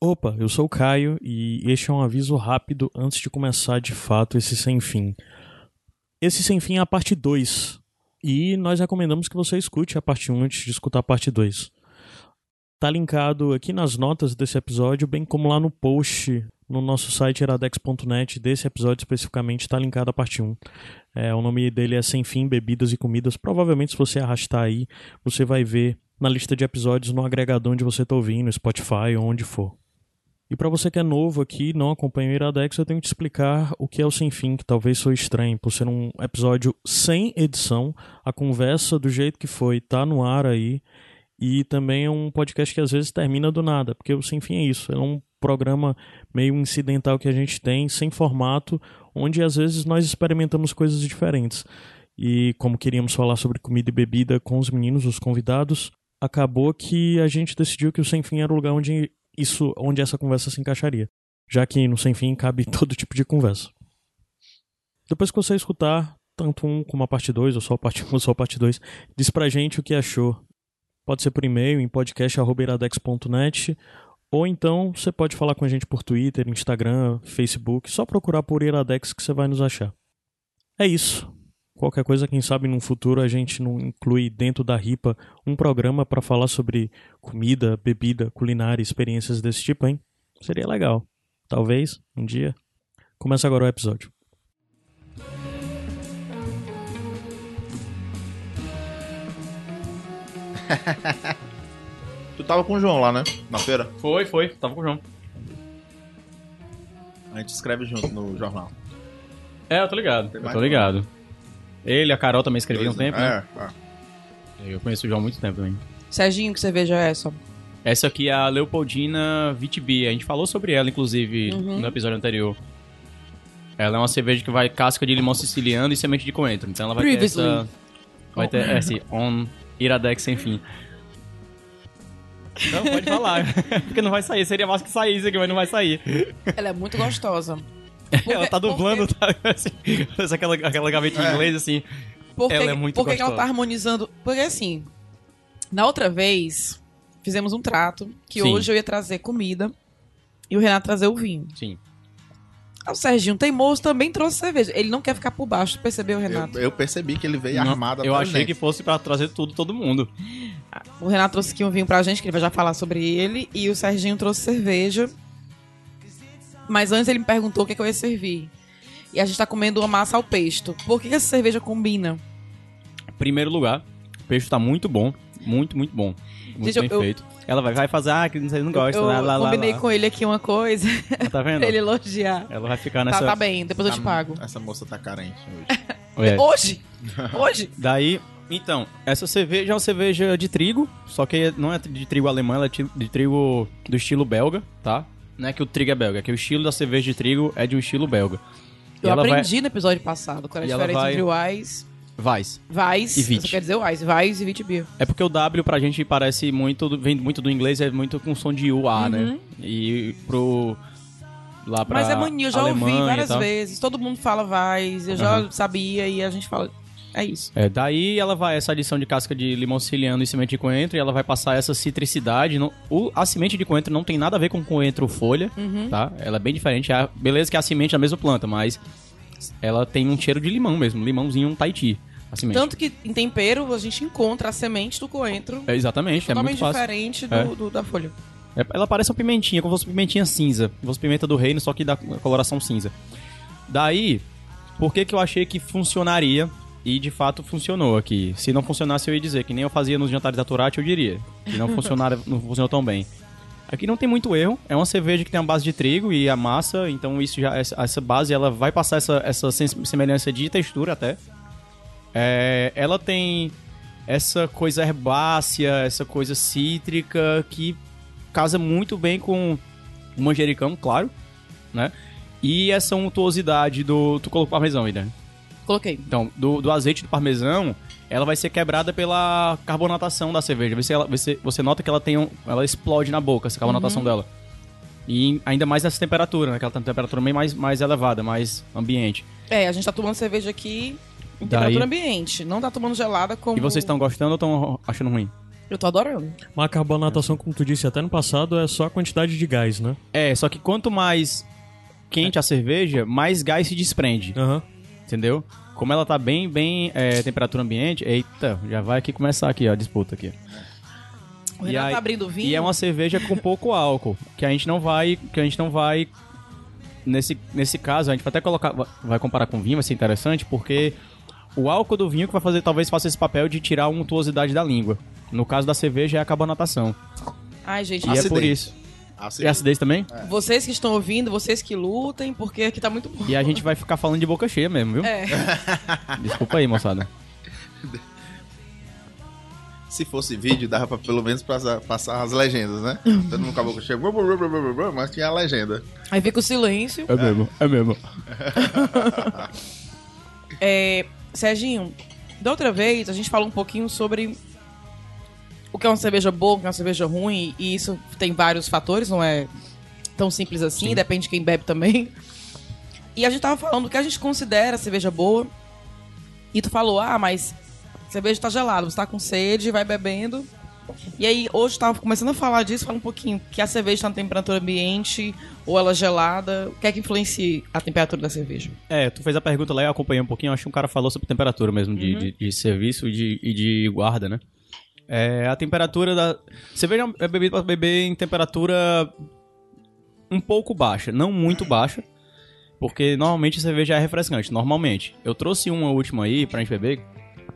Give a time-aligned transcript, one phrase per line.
[0.00, 3.92] Opa, eu sou o Caio e este é um aviso rápido antes de começar de
[3.92, 5.12] fato esse sem fim.
[6.22, 7.80] Esse sem fim é a parte 2
[8.22, 11.72] e nós recomendamos que você escute a parte 1 antes de escutar a parte 2.
[12.78, 17.40] Tá linkado aqui nas notas desse episódio, bem como lá no post no nosso site
[17.40, 20.56] iradex.net desse episódio especificamente está linkado a parte 1.
[21.12, 23.36] É, o nome dele é Sem Fim, Bebidas e Comidas.
[23.36, 24.86] Provavelmente se você arrastar aí,
[25.24, 29.24] você vai ver na lista de episódios no agregador onde você está ouvindo, Spotify ou
[29.24, 29.76] onde for.
[30.50, 33.10] E para você que é novo aqui, não acompanha o Iradex, eu tenho que te
[33.10, 36.74] explicar o que é o Sem Fim, que talvez sou estranho, por ser um episódio
[36.86, 40.80] sem edição, a conversa do jeito que foi tá no ar aí,
[41.38, 44.54] e também é um podcast que às vezes termina do nada, porque o Sem Fim
[44.54, 45.94] é isso, é um programa
[46.34, 48.80] meio incidental que a gente tem, sem formato,
[49.14, 51.64] onde às vezes nós experimentamos coisas diferentes.
[52.16, 57.20] E como queríamos falar sobre comida e bebida com os meninos, os convidados, acabou que
[57.20, 60.50] a gente decidiu que o Sem Fim era o lugar onde isso onde essa conversa
[60.50, 61.08] se encaixaria,
[61.48, 63.70] já que no Sem Fim cabe todo tipo de conversa.
[65.08, 68.08] Depois que você escutar tanto um como a parte 2, ou só a parte 1
[68.12, 68.80] ou só a parte 2,
[69.16, 70.40] diz pra gente o que achou.
[71.06, 73.76] Pode ser por e-mail em podcast.iradex.net
[74.30, 78.62] ou então você pode falar com a gente por Twitter, Instagram, Facebook, só procurar por
[78.62, 79.92] Iradex que você vai nos achar.
[80.78, 81.32] É isso.
[81.78, 86.04] Qualquer coisa, quem sabe no futuro a gente não inclui dentro da RIPA um programa
[86.04, 90.00] para falar sobre comida, bebida, culinária, experiências desse tipo, hein?
[90.40, 91.06] Seria legal.
[91.48, 92.52] Talvez, um dia.
[93.16, 94.10] Começa agora o episódio.
[102.36, 103.22] tu tava com o João lá, né?
[103.48, 103.84] Na feira?
[103.98, 104.48] Foi, foi.
[104.48, 105.00] Tava com o João.
[107.32, 108.68] A gente escreve junto no jornal.
[109.70, 110.36] É, eu tô ligado.
[110.36, 111.06] Eu tô ligado.
[111.90, 113.42] Ele, a Carol também escreviam um tempo, né?
[113.56, 113.62] É,
[114.68, 114.74] é.
[114.74, 115.76] Eu conheço o João há muito tempo também.
[116.10, 117.32] Serginho, que cerveja é essa?
[117.84, 120.08] Essa aqui é a Leopoldina Vitibia.
[120.10, 121.80] A gente falou sobre ela, inclusive, Uhum.
[121.80, 122.56] no episódio anterior.
[123.78, 126.68] Ela é uma cerveja que vai casca de limão siciliano e semente de coentro.
[126.68, 127.42] Então ela vai Previously.
[127.42, 127.68] ter essa...
[128.34, 129.46] Vai ter esse on
[129.80, 130.60] Iradex sem fim.
[132.72, 133.44] Não, pode falar.
[133.86, 134.44] Porque não vai sair.
[134.44, 136.00] Seria massa que saísse aqui, mas não vai sair.
[136.56, 137.56] Ela é muito gostosa.
[138.26, 139.34] Ela tá dublando, tá?
[139.44, 139.70] Assim,
[140.16, 141.32] faz aquela, aquela gavetinha em É.
[141.34, 141.82] inglês, assim.
[142.36, 144.08] Por que, Ela é muito por que ela tá harmonizando?
[144.22, 144.84] Porque assim,
[145.72, 146.80] na outra vez,
[147.22, 148.52] fizemos um trato que Sim.
[148.52, 149.72] hoje eu ia trazer comida
[150.48, 151.48] e o Renato trazer o vinho.
[151.56, 151.76] Sim.
[152.86, 154.72] Ah, O Serginho teimoso também trouxe cerveja.
[154.74, 156.58] Ele não quer ficar por baixo, percebeu, Eu, Renato?
[156.60, 159.74] eu percebi que ele veio Não, armado eu achei que fosse pra trazer tudo, todo
[159.74, 160.08] mundo.
[161.00, 163.48] O Renato trouxe aqui um vinho pra gente, que ele vai já falar sobre ele.
[163.52, 165.10] E o Serginho trouxe cerveja.
[166.68, 168.48] Mas antes ele me perguntou o que, que eu ia servir.
[169.12, 170.74] E a gente tá comendo uma massa ao pesto.
[170.86, 172.16] Por que, que essa cerveja combina?
[173.18, 173.82] Primeiro lugar,
[174.20, 175.12] o peixe tá muito bom.
[175.40, 176.14] Muito, muito bom.
[176.56, 177.24] Muito Gente, eu- bem eu- feito.
[177.46, 179.78] Ela vai, vai fazer, ah, que você não gosta, eu lá, lá, lá, combinei lá.
[179.78, 180.86] com ele aqui uma coisa
[181.30, 181.60] Tá vendo?
[181.60, 182.44] pra ele elogiar.
[182.50, 183.20] Ela vai ficar nessa...
[183.20, 184.34] Tá, tá bem, depois eu te pago.
[184.38, 185.80] Essa moça tá carente hoje.
[186.20, 186.36] É.
[186.36, 186.82] Hoje?
[187.32, 187.70] Hoje?
[187.78, 192.26] Daí, então, essa cerveja é uma cerveja de trigo, só que não é de trigo
[192.26, 195.06] alemão, ela é de trigo do estilo belga, tá?
[195.38, 197.52] Não é que o trigo é belga, é que o estilo da cerveja de trigo
[197.56, 198.38] é de um estilo belga.
[199.02, 199.30] E Eu ela vai...
[199.30, 201.86] aprendi no episódio passado qual era a diferença vai- entre o Weiss,
[202.20, 202.60] Weiss.
[202.68, 203.42] Weiss, E Wit.
[203.42, 204.84] você quer dizer Weiss, Weiss e Witbier.
[204.98, 208.34] É porque o W pra gente parece muito, vem muito do inglês, é muito com
[208.34, 209.38] som de UA, né?
[209.60, 210.76] E pro...
[211.64, 212.02] Lá pra Uhum.
[212.06, 213.78] Mas é mania, eu já ouvi Alemanha e várias vezes.
[213.78, 216.70] Todo mundo fala Weiss, eu já sabia e a gente fala.
[217.20, 217.50] É isso.
[217.54, 220.96] É, daí ela vai, essa adição de casca de limão siciliano e semente de coentro,
[220.96, 222.58] e ela vai passar essa citricidade.
[222.58, 225.88] Não- o, a semente de coentro não tem nada a ver com coentro folha, Uhum.
[225.88, 226.12] tá?
[226.20, 226.90] Ela é bem diferente.
[227.16, 228.78] Beleza que a semente é a mesma planta, mas
[229.60, 231.98] ela tem um cheiro de limão mesmo, limãozinho, um taiti.
[232.52, 236.62] Tanto que em tempero a gente encontra a semente do coentro É, exatamente, é muito
[236.62, 237.44] diferente do, É.
[237.44, 238.10] do- da folha.
[238.54, 240.68] É, ela parece uma pimentinha, como se fosse pimentinha cinza.
[240.68, 242.92] Como se fosse pimenta do reino, só que da coloração cinza.
[243.68, 244.20] Daí,
[244.78, 246.48] por que que eu achei que funcionaria?
[246.88, 248.32] E de fato funcionou aqui.
[248.34, 250.84] Se não funcionasse, eu ia dizer, que nem eu fazia nos jantares da Turati, eu
[250.84, 251.20] diria.
[251.44, 253.06] Que não, funcionaram, não funcionou tão bem.
[253.70, 254.58] Aqui não tem muito erro.
[254.70, 257.54] É uma cerveja que tem a base de trigo e a massa, então isso já
[257.54, 261.18] essa, base ela vai passar essa, essa sem- semelhança de textura até.
[262.14, 263.52] É, ela tem
[264.06, 267.76] essa coisa herbácea, essa coisa cítrica que
[268.32, 269.58] casa muito bem com
[270.16, 271.10] o manjericão, claro,
[271.74, 271.92] né?
[272.42, 274.18] E essa untuosidade do...
[274.20, 275.06] Tu colocou parmesão né?
[275.68, 276.00] Coloquei.
[276.06, 277.76] Então, do, do azeite do parmesão,
[278.08, 280.74] ela vai ser quebrada pela carbonatação da cerveja.
[280.74, 284.02] Você, ela, você, você nota que ela tem um, ela explode na boca, essa carbonatação
[284.02, 284.26] dela.
[285.06, 286.58] E ainda mais nessa temperatura, né?
[286.58, 289.26] Que ela tá em temperatura bem mais, mais elevada, mais ambiente.
[289.50, 290.96] É, a gente tá tomando cerveja aqui
[291.38, 292.46] em Daí- temperatura ambiente.
[292.46, 293.58] Não tá tomando gelada como.
[293.58, 295.28] E vocês estão gostando ou estão achando ruim?
[295.68, 296.32] Eu tô adorando.
[296.56, 299.80] Mas a carbonatação, como tu disse até no passado, é só a quantidade de gás,
[299.80, 299.94] né?
[300.14, 301.46] É, só que quanto mais
[302.08, 304.32] quente a cerveja, mais gás se desprende.
[304.34, 304.62] Aham.
[305.08, 305.42] Entendeu?
[305.74, 309.72] Como ela tá bem, bem é, temperatura ambiente, eita, já vai aqui começar aqui ó,
[309.72, 310.32] a disputa aqui.
[311.58, 312.46] O E Renato aí- tá abrindo vinho.
[312.46, 315.58] E é uma cerveja com pouco álcool, que a gente não vai, que a gente
[315.58, 316.06] não vai
[317.06, 320.44] nesse, nesse caso, a gente vai até colocar, vai comparar com vinho, vai ser interessante,
[320.44, 320.92] porque
[321.56, 324.52] o álcool do vinho que vai fazer, talvez faça esse papel de tirar a untuosidade
[324.52, 324.98] da língua.
[325.32, 326.94] No caso da cerveja é a carbonatação.
[327.64, 328.74] Ai, gente, E é por isso.
[329.18, 330.06] Assim, E acidez também?
[330.28, 333.24] vocês que estão ouvindo, vocês que lutem, porque aqui tá muito bom.
[333.28, 335.04] E a gente vai ficar falando de boca cheia mesmo, viu?
[335.04, 335.26] É.
[336.22, 337.08] Desculpa aí, moçada.
[339.88, 342.98] Se fosse vídeo, dava pra pelo menos passar, passar as legendas, né?
[343.02, 343.80] Todo mundo acabou com
[344.12, 345.82] blá, blá, blá, mas tinha a legenda.
[346.10, 347.06] Aí fica o silêncio.
[347.08, 347.96] É mesmo, é mesmo.
[350.60, 351.94] É, Serginho,
[352.40, 354.36] da outra vez a gente falou um pouquinho sobre
[355.72, 358.32] o que é uma cerveja boa, o que é uma cerveja ruim, e isso tem
[358.32, 359.46] vários fatores, não é
[360.16, 362.08] tão simples assim, depende de quem bebe também.
[363.14, 365.46] E a gente tava falando do que a gente considera cerveja boa,
[366.52, 367.54] e tu falou, ah, mas
[368.08, 370.44] cerveja tá gelada, você tá com sede, vai bebendo.
[371.18, 374.02] E aí, hoje eu tava começando a falar disso, fala um pouquinho, que a cerveja
[374.02, 375.34] tá na temperatura ambiente,
[375.66, 378.70] ou ela é gelada, o que é que influencia a temperatura da cerveja?
[378.88, 380.50] É, tu fez a pergunta lá e eu acompanhei um pouquinho.
[380.50, 383.52] Acho que um cara falou sobre temperatura mesmo, de, de, de serviço e de, e
[383.52, 384.40] de guarda, né?
[385.08, 386.38] É, a temperatura da.
[386.74, 389.10] Cerveja é bebida pra beber em temperatura
[390.30, 392.04] um pouco baixa, não muito baixa.
[392.78, 395.16] Porque normalmente a cerveja é refrescante, normalmente.
[395.24, 397.00] Eu trouxe uma última aí pra gente beber,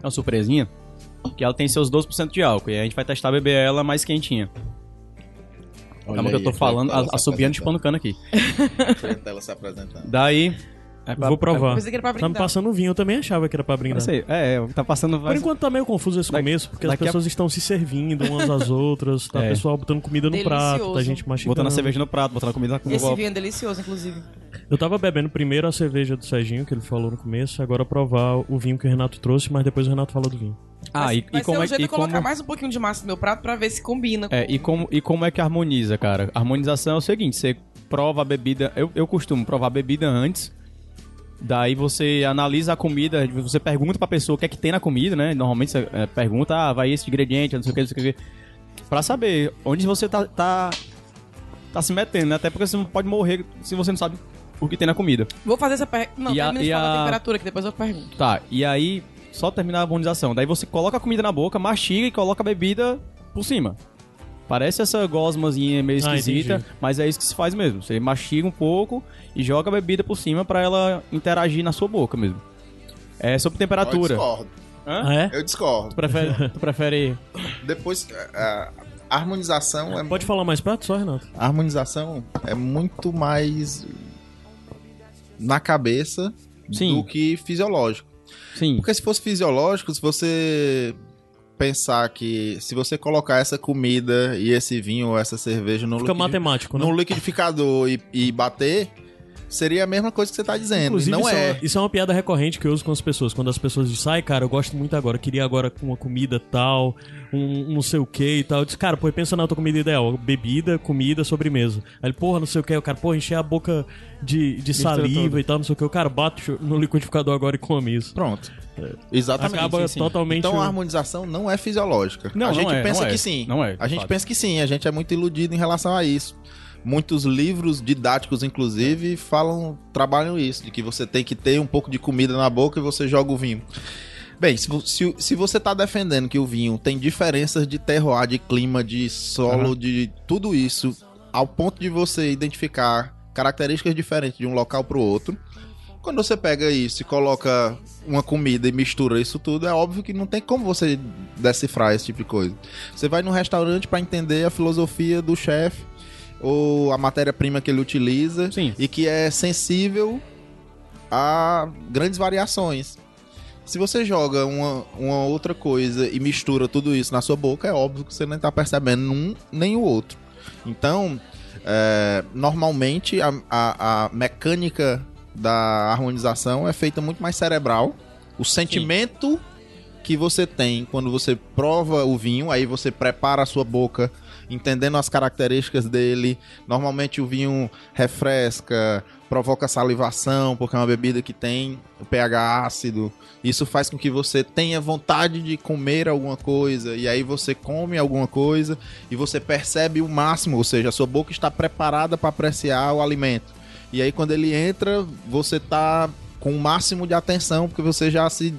[0.03, 0.69] é uma surpresinha,
[1.37, 2.71] que ela tem seus 12% de álcool.
[2.71, 4.51] E a gente vai testar beber ela mais quentinha.
[6.05, 8.17] Calma que eu tô falando, a- assobiando e chupando cano aqui.
[9.25, 10.11] Ela se apresentando.
[10.11, 10.57] Daí.
[11.07, 11.81] É pra- Vou provar.
[11.81, 13.99] Que era pra Tá me passando vinho, eu também achava que era pra É, brindar.
[13.99, 14.25] isso aí.
[14.29, 15.19] É, é, tá passando.
[15.21, 17.61] Por enquanto tá meio confuso esse Daqui- começo, porque as daqui a- pessoas estão se
[17.61, 19.47] servindo umas às outras, tá É.
[19.47, 20.95] o pessoal botando comida no prato, Delicioso.
[20.95, 21.55] tá gente mastigando.
[21.55, 23.17] Botando a cerveja no prato, botando a comida no Esse copo.
[23.17, 24.23] vinho é delicioso, inclusive.
[24.71, 28.37] Eu tava bebendo primeiro a cerveja do Serginho, que ele falou no começo, agora provar
[28.49, 30.57] o vinho que o Renato trouxe, mas depois o Renato fala do vinho.
[30.93, 32.45] Ah, vai, e, vai e como é um jeito e de colocar como, mais um
[32.45, 34.29] pouquinho de massa no meu prato pra ver se combina.
[34.31, 36.31] é, com- e como e como é que harmoniza, cara?
[36.35, 37.57] A harmonização é o seguinte, você
[37.89, 40.53] prova a bebida, eu, eu costumo provar a bebida antes.
[41.45, 44.79] Daí você analisa a comida, você pergunta pra pessoa o que é que tem na
[44.79, 45.35] comida, né?
[45.35, 48.15] Normalmente você é, pergunta, ah, vai esse ingrediente, não sei o que, não sei o
[48.15, 48.23] que.
[48.89, 50.71] Pra saber onde você tá, tá,
[51.73, 52.37] tá se metendo, né?
[52.37, 54.17] Até porque você não pode morrer se você não sabe
[54.61, 55.27] o que tem na comida.
[55.45, 56.13] Vou fazer essa pergunta.
[56.17, 58.17] Não, E a- e a- temperatura, que depois eu pergunto.
[58.17, 59.03] Tá, e aí
[59.33, 60.35] só terminar a harmonização.
[60.37, 63.01] Daí você coloca a comida na boca, mastiga e coloca a bebida
[63.35, 63.77] por cima.
[64.53, 66.71] Parece essa gosmazinha meio Ah, esquisita, entendi.
[66.79, 67.83] mas é isso que se faz mesmo.
[67.83, 69.03] Você mastiga um pouco
[69.35, 72.39] e joga a bebida por cima pra ela interagir na sua boca mesmo.
[73.19, 74.15] É sobre Eu temperatura.
[74.15, 74.51] discordo.
[74.87, 75.03] Hã?
[75.07, 75.31] Ah, é?
[75.33, 75.89] Eu discordo.
[75.89, 77.19] Tu prefere, tu prefere
[77.65, 78.73] Depois, a,
[79.09, 81.27] a harmonização é Pode falar mais prato só, Renato?
[81.35, 83.87] A harmonização é muito mais
[85.41, 86.31] na cabeça
[86.71, 86.97] Sim.
[86.97, 88.07] do que fisiológico.
[88.55, 88.77] Sim.
[88.77, 90.95] Porque se fosse fisiológico, se você
[91.63, 96.09] pensar que se você colocar essa comida e esse vinho ou essa cerveja no, Fica
[96.13, 96.85] liquidi- matemático, né?
[96.85, 98.89] no liquidificador e, e bater,
[99.55, 100.87] seria a mesma coisa que você tá dizendo.
[100.87, 101.53] Inclusive, não isso, é.
[101.53, 103.35] uma, isso é uma piada recorrente que eu uso com as pessoas.
[103.35, 106.41] Quando as pessoas dizem, ai, cara, eu gosto muito agora, queria agora com uma comida
[106.41, 106.97] tal,
[107.33, 108.61] um, um não sei o que e tal.
[108.61, 111.83] Eu disse, cara, pô, pensa na tua comida ideal: bebida, comida, sobremesa.
[112.03, 112.77] Aí ele, porra, não sei o que.
[112.77, 113.87] O cara, porra, encher a boca
[114.23, 115.39] de, de saliva tudo.
[115.39, 115.85] e tal, não sei o que.
[115.85, 118.15] O cara bate no liquidificador agora e come isso.
[118.15, 118.51] Pronto.
[119.11, 119.59] Exatamente.
[119.59, 119.99] Acaba sim, sim.
[119.99, 120.39] totalmente.
[120.39, 122.33] Então a harmonização não é fisiológica.
[122.35, 123.11] Não, a não gente é, pensa não é.
[123.11, 123.47] que sim.
[123.47, 124.09] Não é, A gente fato.
[124.09, 124.61] pensa que sim.
[124.61, 126.37] A gente é muito iludido em relação a isso.
[126.85, 131.91] Muitos livros didáticos, inclusive, falam, trabalham isso, de que você tem que ter um pouco
[131.91, 133.63] de comida na boca e você joga o vinho.
[134.41, 138.39] Bem, se, se, se você está defendendo que o vinho tem diferenças de terroir, de
[138.39, 139.77] clima, de solo, Aham.
[139.77, 140.97] de tudo isso,
[141.33, 145.39] ao ponto de você identificar características diferentes de um local para o outro,
[146.03, 150.13] quando você pega isso e coloca uma comida e mistura isso tudo, é óbvio que
[150.13, 150.99] não tem como você
[151.37, 152.53] decifrar esse tipo de coisa.
[152.95, 155.85] Você vai num restaurante para entender a filosofia do chefe
[156.43, 158.75] ou a matéria-prima que ele utiliza Sim.
[158.79, 160.21] e que é sensível
[161.11, 162.99] a grandes variações.
[163.65, 167.73] Se você joga uma, uma outra coisa e mistura tudo isso na sua boca, é
[167.73, 170.19] óbvio que você não está percebendo um nem o outro.
[170.67, 171.21] Então,
[171.65, 175.01] é, normalmente a, a, a mecânica
[175.35, 177.95] da harmonização é feita muito mais cerebral.
[178.37, 179.41] O sentimento
[180.03, 184.11] que você tem quando você prova o vinho, aí você prepara a sua boca
[184.55, 186.39] entendendo as características dele.
[186.67, 193.13] Normalmente o vinho refresca, provoca salivação, porque é uma bebida que tem o pH ácido.
[193.43, 197.97] Isso faz com que você tenha vontade de comer alguma coisa, e aí você come
[197.97, 198.79] alguma coisa
[199.11, 203.01] e você percebe o máximo, ou seja, a sua boca está preparada para apreciar o
[203.01, 203.55] alimento.
[203.93, 208.29] E aí quando ele entra, você tá com o máximo de atenção, porque você já
[208.29, 208.53] se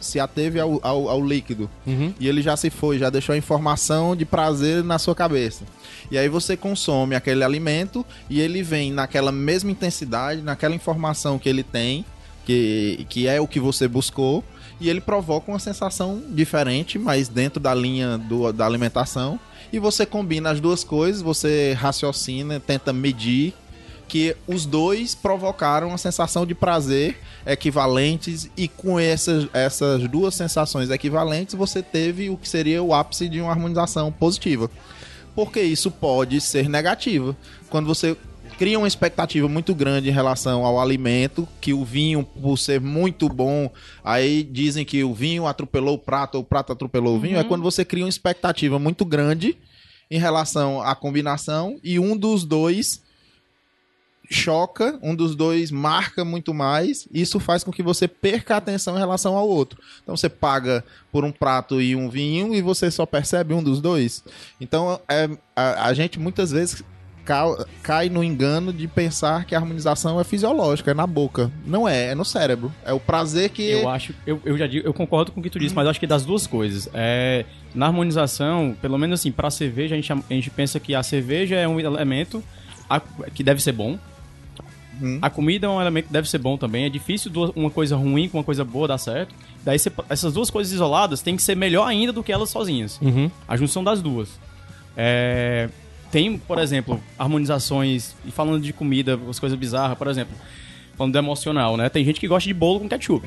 [0.00, 1.70] se ateve ao, ao, ao líquido.
[1.86, 2.12] Uhum.
[2.18, 5.64] E ele já se foi, já deixou a informação de prazer na sua cabeça.
[6.10, 11.48] E aí você consome aquele alimento e ele vem naquela mesma intensidade, naquela informação que
[11.48, 12.04] ele tem,
[12.44, 14.44] que, que é o que você buscou,
[14.80, 19.38] e ele provoca uma sensação diferente, mas dentro da linha do, da alimentação.
[19.72, 23.54] E você combina as duas coisas, você raciocina, tenta medir
[24.08, 30.90] que os dois provocaram uma sensação de prazer equivalentes e com essas, essas duas sensações
[30.90, 34.70] equivalentes você teve o que seria o ápice de uma harmonização positiva.
[35.34, 37.36] Porque isso pode ser negativo.
[37.68, 38.16] Quando você
[38.58, 43.28] cria uma expectativa muito grande em relação ao alimento, que o vinho, por ser muito
[43.28, 43.70] bom,
[44.04, 47.44] aí dizem que o vinho atropelou o prato, ou o prato atropelou o vinho, é
[47.44, 49.56] quando você cria uma expectativa muito grande
[50.10, 53.00] em relação à combinação e um dos dois
[54.30, 58.94] choca, um dos dois marca muito mais, isso faz com que você perca a atenção
[58.96, 59.80] em relação ao outro.
[60.02, 63.80] Então você paga por um prato e um vinho e você só percebe um dos
[63.80, 64.22] dois.
[64.60, 66.82] Então é, a, a gente muitas vezes
[67.24, 71.50] ca- cai no engano de pensar que a harmonização é fisiológica, é na boca.
[71.66, 72.72] Não é, é no cérebro.
[72.84, 73.68] É o prazer que.
[73.68, 75.90] Eu acho, eu, eu já digo, eu concordo com o que tu disse, mas eu
[75.90, 76.88] acho que das duas coisas.
[76.94, 77.44] É,
[77.74, 81.56] na harmonização, pelo menos assim, pra cerveja, a gente, a gente pensa que a cerveja
[81.56, 82.42] é um elemento
[83.34, 83.98] que deve ser bom.
[85.00, 85.18] Uhum.
[85.22, 86.84] A comida é um elemento que deve ser bom também.
[86.84, 89.34] É difícil uma coisa ruim com uma coisa boa dar certo.
[89.64, 92.98] Daí você- essas duas coisas isoladas têm que ser melhor ainda do que elas sozinhas.
[93.00, 93.30] Uhum.
[93.48, 94.28] A junção das duas.
[94.96, 95.68] É,
[96.10, 98.14] tem, por exemplo, harmonizações.
[98.26, 100.34] E falando de comida, as coisas bizarras, por exemplo.
[100.96, 101.88] Falando do emocional, né?
[101.88, 103.26] Tem gente que gosta de bolo com ketchup.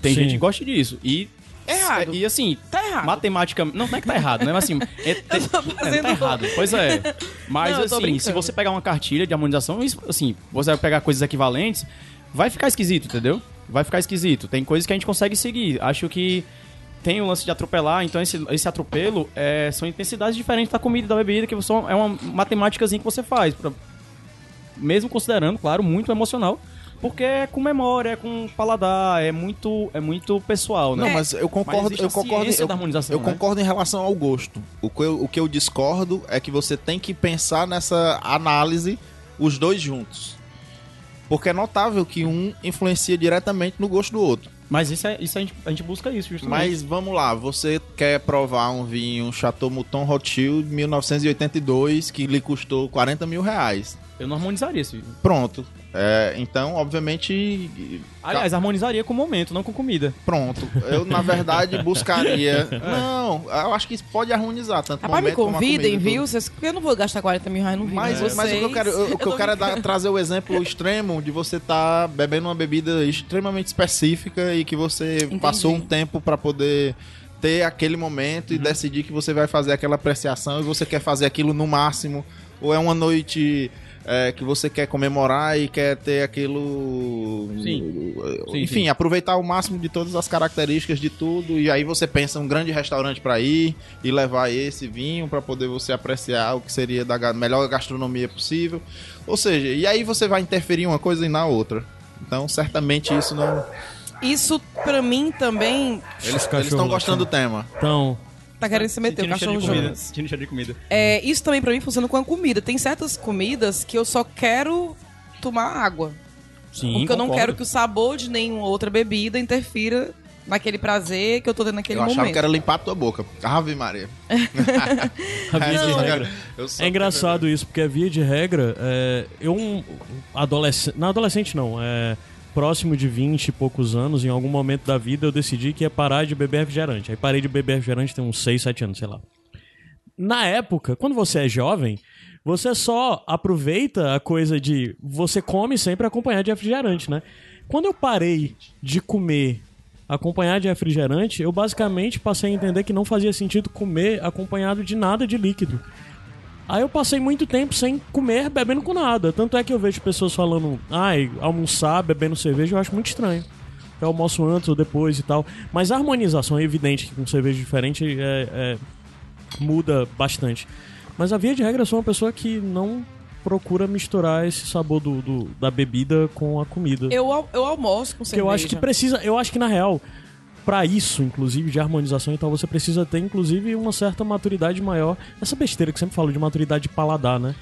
[0.00, 0.22] Tem Sim.
[0.22, 0.98] gente que gosta disso.
[1.04, 1.28] E.
[1.66, 2.14] Errado.
[2.14, 3.06] E assim, Tá errado.
[3.06, 3.64] matematica.
[3.64, 4.52] Não, não é que tá errado, né?
[4.52, 4.78] Mas assim.
[5.04, 6.46] É, tô é, fazendo- tá errado.
[6.54, 7.00] Pois é.
[7.48, 9.78] Mas Não, assim, se você pegar uma cartilha de harmonização,
[10.08, 11.84] assim, você vai pegar coisas equivalentes,
[12.34, 13.40] vai ficar esquisito, entendeu?
[13.68, 14.48] Vai ficar esquisito.
[14.48, 15.80] Tem coisas que a gente consegue seguir.
[15.82, 16.44] Acho que
[17.02, 21.06] tem o lance de atropelar, então esse, esse atropelo é, são intensidades diferentes da comida
[21.06, 23.54] e da bebida, que são, é uma matemáticazinha que você faz.
[23.54, 23.72] pra-
[24.76, 26.60] mesmo considerando, claro, muito emocional.
[27.02, 31.02] Porque é com memória, é com paladar, é muito, é muito pessoal, né?
[31.02, 32.68] Não, mas eu concordo, existe eu concordo, eu,
[33.10, 33.24] eu né?
[33.24, 34.62] concordo em relação ao gosto.
[34.80, 39.00] O que, eu, o que eu discordo é que você tem que pensar nessa análise
[39.36, 40.36] os dois juntos.
[41.28, 44.48] Porque é notável que um influencia diretamente no gosto do outro.
[44.70, 46.58] Mas isso, é, isso a, gente, a gente busca isso, justamente.
[46.58, 52.88] Mas vamos lá, você quer provar um vinho Chateau Mouton Rothschild 1982 que lhe custou
[52.88, 53.98] 40 mil reais.
[54.22, 55.04] Eu não harmonizaria esse vinho.
[55.22, 55.66] Pronto.
[55.92, 57.70] É, então, obviamente,
[58.22, 60.14] Aliás, harmonizaria com o momento, não com comida.
[60.24, 60.60] pronto.
[60.88, 62.66] Eu, na verdade, buscaria.
[62.82, 66.26] Não, eu acho que isso pode harmonizar tanto Rapaz, me momento a convidem, viu?
[66.26, 67.96] Vocês, eu não vou gastar 40 mil reais no vinho.
[67.96, 70.08] Mas, vocês, mas o que eu quero, eu- o que eu quero é dar- trazer
[70.08, 75.38] o exemplo extremo de você estar bebendo uma bebida extremamente específica e que você Entendi.
[75.40, 76.94] passou um tempo para poder
[77.40, 78.62] ter aquele momento e Uhum.
[78.62, 82.24] decidir que você vai fazer aquela apreciação e você quer fazer aquilo no máximo
[82.60, 83.68] ou é uma noite
[84.04, 88.14] é, que você quer comemorar e quer ter aquilo Sim.
[88.50, 88.88] Sim, enfim sim.
[88.88, 92.72] aproveitar o máximo de todas as características de tudo e aí você pensa um grande
[92.72, 97.32] restaurante para ir e levar esse vinho para poder você apreciar o que seria da
[97.32, 98.82] melhor gastronomia possível.
[99.26, 101.84] Ou seja e aí você vai interferir uma coisa e na outra.
[102.26, 103.64] Então certamente isso não
[104.22, 106.00] Isso, pra mim, também...
[106.22, 107.66] eles estão gostando do tema.
[107.76, 108.16] Então,
[108.62, 109.82] Tá querendo se meter, o cachorro de comida.
[109.82, 110.12] Jonas.
[110.14, 110.76] Cheiro de comida.
[110.88, 112.62] É, isso também pra mim funciona com a comida.
[112.62, 114.96] Tem certas comidas que eu só quero
[115.40, 116.12] tomar água.
[116.72, 117.40] sim, porque eu não concordo.
[117.40, 120.12] quero que o sabor de nenhuma outra bebida interfira
[120.46, 122.32] naquele prazer que eu tô tendo naquele eu achava momento.
[122.32, 124.08] que era limpar a tua boca Ave Maria
[125.52, 126.30] A via de Não, regra.
[126.58, 129.82] eu só É engraçado isso, porque a via de regra, é, eu um
[130.34, 132.16] adolescente, não adolescente não, é
[132.54, 135.90] próximo de 20 e poucos anos, em algum momento da vida eu decidi que ia
[135.90, 137.10] parar de beber refrigerante.
[137.10, 139.20] Aí parei de beber refrigerante tem uns 6, 7 anos, sei lá.
[140.16, 141.98] Na época, quando você é jovem,
[142.44, 147.22] você só aproveita a coisa de você come sempre acompanhado de refrigerante, né?
[147.68, 149.60] Quando eu parei de comer
[150.08, 154.94] acompanhado de refrigerante, eu basicamente passei a entender que não fazia sentido comer acompanhado de
[154.94, 155.80] nada de líquido.
[156.72, 159.30] Aí eu passei muito tempo sem comer, bebendo com nada.
[159.30, 163.44] Tanto é que eu vejo pessoas falando, ai, almoçar bebendo cerveja, eu acho muito estranho.
[164.00, 165.44] Eu almoço antes ou depois e tal.
[165.70, 168.78] Mas a harmonização é evidente que com cerveja diferente é, é,
[169.60, 170.66] muda bastante.
[171.18, 173.04] Mas a via de regra eu sou uma pessoa que não
[173.44, 177.08] procura misturar esse sabor do, do- da bebida com a comida.
[177.10, 178.46] Eu, eu almoço com Porque cerveja.
[178.46, 180.00] eu acho que precisa, eu acho que na real,
[180.64, 185.16] pra isso, inclusive, de harmonização e tal, você precisa ter, inclusive, uma certa maturidade maior.
[185.40, 187.54] Essa besteira que sempre falo de maturidade de paladar, né?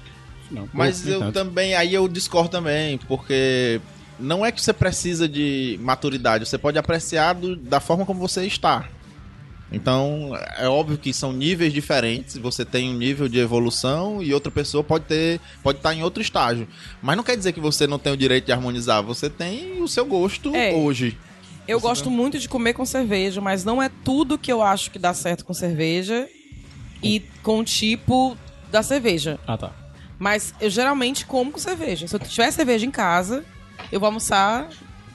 [0.51, 1.33] Não, Mas eu tanto.
[1.33, 3.81] também, aí eu discordo também, porque
[4.19, 8.45] não é que você precisa de maturidade, você pode apreciar do- da forma como você
[8.47, 8.89] está.
[9.73, 14.51] Então, é óbvio que são níveis diferentes, você tem um nível de evolução e outra
[14.51, 16.67] pessoa pode ter, pode estar em outro estágio.
[17.01, 19.87] Mas não quer dizer que você não tem o direito de harmonizar, você tem o
[19.87, 20.75] seu gosto É.
[20.75, 21.17] hoje.
[21.71, 24.91] Eu Você gosto muito de comer com cerveja, mas não é tudo que eu acho
[24.91, 26.29] que dá certo com cerveja
[27.03, 28.37] e com o tipo
[28.71, 29.39] da cerveja.
[29.47, 29.73] Ah, tá.
[30.19, 32.07] Mas eu geralmente como com cerveja.
[32.07, 33.45] Se eu tiver cerveja em casa,
[33.91, 34.69] eu vou almoçar.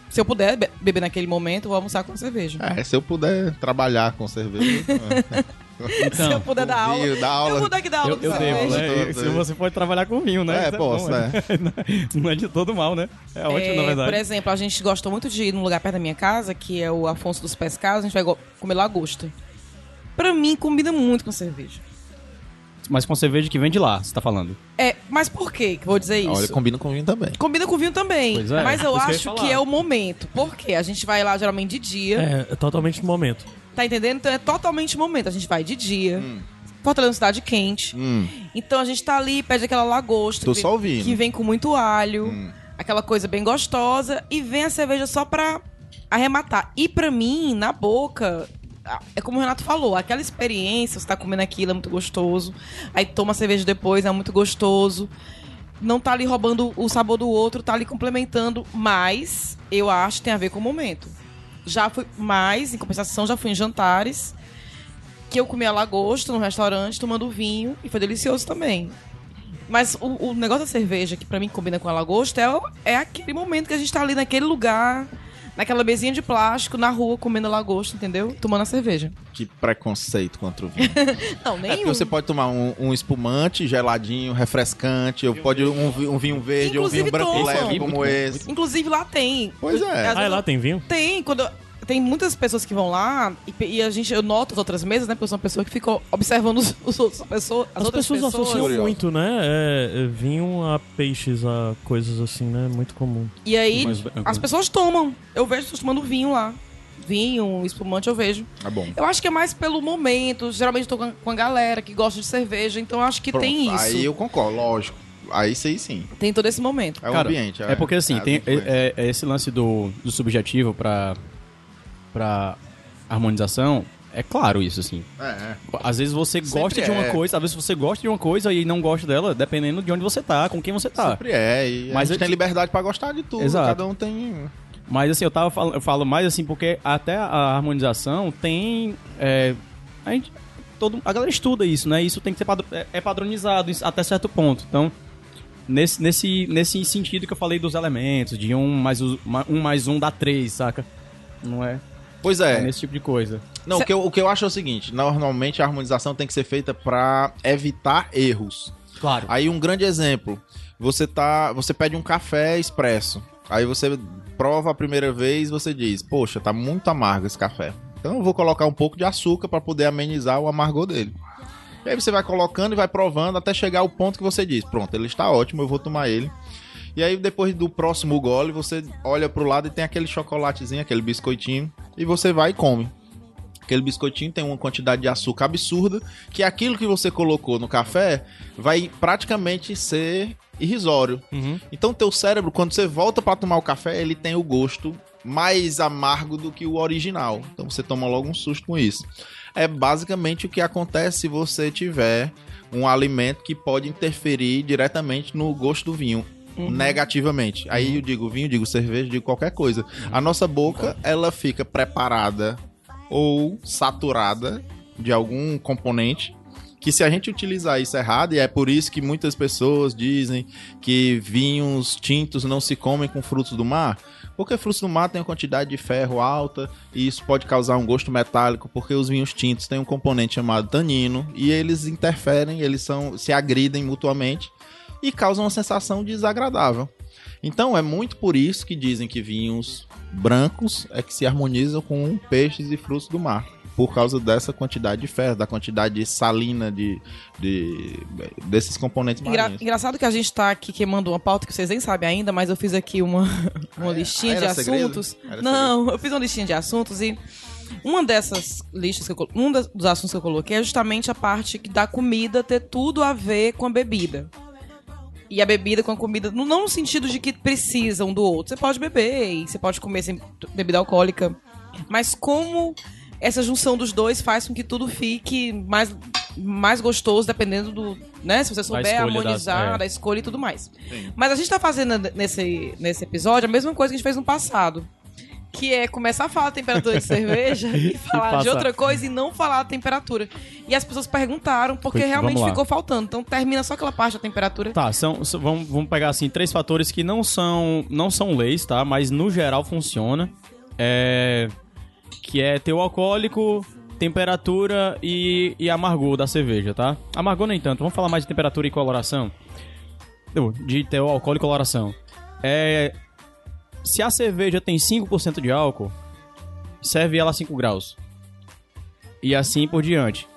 [0.10, 2.58] Se eu puder be- beber naquele momento, eu vou almoçar com cerveja.
[2.62, 4.84] É, se eu puder trabalhar com cerveja.
[5.80, 7.04] Então, se eu puder dar aula.
[7.04, 7.56] vinho, dar aula.
[7.58, 9.06] Eu puder que dar aula eu, eu devo, cerveja.
[9.06, 9.14] né?
[9.14, 10.66] Se você pode trabalhar com vinho, né?
[10.66, 11.32] É, Isso posso, né?
[12.16, 13.10] Não é de todo mal, né?
[13.34, 14.12] É ótimo, É, na verdade.
[14.12, 16.82] Por exemplo, a gente gosta muito de ir num lugar perto da minha casa, que
[16.82, 19.30] é o Afonso dos Pescados, a gente vai comer lagosta.
[20.16, 21.82] Pra mim, combina muito com cerveja.
[22.90, 24.56] Mas com cerveja que vem de lá, você tá falando.
[24.78, 26.30] É, mas por quê que eu vou dizer isso?
[26.32, 27.32] Olha, combina com vinho também.
[27.38, 28.36] Combina com vinho também.
[28.36, 29.40] Pois é, mas eu que acho falar.
[29.40, 30.28] que é o momento.
[30.28, 30.76] Por quê?
[30.76, 32.46] A gente vai lá geralmente de dia.
[32.50, 33.46] É, é totalmente no momento.
[33.76, 34.18] Tá entendendo?
[34.18, 35.28] Então é totalmente momento.
[35.28, 36.20] A gente vai de dia.
[36.20, 36.40] Hum.
[36.84, 37.96] Fortaleza é uma cidade quente.
[37.96, 40.46] Hum, Então a gente tá ali, pede aquela lagosta.
[40.46, 41.04] Que.
[41.04, 42.28] Que vem com muito alho.
[42.28, 42.52] Hum.
[42.78, 44.24] Aquela coisa bem gostosa.
[44.30, 45.60] E vem a cerveja só pra
[46.10, 46.72] arrematar.
[46.78, 48.48] E pra mim, na boca.
[49.16, 52.54] É como o Renato falou, aquela experiência, você tá comendo aquilo, é muito gostoso.
[52.94, 55.10] Aí toma a cerveja depois, é muito gostoso.
[55.82, 60.26] Não tá ali roubando o sabor do outro, tá ali complementando, mas eu acho que
[60.26, 61.10] tem a ver com o momento.
[61.66, 64.36] Já fui mais, em compensação, já fui em jantares
[65.30, 68.90] que eu comi a lagosta no restaurante, tomando vinho, e foi delicioso também.
[69.68, 72.96] Mas o, o negócio da cerveja, que pra mim combina com a lagosta, é, é
[72.98, 75.08] aquele momento que a gente tá ali naquele lugar,
[75.58, 78.36] naquela mesinha de plástico, na rua, comendo lagosta, entendeu?
[78.40, 79.12] Tomando a cerveja.
[79.34, 80.90] Que preconceito contra o vinho.
[81.44, 81.76] Não, É nenhum.
[81.78, 86.78] porque você pode tomar um, um espumante geladinho, refrescante, ou pode um, um vinho verde,
[86.78, 88.50] ou um vinho Inclusive branco leve como esse.
[88.52, 89.52] Inclusive lá tem.
[89.60, 90.08] Pois é.
[90.08, 90.82] Ah, lá tem vinho?
[90.88, 91.50] Tem, quando eu-
[91.86, 95.08] tem muitas pessoas que vão lá e, e a gente eu noto as outras mesas,
[95.08, 95.16] né?
[95.16, 98.06] Porque eu sou uma pessoa que fica observando os, os outros pessoas, as, As outras
[98.08, 98.34] pessoas, pessoas.
[98.48, 98.82] associam Curioso.
[98.82, 99.40] muito, né?
[99.42, 102.68] É, é, vinho a peixes, a coisas assim, né?
[102.74, 103.28] Muito comum.
[103.46, 105.16] E aí Mas- as pessoas tomam.
[105.34, 106.54] Eu vejo pessoas tomando vinho lá.
[107.08, 108.46] Vinho, espumante, eu vejo.
[108.66, 108.88] É bom.
[108.96, 110.52] Eu acho que é mais pelo momento.
[110.52, 113.22] Geralmente eu tô com a- com a galera que gosta de cerveja, então eu acho
[113.22, 113.84] que Pronto, tem isso.
[113.84, 114.98] Aí eu concordo, lógico.
[115.32, 116.04] Aí sim, sim.
[116.20, 117.02] Tem todo esse momento.
[117.04, 117.62] É o Cara, ambiente.
[117.64, 121.16] É porque assim, as tem, é, é esse lance do, do subjetivo pra,
[122.16, 122.56] pra
[123.10, 123.84] harmonização.
[124.14, 125.04] É claro isso, assim.
[125.20, 125.56] É, é.
[125.84, 127.10] Às vezes você Sempre gosta de uma é.
[127.12, 130.02] coisa, às vezes você gosta de uma coisa e não gosta dela, dependendo de onde
[130.02, 131.12] você tá, com quem você tá.
[131.12, 131.70] Sempre é.
[131.70, 133.44] E Mas a gente eu- tem liberdade pra gostar de tudo.
[133.44, 133.68] Exato.
[133.68, 134.34] Cada um tem.
[134.88, 138.96] Mas assim, eu tava falando, eu falo mais assim, porque até a harmonização tem.
[139.20, 139.54] É,
[140.06, 140.32] a, gente,
[140.80, 142.02] todo, a galera estuda isso, né?
[142.02, 144.64] Isso tem que ser padro- é, é padronizado até certo ponto.
[144.70, 144.90] Então,
[145.68, 149.18] nesse, nesse, nesse sentido que eu falei dos elementos, de um mais, um,
[149.62, 150.86] mais um dá três, saca?
[151.44, 151.80] Não é?
[152.26, 152.62] Pois É é.
[152.62, 153.40] nesse tipo de coisa.
[153.66, 156.14] Não, Cê- o que, eu, o que eu acho é o seguinte: normalmente a harmonização
[156.16, 158.74] tem que ser feita pra evitar erros.
[159.00, 159.26] Claro.
[159.30, 160.42] Aí um grande exemplo,
[160.80, 163.22] você tá, você pede um café expresso.
[163.50, 163.98] Aí você
[164.38, 167.74] prova a primeira vez, você diz: "Poxa, tá muito amargo esse café".
[168.00, 171.14] Então eu vou colocar um pouco de açúcar pra poder amenizar o amargor dele.
[171.86, 174.64] E aí você vai colocando e vai provando até chegar ao ponto que você diz:
[174.66, 176.32] "Pronto, ele está ótimo, eu vou tomar ele".
[176.96, 181.02] E aí depois do próximo gole, você olha pro lado e tem aquele chocolatezinho, aquele
[181.02, 182.90] biscoitinho, e você vai e come.
[183.62, 188.24] Aquele biscoitinho tem uma quantidade de açúcar absurda, que aquilo que você colocou no café
[188.56, 191.22] vai praticamente ser irrisório.
[191.32, 191.60] Uhum.
[191.72, 195.80] Então teu cérebro, quando você volta pra tomar o café, ele tem o gosto mais
[195.80, 197.42] amargo do que o original.
[197.54, 199.04] Então você toma logo um susto com isso.
[199.56, 202.32] É basicamente o que acontece se você tiver
[202.72, 206.24] um alimento que pode interferir diretamente no gosto do vinho.
[206.58, 207.68] Negativamente.
[207.70, 209.86] Aí eu digo vinho, digo cerveja, digo qualquer coisa.
[210.12, 212.56] A nossa boca, ela fica preparada
[213.10, 214.64] ou saturada
[214.98, 216.36] de algum componente
[216.86, 220.46] que se a gente utilizar isso errado, e é por isso que muitas pessoas dizem
[220.80, 223.98] que vinhos tintos não se comem com frutos do mar,
[224.38, 227.88] porque frutos do mar tem uma quantidade de ferro alta e isso pode causar um
[227.88, 232.84] gosto metálico, porque os vinhos tintos têm um componente chamado tanino e eles interferem, eles
[232.84, 234.52] são se agridem mutuamente
[235.08, 236.88] e causam uma sensação desagradável.
[237.44, 242.18] Então é muito por isso que dizem que vinhos brancos é que se harmonizam com
[242.30, 243.46] peixes e frutos do mar.
[243.76, 246.98] por causa dessa quantidade de ferro, da quantidade salina de,
[247.38, 248.00] de
[248.46, 249.62] desses componentes Engra- marinhos.
[249.62, 252.50] engraçado que a gente tá aqui queimando uma pauta que vocês nem sabem ainda, mas
[252.50, 253.24] eu fiz aqui uma,
[253.78, 254.86] uma Ah, listinha Ah, de segredo?
[255.02, 255.18] assuntos.
[255.44, 257.18] Não, eu fiz uma listinha de assuntos e
[257.84, 261.60] uma dessas listas, que eu, um dos assuntos que eu coloquei é justamente a parte
[261.60, 264.30] que da comida ter tudo a ver com a bebida.
[265.30, 268.50] E a bebida com a comida, não não no sentido de que precisam do outro.
[268.50, 270.22] Você pode beber e você pode comer sem
[270.54, 271.36] bebida alcoólica.
[271.90, 272.76] Mas como
[273.20, 275.96] essa junção dos dois faz com que tudo fique mais,
[276.38, 277.98] mais gostoso, dependendo do.
[278.24, 278.44] Né?
[278.44, 279.78] Se você souber escolha da- harmonizar, é.
[279.78, 280.72] da escolha e tudo mais.
[281.16, 284.16] Mas a gente tá fazendo nesse, nesse episódio a mesma coisa que a gente fez
[284.16, 284.88] no passado.
[285.58, 288.50] Que é começar a falar a temperatura de cerveja e falar de passar.
[288.52, 290.28] outra coisa e não falar a temperatura.
[290.68, 293.04] E as pessoas perguntaram, porque realmente ficou faltando.
[293.04, 294.72] Então termina só aquela parte da temperatura.
[294.72, 298.66] Tá, são, são- vamos, vamos pegar assim três fatores que não são não são leis,
[298.66, 298.84] tá?
[298.86, 300.30] Mas no geral funciona.
[300.78, 301.48] É,
[302.22, 303.66] que é teu alcoólico,
[303.98, 306.98] temperatura e, e amargor da cerveja, tá?
[307.16, 307.80] Amargor nem tanto.
[307.80, 309.32] Vamos falar mais de temperatura e coloração.
[310.66, 311.94] De teu alcoólico e coloração.
[312.44, 312.94] É,
[313.86, 315.92] se a cerveja tem 5% de álcool,
[316.82, 317.96] serve ela a 5 graus.
[319.24, 320.28] E assim por diante.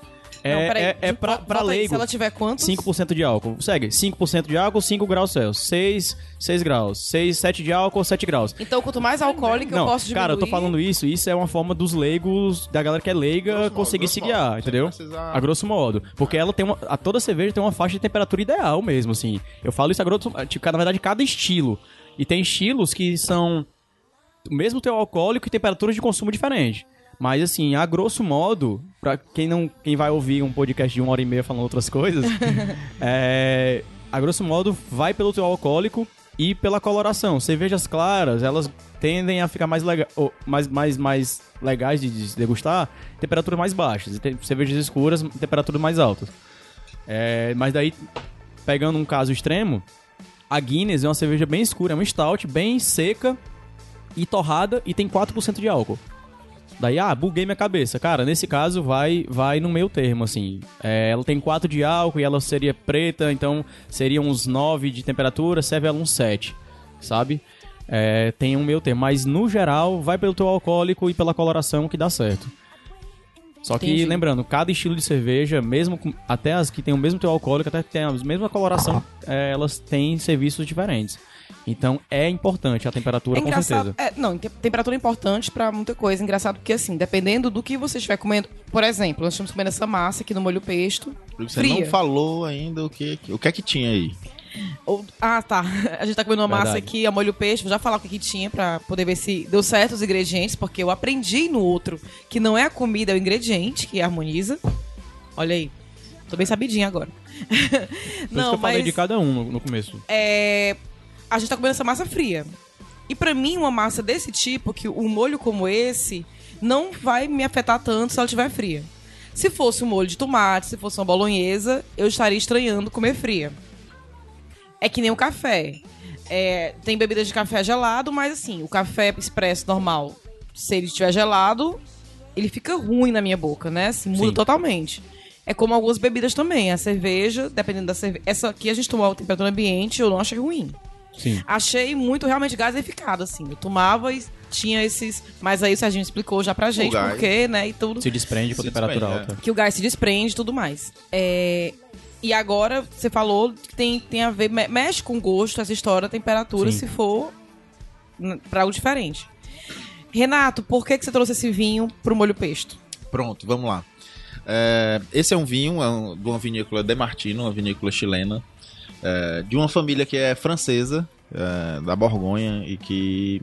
[0.42, 1.88] É, Não, peraí, é, é pra, pra aí, leigo.
[1.88, 2.64] Se ela tiver quantos?
[2.64, 3.56] 5% de álcool.
[3.60, 3.88] Segue.
[3.88, 5.66] 5% de álcool, 5 graus Celsius.
[5.66, 6.98] 6, 6 graus.
[7.10, 8.54] 6, 7 de álcool, 7 graus.
[8.58, 10.22] Então, quanto mais alcoólico eu Não, posso diminuir...
[10.22, 11.04] cara, eu tô falando isso.
[11.06, 14.14] Isso é uma forma dos leigos, da galera que é leiga, Grosso modo, conseguir grosso
[14.14, 14.28] se modo.
[14.30, 14.86] guiar, Sem entendeu?
[14.86, 16.02] precisar- A grosso modo.
[16.14, 16.78] Porque ela tem uma.
[16.88, 19.40] A toda cerveja tem uma faixa de temperatura ideal mesmo, assim.
[19.64, 21.78] Eu falo isso a grosso tipo, na verdade, cada estilo.
[22.18, 23.64] E tem estilos que são.
[24.50, 26.86] Mesmo teu alcoólico e temperaturas de consumo diferente.
[27.18, 29.70] Mas assim, a grosso modo, pra quem não.
[29.82, 32.24] Quem vai ouvir um podcast de uma hora e meia falando outras coisas,
[33.00, 33.84] é.
[34.10, 37.38] A grosso modo, vai pelo teu alcoólico e pela coloração.
[37.38, 40.08] Cervejas claras, elas tendem a ficar mais, lega
[40.46, 42.88] mais, mais, mais legais de, de degustar,
[43.20, 44.16] temperaturas mais baixas.
[44.16, 46.30] E tem cervejas escuras, temperaturas mais altas.
[47.06, 47.92] É, mas daí,
[48.64, 49.82] pegando um caso extremo,
[50.48, 53.36] a Guinness é uma cerveja bem escura, é uma stout, bem seca
[54.16, 55.98] e torrada e tem 4% de álcool.
[56.80, 57.98] Daí, ah, buguei minha cabeça.
[57.98, 60.60] Cara, nesse caso vai vai no meio termo, assim.
[60.82, 65.02] É, ela tem 4 de álcool e ela seria preta, então seria uns 9 de
[65.02, 66.54] temperatura, serve ela uns 7,
[67.00, 67.40] sabe?
[67.88, 69.00] É, tem um meio termo.
[69.00, 72.48] Mas, no geral, vai pelo teu alcoólico e pela coloração que dá certo.
[73.62, 74.04] Só que, Entendi.
[74.06, 77.68] lembrando, cada estilo de cerveja, mesmo com- até as que tem o mesmo teu alcoólico,
[77.68, 81.18] até que tem a mesma coloração, é, elas têm serviços diferentes.
[81.66, 83.94] Então, é importante a temperatura, É com certeza.
[83.98, 86.22] É, não, te- temperatura é importante pra muita coisa.
[86.22, 88.48] Engraçado porque, assim, dependendo do que você estiver comendo.
[88.70, 91.14] Por exemplo, nós estamos comendo essa massa aqui no molho pesto.
[91.38, 91.80] Você fria.
[91.80, 94.12] não falou ainda o que, o que é que tinha aí.
[94.86, 95.64] Ou- ah, tá.
[96.00, 96.86] A gente tá comendo uma massa Verdade.
[96.86, 97.62] aqui, a molho peixe.
[97.62, 100.54] Vou já falar o que, que tinha pra poder ver se deu certo os ingredientes,
[100.56, 104.58] porque eu aprendi no outro que não é a comida, é o ingrediente que harmoniza.
[105.36, 105.70] Olha aí.
[106.28, 107.08] Tô bem sabidinha agora.
[107.38, 110.02] Por isso que eu falei de cada um no, no começo.
[110.08, 110.76] é,
[111.30, 112.44] a gente tá comendo essa massa fria.
[113.08, 116.26] E pra mim, uma massa desse tipo, que um molho como esse,
[116.60, 118.82] não vai me afetar tanto se ela estiver fria.
[119.32, 123.52] Se fosse um molho de tomate, se fosse uma bolonhesa, eu estaria estranhando comer fria.
[124.80, 125.80] É que nem o café.
[126.30, 130.14] É, tem bebidas de café gelado, mas assim, o café expresso normal,
[130.54, 131.80] se ele estiver gelado,
[132.36, 133.88] ele fica ruim na minha boca, né?
[133.88, 134.34] Assim, muda Sim.
[134.34, 135.02] totalmente.
[135.46, 136.70] É como algumas bebidas também.
[136.70, 138.22] A cerveja, dependendo da cerveja.
[138.26, 140.70] Essa aqui a gente tomou a temperatura ambiente, eu não achei ruim.
[141.16, 141.42] Sim.
[141.46, 143.44] Achei muito realmente gaseificado, assim.
[143.48, 145.22] Eu tomava e tinha esses.
[145.40, 147.66] Mas aí o Serginho explicou já pra gente por quê, né?
[147.68, 148.00] E tudo.
[148.00, 149.42] Se desprende com Se temperatura desprende, alta.
[149.42, 150.92] Que o gás se desprende e tudo mais.
[151.10, 151.74] É,
[152.22, 154.50] E agora, você falou que tem, tem a ver.
[154.50, 156.78] me- Mexe com o gosto, essa história, a temperatura, Sim.
[156.78, 157.32] se for
[158.50, 159.26] pra algo diferente.
[160.12, 162.76] Renato, por que, que você trouxe esse vinho pro molho pesto?
[163.10, 163.84] Pronto, vamos lá.
[164.46, 168.42] É, esse é um vinho é um- de uma vinícola De Martino, uma vinícola chilena,
[169.02, 173.40] é, de uma família que é francesa, é, da Borgonha, e que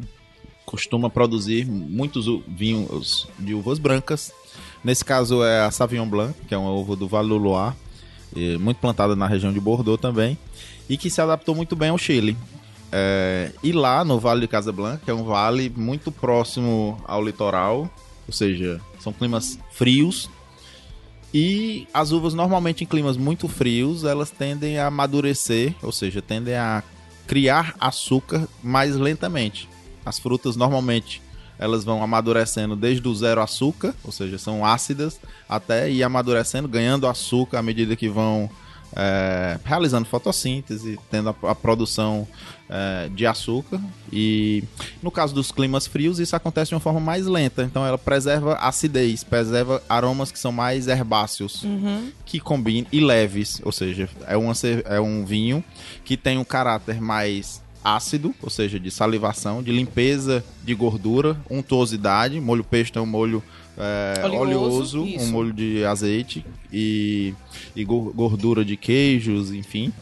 [0.65, 4.33] costuma produzir muitos vinhos de uvas brancas.
[4.83, 7.75] Nesse caso é a Sauvignon Blanc, que é uma uva do Vale do Loire,
[8.59, 10.37] muito plantada na região de Bordeaux também,
[10.89, 12.37] e que se adaptou muito bem ao Chile.
[12.91, 17.89] É, e lá no Vale de Casablanca, que é um vale muito próximo ao litoral,
[18.27, 20.29] ou seja, são climas frios.
[21.33, 26.55] E as uvas normalmente em climas muito frios, elas tendem a amadurecer, ou seja, tendem
[26.55, 26.81] a
[27.27, 29.67] criar açúcar mais lentamente.
[30.05, 31.21] As frutas normalmente
[31.57, 37.07] elas vão amadurecendo desde o zero açúcar, ou seja, são ácidas, até ir amadurecendo, ganhando
[37.07, 38.49] açúcar à medida que vão
[38.95, 42.27] é, realizando fotossíntese, tendo a, a produção
[42.69, 43.79] é, de açúcar.
[44.11, 44.63] E
[45.03, 47.63] no caso dos climas frios, isso acontece de uma forma mais lenta.
[47.63, 51.63] Então ela preserva acidez, preserva aromas que são mais herbáceos,
[52.25, 53.61] que combinam e leves.
[53.63, 54.53] Ou seja, é, uma,
[54.85, 55.63] é um vinho
[56.03, 62.39] que tem um caráter mais ácido, ou seja, de salivação, de limpeza de gordura, untuosidade.
[62.41, 63.43] Molho peixe é um molho
[63.77, 66.43] é, Oleoso, oleoso, um molho de azeite
[66.73, 67.33] e,
[67.75, 69.93] e gor- gordura de queijos, enfim.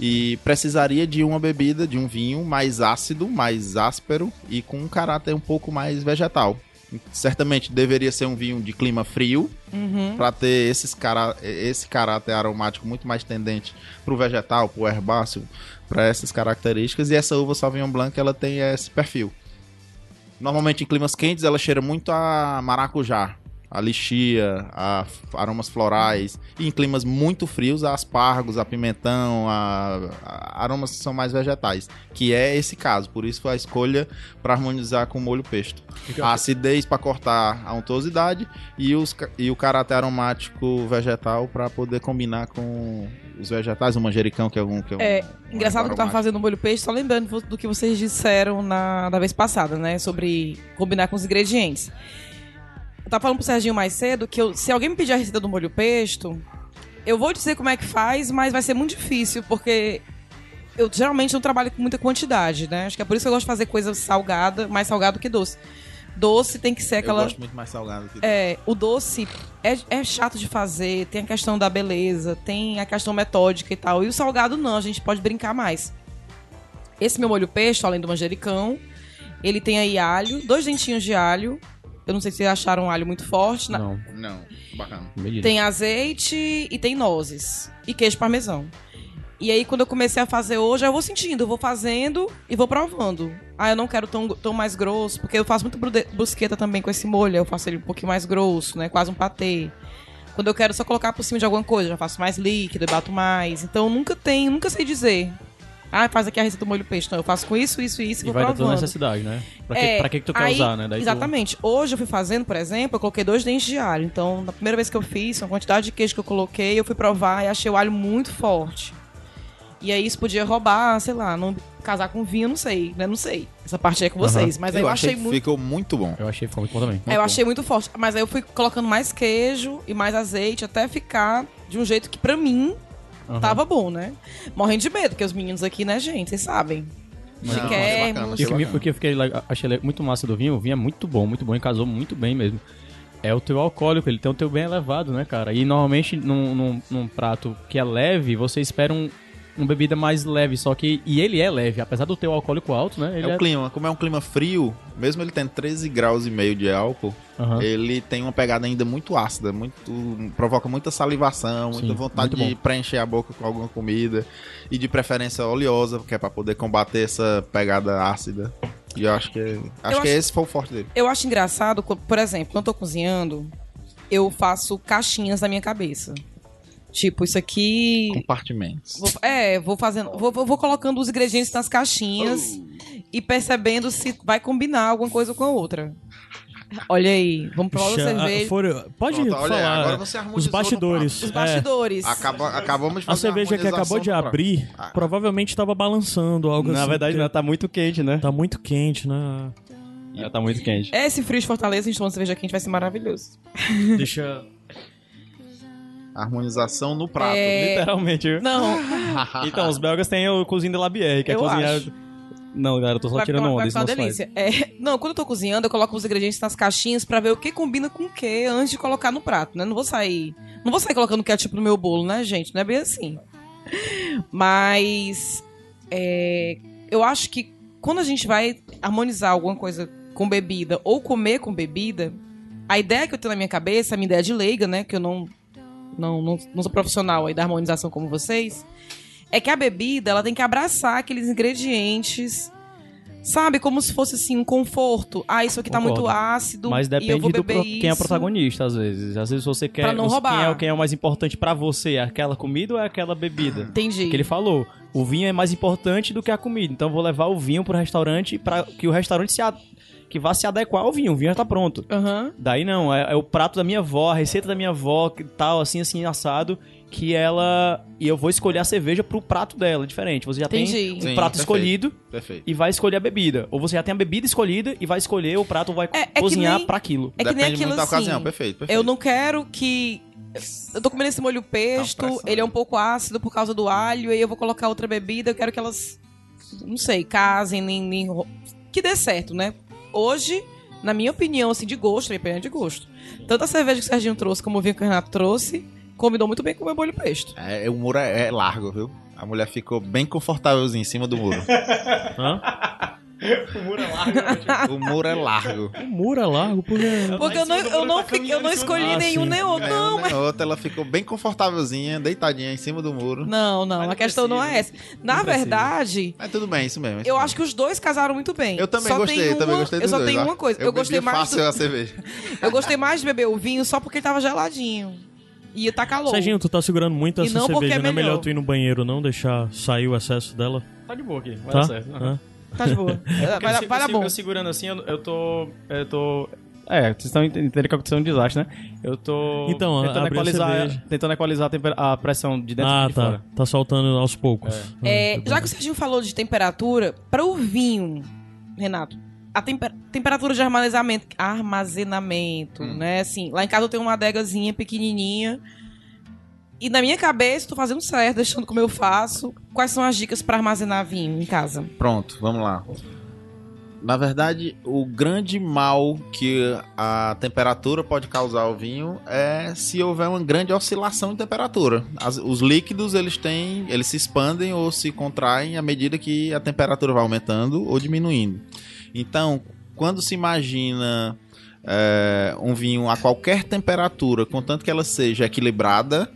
[0.00, 4.88] E precisaria de uma bebida, de um vinho mais ácido, mais áspero e com um
[4.88, 6.56] caráter um pouco mais vegetal.
[7.12, 10.14] Certamente deveria ser um vinho de clima frio, Uhum.
[10.16, 14.88] para ter esses cara esse caráter aromático muito mais tendente para o vegetal, para o
[14.88, 15.42] herbáceo,
[15.88, 17.10] para essas características.
[17.10, 19.32] E essa uva Sauvignon Blanc ela tem esse perfil.
[20.40, 23.34] Normalmente em climas quentes ela cheira muito a maracujá,
[23.70, 25.04] a lixia, a
[25.34, 26.38] aromas florais.
[26.58, 31.32] E em climas muito frios, a aspargos, a pimentão, a, a- aromas que são mais
[31.32, 31.88] vegetais.
[32.14, 34.08] Que é esse caso, por isso foi a escolha
[34.42, 35.82] para harmonizar com o molho pesto.
[36.22, 42.00] A acidez para cortar a untuosidade e, os, e o caráter aromático vegetal para poder
[42.00, 43.06] combinar com
[43.38, 44.82] os vegetais, o manjericão, que é um.
[44.82, 47.56] Que é, um É, um Engraçado que eu tava fazendo molho peixe, só lembrando do
[47.56, 49.98] que vocês disseram na, da vez passada, né?
[49.98, 51.92] Sobre combinar com os ingredientes.
[53.08, 55.40] Eu tava falando pro Serginho mais cedo que eu- se alguém me pedir a receita
[55.40, 56.38] do molho pesto,
[57.06, 60.02] eu vou dizer como é que faz, mas vai ser muito difícil, porque
[60.76, 62.84] eu geralmente não trabalho com muita quantidade, né?
[62.84, 65.26] Acho que é por isso que eu gosto de fazer coisa salgada, mais salgado que
[65.26, 65.56] doce.
[66.14, 67.22] Doce tem que ser Eu aquela.
[67.22, 69.26] gosto muito mais salgado que É, o doce
[69.64, 73.76] é, é chato de fazer, tem a questão da beleza, tem a questão metódica e
[73.76, 74.04] tal.
[74.04, 75.94] E o salgado não, a gente pode brincar mais.
[77.00, 78.78] Esse meu molho pesto, além do manjericão,
[79.42, 81.58] ele tem aí alho, dois dentinhos de alho.
[82.08, 83.70] Eu não sei se vocês acharam um alho muito forte.
[83.70, 84.40] na- Não, Não,
[84.76, 85.02] bacana.
[85.14, 85.42] beleza.
[85.42, 87.70] Tem azeite e tem nozes.
[87.86, 88.66] E queijo parmesão.
[89.40, 92.56] E aí, quando eu comecei a fazer hoje, eu vou sentindo, eu vou fazendo e
[92.56, 93.32] vou provando.
[93.56, 95.78] Ah, eu não quero tão, tão mais grosso, porque eu faço muito
[96.12, 97.36] brusqueta também com esse molho.
[97.36, 98.88] Eu faço ele um pouquinho mais grosso, né?
[98.88, 99.70] Quase um patê.
[100.34, 102.84] Quando eu quero só colocar por cima de alguma coisa, eu já faço mais líquido,
[102.84, 103.62] eu bato mais.
[103.62, 105.30] Então, nunca tem, nunca sei dizer.
[105.90, 107.08] Ah, faz aqui a receita do molho peixe.
[107.10, 108.74] Não, eu faço com isso, isso e isso e vou vai da tua provando.
[108.74, 109.42] necessidade, né?
[109.66, 110.86] Pra que, É, pra que, que tu quer aí- usar, né?
[110.88, 111.56] Daí tu- exatamente.
[111.62, 114.04] Hoje eu fui fazendo, por exemplo, eu coloquei dois dentes de alho.
[114.04, 116.84] Então, na primeira vez que eu fiz, a quantidade de queijo que eu coloquei, eu
[116.84, 118.92] fui provar e achei o alho muito forte.
[119.80, 123.06] E aí isso podia roubar, sei lá, não casar com vinho, não sei, né?
[123.06, 123.46] Não sei.
[123.64, 124.58] Essa parte aí é com vocês.
[124.58, 125.34] Mas aí eu, achei que muito.
[125.36, 126.16] ficou muito bom.
[126.18, 127.00] Eu achei ficou muito bom também.
[127.06, 127.88] É, eu achei muito forte.
[127.96, 132.10] Mas aí eu fui colocando mais queijo e mais azeite até ficar de um jeito
[132.10, 132.74] que pra mim
[133.28, 133.40] Aham.
[133.40, 134.12] tava bom, né?
[134.56, 136.86] Morrendo de medo, porque os meninos aqui, né, gente, vocês sabem.
[137.42, 138.30] Não, Chiquérrimos.
[138.30, 138.76] o achei que, me- bacana.
[138.76, 139.14] o que eu fiquei,
[139.48, 142.16] achei muito massa do vinho, o vinho é muito bom, muito bom e casou muito
[142.16, 142.60] bem mesmo.
[143.22, 145.52] É o teu alcoólico, ele tem o teu bem elevado, né, cara?
[145.52, 149.08] E normalmente num, num, num prato que é leve, você espera um,
[149.58, 151.02] uma bebida mais leve, só que.
[151.04, 153.18] E ele é leve, apesar do teu alcoólico alto, né?
[153.18, 156.30] Ele É o clima, como é um clima frio, mesmo ele tendo 13 graus e
[156.30, 157.62] meio de álcool, Aham.
[157.62, 162.48] ele tem uma pegada ainda muito ácida, muito provoca muita salivação, muita Sim, vontade muito
[162.50, 164.24] de preencher a boca com alguma comida
[164.70, 168.52] e de preferência oleosa, que é para poder combater essa pegada ácida.
[168.96, 170.86] E eu acho que acho Eu que acho- esse foi o forte dele.
[170.94, 173.46] Eu acho engraçado, por exemplo, quando eu tô cozinhando,
[174.10, 176.14] eu faço caixinhas na minha cabeça.
[176.90, 178.10] Tipo, isso aqui.
[178.14, 178.98] Compartimentos.
[178.98, 180.10] Vou- é, vou fazendo.
[180.16, 182.58] Vou, vou- vou colocando os ingredientes nas caixinhas
[183.12, 185.94] e percebendo se vai combinar alguma coisa com a outra.
[186.86, 188.44] Olha aí, vamos provar a Xa- cerveja.
[188.44, 189.80] ah, foram- pode Pronto, olha falar.
[189.80, 191.22] agora você os bastidores.
[191.22, 191.32] Os é.
[191.32, 192.04] bastidores.
[192.04, 194.90] Acaba, acabamos de A fazer uma cerveja que acabou de abrir Ah.
[194.92, 196.90] provavelmente estava balançando algo Na assim.
[196.90, 198.18] verdade, porque ela tá muito quente, né?
[198.18, 199.50] Tá muito quente, né?
[200.14, 200.90] Ela tá muito quente.
[200.94, 203.38] Esse frio de Fortaleza, a gente tomando cerveja quente, vai ser maravilhoso.
[203.96, 204.44] Deixa.
[206.22, 207.36] Harmonização no prato.
[207.36, 208.40] É, Literalmente.
[208.40, 208.78] Não,
[209.46, 211.76] Então, os belgas têm o cozinho de la bière, que é Eu cozinhar.
[211.76, 211.92] acho.
[212.54, 213.56] Não, galera, eu tô só vai tirando ficar, onda.
[213.58, 214.30] vai isso ficar uma delícia.
[214.34, 214.50] É,
[214.80, 217.52] não, quando eu tô cozinhando, eu coloco os ingredientes nas caixinhas pra ver o que
[217.52, 219.64] combina com o que antes de colocar no prato, né?
[219.64, 220.34] Não vou sair.
[220.64, 222.52] Não vou sair colocando ketchup no meu bolo, né, gente?
[222.54, 223.18] Não é bem assim.
[224.32, 225.44] Mas.
[225.90, 226.58] é,
[226.90, 231.54] eu acho que quando a gente vai harmonizar alguma coisa com bebida ou comer com
[231.54, 232.12] bebida,
[232.68, 234.82] a ideia que eu tenho na minha cabeça, a minha ideia de leiga, né?
[234.84, 235.26] Que eu não,
[235.96, 238.64] não, não, não sou profissional aí da harmonização como vocês,
[239.30, 242.50] é que a bebida ela tem que abraçar aqueles ingredientes.
[243.20, 245.22] Sabe, como se fosse assim um conforto.
[245.28, 246.02] Ah, isso aqui tá Concordo.
[246.02, 246.70] muito ácido.
[246.70, 249.16] Mas eu depende do pro- quem é protagonista, às vezes.
[249.18, 249.82] Às vezes você quer.
[249.82, 250.36] Pra não roubar.
[250.38, 251.94] Quem é, o- quem é o mais importante pra você?
[251.94, 253.62] É aquela comida ou é aquela bebida?
[253.62, 254.08] Entendi.
[254.08, 254.66] Que ele falou.
[254.94, 256.72] O vinho é mais importante do que a comida.
[256.72, 259.52] Então eu vou levar o vinho pro restaurante para que o restaurante se a-
[260.08, 261.12] que vá se adequar ao vinho.
[261.12, 261.84] O vinho já tá pronto.
[261.90, 262.32] Aham.
[262.38, 265.22] Daí não, é, é o prato da minha avó, a receita da minha avó, que
[265.24, 266.58] tal, assim, assim, assado.
[266.90, 267.84] que ela.
[268.00, 270.24] E eu vou escolher a cerveja pro prato dela, diferente.
[270.26, 270.72] Você já Entendi.
[270.72, 271.38] tem um Sim, prato perfeito.
[271.40, 272.42] escolhido Perfeito.
[272.46, 273.46] e vai escolher a bebida.
[273.50, 276.00] Ou você já tem a bebida escolhida e vai escolher o prato ou vai É-
[276.00, 277.12] é que cozinhar nem- pra aquilo.
[277.18, 277.94] É que nem Depende aquilo muito da assim.
[277.96, 278.78] ocasião, perfeito, perfeito.
[278.78, 280.00] Eu não quero que.
[280.74, 282.20] Eu tô comendo esse molho pesto, pressão.
[282.26, 284.86] ele é um pouco ácido por causa do alho, e aí eu vou colocar outra
[284.86, 286.00] bebida, eu quero que elas,
[286.64, 288.08] não sei, casem, nem, nem
[288.72, 289.52] que dê certo, né?
[289.92, 290.44] Hoje,
[290.82, 292.86] na minha opinião, assim, de gosto, minha opinião é de gosto.
[293.26, 295.64] Tanto a cerveja que o Serginho trouxe como o vinho que o Renato trouxe,
[295.96, 297.34] combinou muito bem com o meu molho pesto.
[297.36, 298.90] É, o muro é, é largo, viu?
[299.16, 301.42] A mulher ficou bem confortávelzinha em cima do muro.
[302.16, 302.40] Hã?
[303.54, 304.74] O muro é largo.
[304.74, 305.72] o muro é largo.
[305.80, 306.86] O muro é largo porque...
[307.18, 309.28] Porque eu não, eu não, fiquei- eu não escolhi Ah, nenhum sim.
[309.28, 309.66] nem outro.
[309.66, 310.12] É, Não, uma mas.
[310.12, 313.26] nem outra, ela ficou bem confortávelzinha, deitadinha em cima do muro.
[313.26, 314.72] Não, não, a questão não é essa.
[315.02, 317.00] Na Não verdade, Mas tudo bem, isso mesmo.
[317.00, 317.24] isso eu mesmo.
[317.24, 318.56] acho que os dois casaram muito bem.
[318.58, 320.24] Eu também Só gostei, tem também uma- gostei Eu só dois, tenho ó.
[320.24, 320.60] uma coisa.
[320.60, 321.18] Eu, Eu gostei mais.
[321.18, 321.94] fácil do- a cerveja.
[322.40, 324.94] Eu gostei mais de beber o vinho só porque ele tava geladinho.
[325.54, 326.10] E tá calor.
[326.10, 328.34] Serginho, tu tá segurando muito E essa porque cerveja, é não é melhor tu ir
[328.34, 330.62] no banheiro não, deixar sair o excesso dela?
[330.86, 331.60] Tá de boa aqui, vai Tá?
[331.60, 331.88] dar certo.
[331.96, 332.20] Hã?
[332.56, 333.00] Tá de boa.
[333.42, 334.02] Vai, vai dar bom.
[334.02, 335.48] Eu segurando assim, eu, eu tô.
[335.68, 336.28] Eu tô.
[336.70, 338.50] É, vocês estão entendendo que aconteceu um desastre, né?
[338.82, 342.88] Eu tô Então, tentando equalizar, tentando equalizar a, temper- a pressão de dentro Ah, e
[342.88, 343.04] de tá.
[343.04, 343.24] fora.
[343.34, 344.54] Tá soltando aos poucos.
[344.82, 348.02] É, tá já que o Serginho falou de temperatura, para o vinho,
[348.58, 348.98] Renato,
[349.32, 352.76] a temper- temperatura de armazenamento, armazenamento Hum.
[352.76, 353.00] né?
[353.00, 355.40] Assim, lá em casa eu tenho uma adegazinha pequenininha.
[356.60, 359.32] E na minha cabeça, tô fazendo certo, deixando como eu faço.
[359.54, 361.64] Quais são as dicas para armazenar vinho em casa?
[361.78, 362.64] Pronto, vamos lá.
[363.80, 366.42] Na verdade, o grande mal que
[366.76, 371.84] a temperatura pode causar ao vinho é se houver uma grande oscilação de temperatura.
[371.96, 376.40] As- os líquidos eles têm, eles se expandem ou se contraem à medida que a
[376.40, 378.40] temperatura vai aumentando ou diminuindo.
[378.92, 379.40] Então,
[379.76, 381.16] quando se imagina
[381.62, 386.10] é, um vinho a qualquer temperatura, contanto que ela seja equilibrada,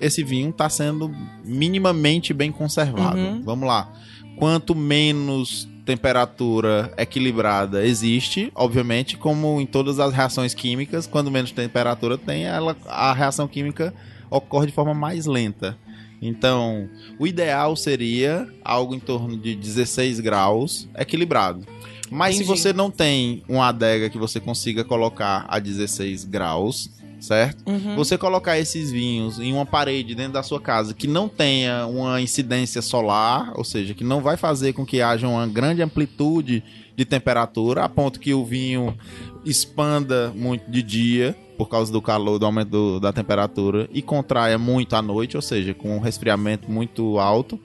[0.00, 3.18] esse vinho está sendo minimamente bem conservado.
[3.18, 3.42] Uhum.
[3.42, 3.92] Vamos lá.
[4.36, 12.16] Quanto menos temperatura equilibrada existe, obviamente, como em todas as reações químicas, quando menos temperatura
[12.16, 13.92] tem, ela, a reação química
[14.30, 15.76] ocorre de forma mais lenta.
[16.22, 21.66] Então, o ideal seria algo em torno de 16 graus equilibrado.
[22.10, 22.60] Mas se Entendi.
[22.60, 27.62] você não tem uma adega que você consiga colocar a 16 graus, certo?
[27.68, 27.94] Uhum.
[27.96, 32.20] Você colocar esses vinhos em uma parede dentro da sua casa que não tenha uma
[32.20, 36.62] incidência solar, ou seja, que não vai fazer com que haja uma grande amplitude
[36.96, 38.96] de temperatura, a ponto que o vinho
[39.44, 44.56] expanda muito de dia por causa do calor, do aumento do- da temperatura e contraia
[44.58, 47.60] muito à noite, ou seja, com um resfriamento muito alto.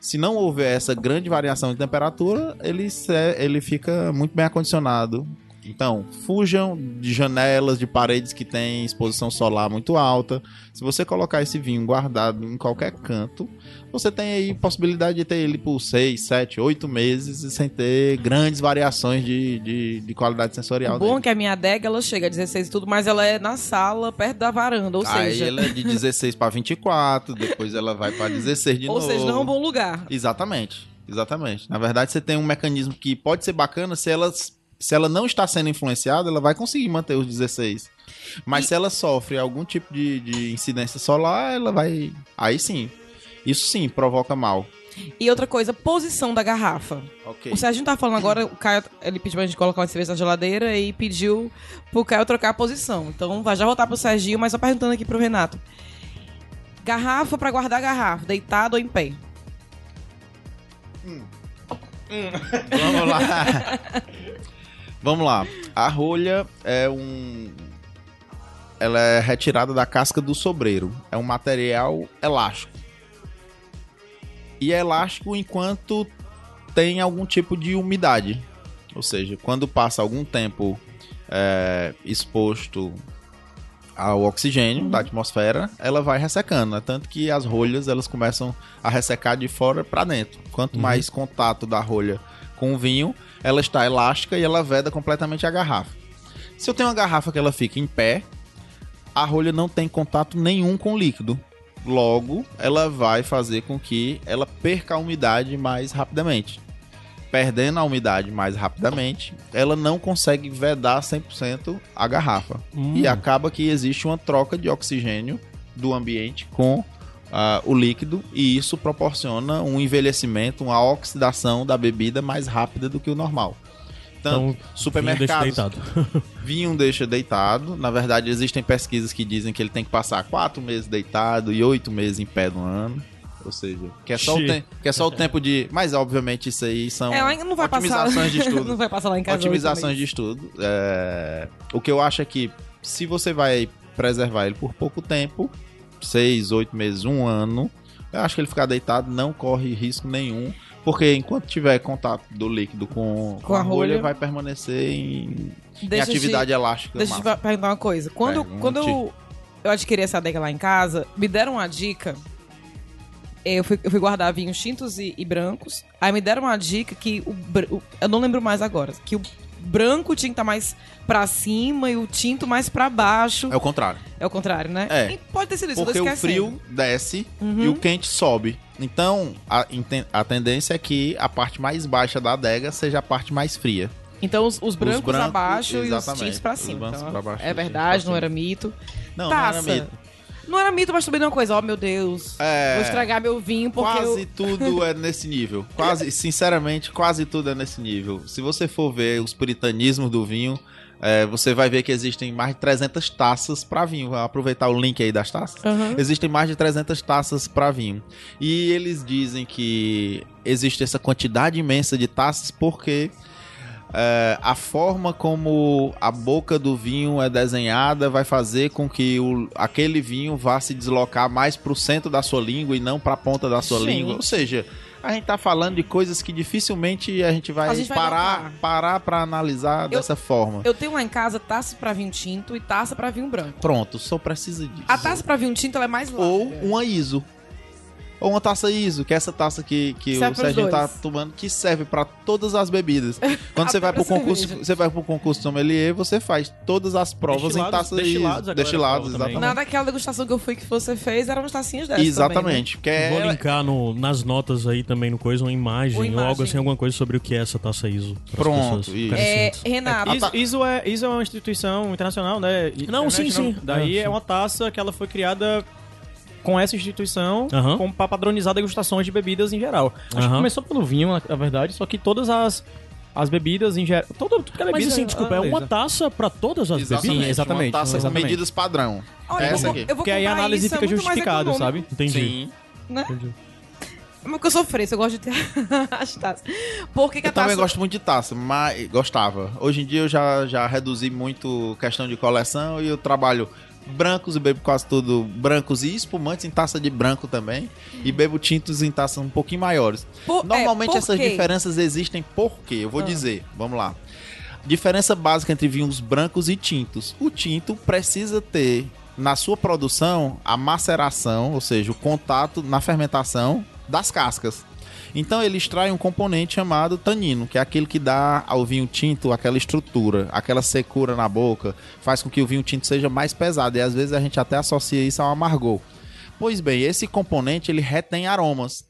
[0.00, 5.26] Se não houver essa grande variação de temperatura, ele, se- ele fica muito bem acondicionado.
[5.70, 10.42] Então, fujam de janelas, de paredes que têm exposição solar muito alta.
[10.74, 13.48] Se você colocar esse vinho guardado em qualquer canto,
[13.92, 18.16] você tem aí possibilidade de ter ele por 6, 7, 8 meses e sem ter
[18.18, 21.22] grandes variações de, de, de qualidade sensorial O bom é dele.
[21.22, 24.10] que a minha adega, ela chega a 16 e tudo, mas ela é na sala,
[24.12, 25.46] perto da varanda, ou Aí seja...
[25.46, 29.06] ela é de 16 para 24, depois ela vai para 16 de Ou novo.
[29.06, 30.06] seja, não é um bom lugar.
[30.10, 31.68] Exatamente, exatamente.
[31.70, 34.32] Na verdade, você tem um mecanismo que pode ser bacana se ela,
[34.80, 37.90] se ela não está sendo influenciada, ela vai conseguir manter os 16.
[38.46, 42.10] Mas E- se ela sofre algum tipo de, de incidência solar, ela vai.
[42.36, 42.90] Aí sim.
[43.44, 44.66] Isso sim provoca mal.
[45.18, 47.00] E outra coisa, posição da garrafa.
[47.24, 47.52] Ok.
[47.52, 50.16] O Serginho tá falando agora, o Caio, ele pediu pra gente colocar uma cerveja na
[50.16, 51.50] geladeira e pediu
[51.92, 53.06] pro Caio trocar a posição.
[53.08, 55.58] Então vai já voltar pro Serginho, mas só perguntando aqui pro Renato.
[56.84, 59.12] Garrafa pra guardar garrafa, deitado ou em pé?
[62.70, 63.20] Vamos lá.
[65.02, 65.46] Vamos lá.
[65.74, 67.50] A rolha é um.
[68.78, 70.94] Ela é retirada da casca do sobreiro.
[71.10, 72.72] É um material elástico.
[74.60, 76.06] E é elástico enquanto
[76.74, 78.42] tem algum tipo de umidade.
[78.94, 80.78] Ou seja, quando passa algum tempo
[81.28, 82.92] é, exposto
[83.96, 86.76] ao oxigênio da atmosfera, ela vai ressecando.
[86.76, 90.40] É tanto que as rolhas elas começam a ressecar de fora para dentro.
[90.50, 92.18] Quanto mais contato da rolha
[92.56, 95.90] com o vinho, ela está elástica e ela veda completamente a garrafa.
[96.58, 98.22] Se eu tenho uma garrafa que ela fica em pé,
[99.14, 101.38] a rolha não tem contato nenhum com o líquido.
[101.84, 106.60] Logo, ela vai fazer com que ela perca a umidade mais rapidamente.
[107.30, 112.60] Perdendo a umidade mais rapidamente, ela não consegue vedar 100% a garrafa.
[112.74, 112.94] Hum.
[112.96, 115.40] E acaba que existe uma troca de oxigênio
[115.74, 116.84] do ambiente com
[117.32, 122.98] ah, o líquido e isso proporciona um envelhecimento, uma oxidação da bebida mais rápida do
[123.00, 123.56] que o normal.
[124.22, 126.22] Tanto Então, vinho deixa supermercados, deitado.
[126.44, 127.74] vinho deixa deitado.
[127.76, 131.64] Na verdade, existem pesquisas que dizem que ele tem que passar quatro meses deitado e
[131.64, 133.02] oito meses em pé no ano.
[133.42, 135.66] Ou seja, que é só, o, te- que é só o tempo de.
[135.70, 138.28] Mas, obviamente, isso aí são É, lá não vai otimizações passar.
[138.28, 138.64] de estudo.
[138.68, 139.38] não vai passar lá em casa.
[139.38, 140.52] otimizações de estudo.
[140.58, 142.50] É, O que eu acho é que
[142.82, 143.66] se você vai
[143.96, 145.50] preservar ele por pouco tempo,
[146.06, 147.70] seis, oito meses, um ano,
[148.12, 150.52] eu acho que ele ficar deitado não corre risco nenhum.
[150.82, 154.02] Porque enquanto tiver contato do líquido com, com, Com a rolha, rolha.
[154.02, 156.96] vai permanecer em, em eu te- atividade elástica.
[156.98, 158.08] Deixa eu te perguntar uma coisa.
[158.08, 158.60] Quando, Pergunte.
[158.62, 159.12] quando eu,
[159.62, 162.16] eu adquiri essa adega lá em casa, me deram uma dica.
[163.44, 165.84] Eu fui, eu fui guardar vinhos tintos e, e brancos.
[166.00, 167.30] Aí me deram uma dica que o,
[167.76, 168.92] o- Eu não lembro mais agora.
[169.04, 169.22] Que o
[169.60, 170.74] branco estar mais
[171.06, 173.48] pra cima e o tinto mais pra baixo.
[173.52, 174.00] É o contrário.
[174.18, 174.86] É o contrário, né?
[174.90, 175.12] É.
[175.12, 177.62] E pode ter sido isso, Porque o frio desce Uhum.
[177.64, 178.58] e o quente sobe.
[178.78, 179.66] Então, a,
[180.12, 183.90] a tendência é que a parte mais baixa da adega seja a parte mais fria.
[184.22, 186.88] Então os, os brancos, brancos, abaixo e os tintos pra Os cima.
[186.88, 188.72] Então, pra baixo, é os verdade, não era mito.
[189.16, 189.62] Não, Taça.
[189.62, 189.98] não era mito.
[190.48, 192.36] Não era mito, mas também não é uma coisa, ó meu Deus.
[192.38, 192.74] É.
[192.74, 194.28] Vou estragar meu vinho porque Quase eu...
[194.34, 195.64] tudo é nesse nível.
[195.74, 198.22] Quase, sinceramente, quase tudo é nesse nível.
[198.26, 200.58] Se você for ver os puritanismos do vinho,
[201.00, 204.10] é, você vai ver que existem mais de 300 taças para vinho.
[204.10, 205.64] Vou aproveitar o link aí das taças.
[205.64, 205.94] Aham.
[205.96, 208.02] Existem mais de 300 taças para vinho.
[208.38, 213.10] E eles dizem que existe essa quantidade imensa de taças porque
[213.92, 219.48] é, a forma como a boca do vinho é desenhada vai fazer com que o,
[219.54, 223.14] aquele vinho vá se deslocar mais para o centro da sua língua e não para
[223.14, 223.88] a ponta da sua Gente.
[223.88, 224.14] língua.
[224.16, 224.64] Ou seja,
[225.02, 228.36] a gente tá falando de coisas que dificilmente a gente vai, A gente vai parar
[228.36, 228.52] notar.
[228.60, 230.60] parar para analisar dessa forma.
[230.64, 233.58] Eu tenho lá em casa taça pra vinho tinto e taça pra vinho branco.
[233.60, 234.84] Pronto, só precisa disso.
[234.86, 236.24] A taça pra vinho tinto é mais larga.
[236.26, 237.24] ou uma ISO.
[238.20, 241.32] Ou uma taça ISO, que é essa taça que, que Serve o Serginho tá tomando,
[241.34, 243.18] que serve pra todas as bebidas.
[243.54, 244.64] Quando você vai pro concurso, cerveja.
[244.64, 248.54] você vai pro concurso sommelier, você faz todas as provas em Destilados- taça destilados, ISO.
[248.54, 249.16] Destilados, também.
[249.28, 249.40] exatamente.
[249.40, 252.76] Na daquela degustação que eu fui que você fez, eram umas tacinhas dessas Exatamente.
[252.76, 256.10] Porque é, Vou linkar no- nas notas aí também no coisa uma imagem, Uma ou
[256.18, 256.44] algo imagem.
[256.44, 258.16] assim, alguma coisa sobre o que é essa taça ISO.
[258.34, 259.08] Pronto, isso.
[259.10, 259.12] também.
[259.24, 259.52] É.
[259.64, 260.14] Renato.
[260.14, 262.70] ISO, ISO é, ISO é uma instituição internacional, né?
[262.88, 263.56] Não, sim, sim.
[263.62, 264.08] Daí É, é, sim.
[264.08, 265.64] uma taça que ela foi criada
[266.42, 267.78] com essa instituição Aham.
[267.78, 269.92] com, pra padronizar degustações de bebidas em geral.
[270.08, 270.36] Acho que Aham.
[270.36, 272.64] começou pelo vinho, na, na verdade, só que todas as,
[273.14, 274.06] as bebidas em geral.
[274.18, 274.84] Todo, tudo que é bebida.
[274.84, 277.24] Mas assim, desculpa, é uma taça pra todas as exatamente, bebidas?
[277.26, 278.22] Sim, exatamente, Uma taça exatamente.
[278.22, 279.02] com medidas padrão.
[279.28, 279.80] olha, essa eu vou, aqui.
[279.80, 281.84] eu vou Porque aí a análise isso, é fica justificado, econômico, sabe?
[281.92, 282.12] Entendi.
[282.12, 282.50] Sim.
[282.88, 283.04] Né?
[283.08, 283.34] Entendi.
[284.22, 285.32] Mas porque eu sou fresca, eu gosto de ter
[285.90, 286.44] as taças.
[286.92, 287.46] Por que, que Eu a taça...
[287.46, 289.50] também gosto muito de taça, mas gostava.
[289.58, 293.48] Hoje em dia eu já, já reduzi muito questão de coleção e eu trabalho
[293.86, 297.68] brancos e bebo quase tudo brancos e espumantes em taça de branco também.
[298.04, 300.06] E bebo tintos em taças um pouquinho maiores.
[300.26, 301.30] Por- é, Normalmente por essas quê?
[301.30, 302.76] diferenças existem por quê?
[302.76, 303.04] Eu vou Ah.
[303.04, 303.94] dizer, vamos lá.
[304.66, 307.14] Diferença básica entre vinhos brancos e tintos.
[307.18, 313.64] O tinto precisa ter na sua produção a maceração, ou seja, o contato na fermentação
[313.88, 314.64] das cascas.
[315.14, 319.32] Então ele extrai um componente chamado tanino, que é aquele que dá ao vinho tinto
[319.32, 323.76] aquela estrutura, aquela secura na boca, faz com que o vinho tinto seja mais pesado
[323.76, 325.80] e às vezes a gente até associa isso ao amargor.
[326.38, 328.84] Pois bem, esse componente ele retém aromas.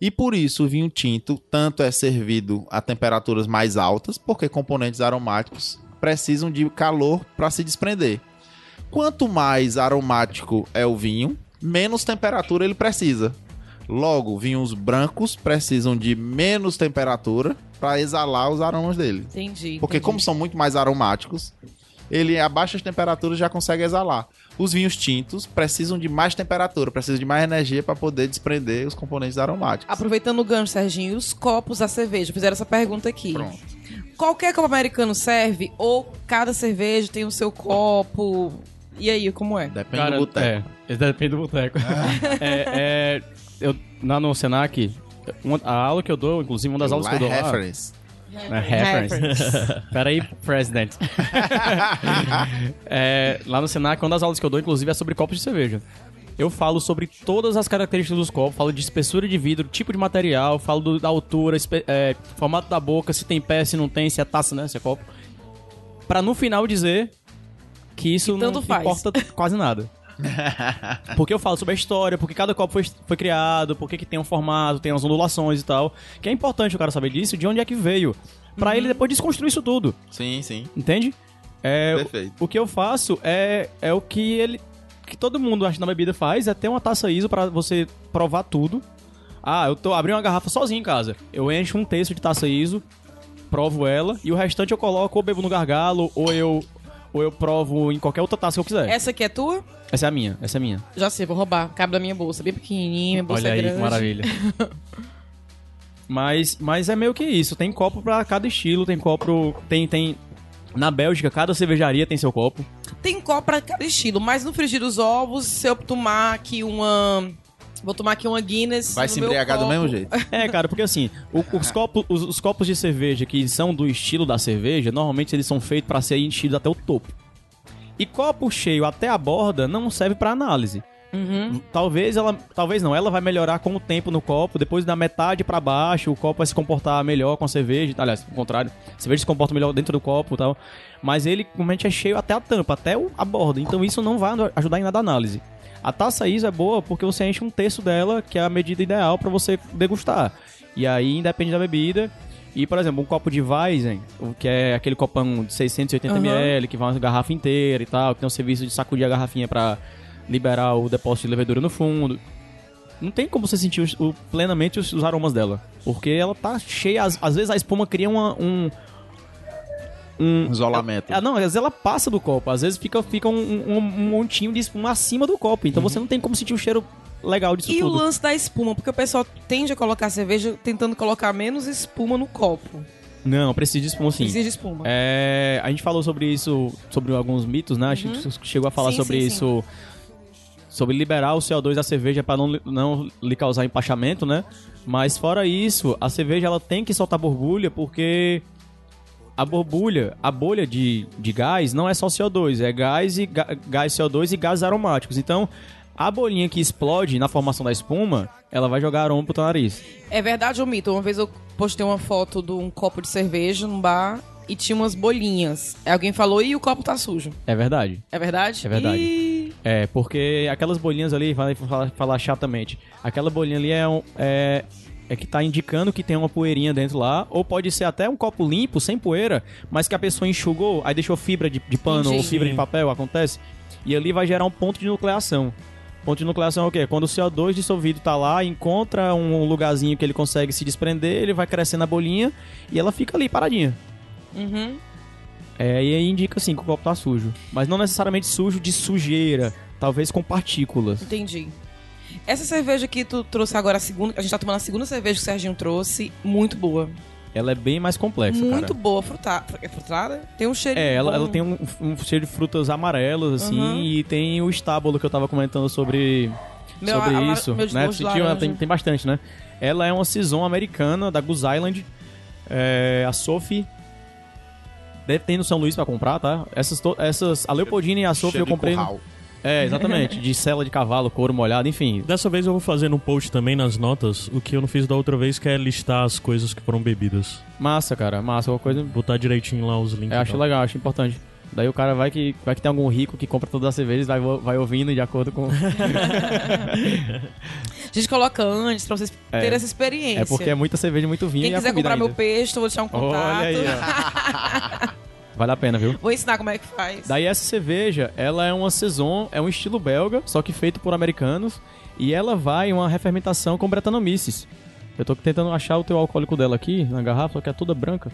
[0.00, 5.00] E por isso o vinho tinto tanto é servido a temperaturas mais altas, porque componentes
[5.00, 8.20] aromáticos precisam de calor para se desprender.
[8.90, 13.34] Quanto mais aromático é o vinho, menos temperatura ele precisa.
[13.88, 19.26] Logo, vinhos brancos precisam de menos temperatura para exalar os aromas dele.
[19.30, 19.78] Entendi.
[19.78, 20.04] Porque entendi.
[20.04, 21.52] como são muito mais aromáticos,
[22.10, 24.26] ele a baixas temperaturas já consegue exalar.
[24.56, 28.94] Os vinhos tintos precisam de mais temperatura, precisam de mais energia para poder desprender os
[28.94, 29.92] componentes aromáticos.
[29.92, 32.32] Aproveitando o gancho, Serginho, os copos da cerveja?
[32.32, 33.32] Fizeram essa pergunta aqui.
[33.32, 33.58] Pronto.
[34.16, 35.72] Qualquer copo americano serve?
[35.76, 38.52] Ou cada cerveja tem o seu copo?
[38.98, 39.66] E aí, como é?
[39.68, 40.68] Depende Cara, do boteco.
[40.88, 41.78] É, depende do boteco.
[42.40, 43.22] é, é,
[43.60, 44.90] eu, lá no Senac,
[45.44, 47.36] uma- a aula que eu dou, inclusive uma das aulas que eu dou lá...
[47.36, 47.92] reference.
[48.34, 49.14] É, reference.
[49.92, 50.92] Peraí, president.
[52.86, 55.42] É, lá no Senac, uma das aulas que eu dou, inclusive, é sobre copos de
[55.42, 55.80] cerveja.
[56.36, 59.98] Eu falo sobre todas as características dos copos, falo de espessura de vidro, tipo de
[59.98, 64.10] material, falo do- da altura, é, formato da boca, se tem pé, se não tem,
[64.10, 65.04] se é taça, né, se é copo.
[66.08, 67.10] Pra no final dizer
[67.96, 68.80] que isso Que não faz.
[68.82, 69.90] importa quase nada.
[71.16, 74.16] Porque eu falo sobre a história, porque cada copo foi, foi criado, porque que tem
[74.18, 75.92] um formato, tem as ondulações e tal.
[76.22, 78.14] Que é importante o cara saber disso, de onde é que veio.
[78.56, 78.76] Pra Uhum.
[78.76, 79.92] ele depois desconstruir isso tudo.
[80.10, 80.66] Sim, sim.
[80.76, 81.12] Entende?
[81.62, 82.32] É, Perfeito.
[82.38, 84.60] o que eu faço é, é o que ele.
[85.06, 87.86] que todo mundo acha que na bebida faz, é ter uma taça ISO pra você
[88.12, 88.80] provar tudo.
[89.42, 91.16] Ah, eu tô abrindo uma garrafa sozinho em casa.
[91.32, 92.80] Eu encho um terço de taça ISO,
[93.50, 96.64] provo ela, e o restante eu coloco ou bebo no gargalo, ou eu,
[97.14, 98.88] ou eu provo em qualquer outra taça que eu quiser.
[98.90, 99.64] Essa aqui é tua?
[99.90, 100.84] Essa é a minha, essa é a minha.
[100.96, 101.68] Já sei, vou roubar.
[101.68, 103.80] Cabe da minha bolsa, bem pequenininha, minha bolsa Olha é aí, grande.
[103.80, 104.24] maravilha.
[106.08, 107.54] mas, mas é meio que isso.
[107.54, 109.54] Tem copo pra cada estilo, tem copo.
[109.68, 110.16] Tem, tem.
[110.74, 112.66] Na Bélgica, cada cervejaria tem seu copo.
[113.00, 117.30] Tem copo pra cada estilo, mas no frigir dos ovos, se eu tomar aqui uma.
[117.84, 118.94] Vou tomar aqui uma Guinness.
[118.94, 119.72] Vai no se embriagar do copo.
[119.72, 120.08] mesmo jeito.
[120.32, 123.86] É, cara, porque assim, o- os, copos, os, os copos de cerveja que são do
[123.86, 127.08] estilo da cerveja, normalmente eles são feitos pra ser enchidos até o topo.
[127.98, 130.82] E copo cheio até a borda não serve pra análise.
[131.12, 131.60] Uhum.
[131.72, 135.44] Talvez ela, talvez não, ela vai melhorar com o tempo no copo, depois da metade
[135.44, 138.98] pra baixo, o copo vai se comportar melhor com a cerveja, aliás, ao contrário, a
[139.00, 140.56] cerveja se comporta melhor dentro do copo e tal,
[141.00, 144.32] mas ele realmente é cheio até a tampa, até a borda, então isso não vai
[144.56, 145.40] ajudar em nada a análise.
[145.84, 148.82] A taça ISO é boa porque você enche um terço dela, que é a medida
[148.82, 150.32] ideal pra você degustar.
[150.74, 152.10] E aí independe da bebida.
[152.56, 154.00] E, por exemplo, um copo de Weizen,
[154.38, 158.26] que é aquele copão de 680ml, que vai uma garrafa inteira e tal, que tem
[158.26, 159.76] um serviço de sacudir a garrafinha pra
[160.28, 162.18] liberar o depósito de levedura no fundo.
[163.00, 165.60] Não tem como você sentir o- plenamente os, os aromas dela.
[165.84, 167.02] Porque ela tá cheia.
[167.02, 168.70] Às, às vezes a espuma cria uma- um.
[170.18, 170.50] Um.
[170.50, 171.06] Isolamento.
[171.12, 172.50] Ah, não, às vezes ela passa do copo.
[172.50, 175.66] Às vezes fica, fica um, um- um montinho de espuma acima do copo.
[175.66, 176.84] Então você não tem como sentir o cheiro
[177.22, 177.96] legal disso E o tudo.
[177.98, 182.26] lance da espuma, porque o pessoal tende a colocar cerveja tentando colocar menos espuma no
[182.26, 182.84] copo.
[183.24, 184.24] Não, precisa de espuma sim.
[184.24, 184.84] Precisa de espuma.
[184.86, 187.86] É, a gente falou sobre isso, sobre alguns mitos, né?
[187.88, 188.92] A gente chegou a falar Uhum.
[188.92, 189.64] Sim, sobre sim, isso,
[190.68, 194.44] sobre liberar o CO2 da cerveja para não, não lhe causar empachamento, né?
[194.86, 198.42] Mas fora isso, a cerveja ela tem que soltar borbulha porque
[199.36, 203.56] a borbulha, a bolha de, de gás não é só CO2, é gás e ga-
[203.68, 205.18] gás CO2 e gases aromáticos.
[205.18, 205.48] Então,
[205.96, 209.82] a bolinha que explode na formação da espuma, ela vai jogar aroma pro teu nariz.
[210.10, 210.92] É verdade ou mito?
[210.92, 214.76] Uma vez eu postei uma foto de um copo de cerveja num bar e tinha
[214.76, 215.76] umas bolinhas.
[215.86, 217.30] Alguém falou, e o copo tá sujo.
[217.46, 218.02] É verdade.
[218.12, 218.66] É verdade?
[218.66, 218.98] É verdade.
[219.02, 224.02] Ih, É, porque aquelas bolinhas ali, vai falar, falar chatamente, aquela bolinha ali é, um,
[224.18, 224.64] é,
[225.08, 228.16] é que tá indicando que tem uma poeirinha dentro lá, ou pode ser até um
[228.16, 232.08] copo limpo, sem poeira, mas que a pessoa enxugou, aí deixou fibra de, de pano
[232.08, 232.28] ou Entendi.
[232.28, 233.38] fibra de papel, acontece,
[233.84, 235.52] e ali vai gerar um ponto de nucleação.
[236.04, 236.86] Ponto de nucleação é o quê?
[236.86, 241.32] Quando o CO2 dissolvido tá lá, encontra um lugarzinho que ele consegue se desprender, ele
[241.32, 242.30] vai crescendo a bolinha
[242.70, 243.74] e ela fica ali paradinha.
[244.34, 244.76] Uhum.
[245.58, 247.32] É, e aí indica assim que o copo tá sujo.
[247.52, 251.00] Mas não necessariamente sujo de sujeira, talvez com partículas.
[251.00, 251.48] Entendi.
[252.26, 255.14] Essa cerveja que tu trouxe agora, a segunda, a gente tá tomando a segunda cerveja
[255.16, 256.88] que o Serginho trouxe, muito boa.
[257.34, 258.74] Ela é bem mais complexa, muito cara.
[258.74, 259.02] boa.
[259.02, 259.44] Fruta...
[259.60, 260.22] É frutada?
[260.38, 261.16] Tem um cheiro É, ela, bom.
[261.16, 263.82] ela tem um, um cheiro de frutas amarelas, assim, Uhum.
[263.82, 266.30] e tem o estábulo que eu tava comentando sobre,
[266.80, 267.54] Meu, sobre a- a- isso.
[267.54, 267.88] meu né?
[268.00, 268.36] laranja.
[268.36, 269.18] tem, tem bastante, né?
[269.60, 271.84] Ela é uma saison americana da Goose Island.
[272.48, 273.66] É, a Sophie.
[275.06, 276.46] Deve ter no São Luís pra comprar, tá?
[276.54, 278.74] Essas, to- essas a Leopoldina e a Sophie eu comprei.
[278.76, 279.00] no-.
[279.44, 280.18] É, exatamente.
[280.18, 282.02] de cela de cavalo, couro molhado, enfim.
[282.06, 284.86] Dessa vez eu vou fazer no post também nas notas o que eu não fiz
[284.86, 287.40] da outra vez, que é listar as coisas que foram bebidas.
[287.60, 288.22] Massa, cara.
[288.22, 288.50] Massa.
[288.50, 288.82] Uma coisa.
[288.82, 290.12] Botar direitinho lá os links.
[290.12, 290.40] Eu e acho tal.
[290.40, 291.20] legal, acho importante.
[291.52, 294.06] Daí o cara vai que, vai que tem algum rico que compra todas as cervejas,
[294.08, 295.46] vai, vai ouvindo de acordo com.
[296.74, 299.38] A gente coloca antes pra vocês É.
[299.40, 300.22] terem essa experiência.
[300.22, 302.16] É porque é muita cerveja, muito vinho Quem e quiser comprar meu ainda.
[302.16, 303.14] peixe, eu vou deixar um contato.
[303.38, 303.56] Olha aí,
[304.88, 304.88] ó.
[305.36, 305.98] Vale a pena, viu?
[306.00, 307.06] Vou ensinar como é que faz.
[307.06, 310.94] Daí essa cerveja, ela é uma saison, é um estilo belga, só que feito por
[310.94, 311.60] americanos,
[311.98, 314.46] e ela vai em uma refermentação com Brettanomyces.
[314.96, 318.12] Eu tô tentando achar o teu alcoólico dela aqui, na garrafa, que é toda branca.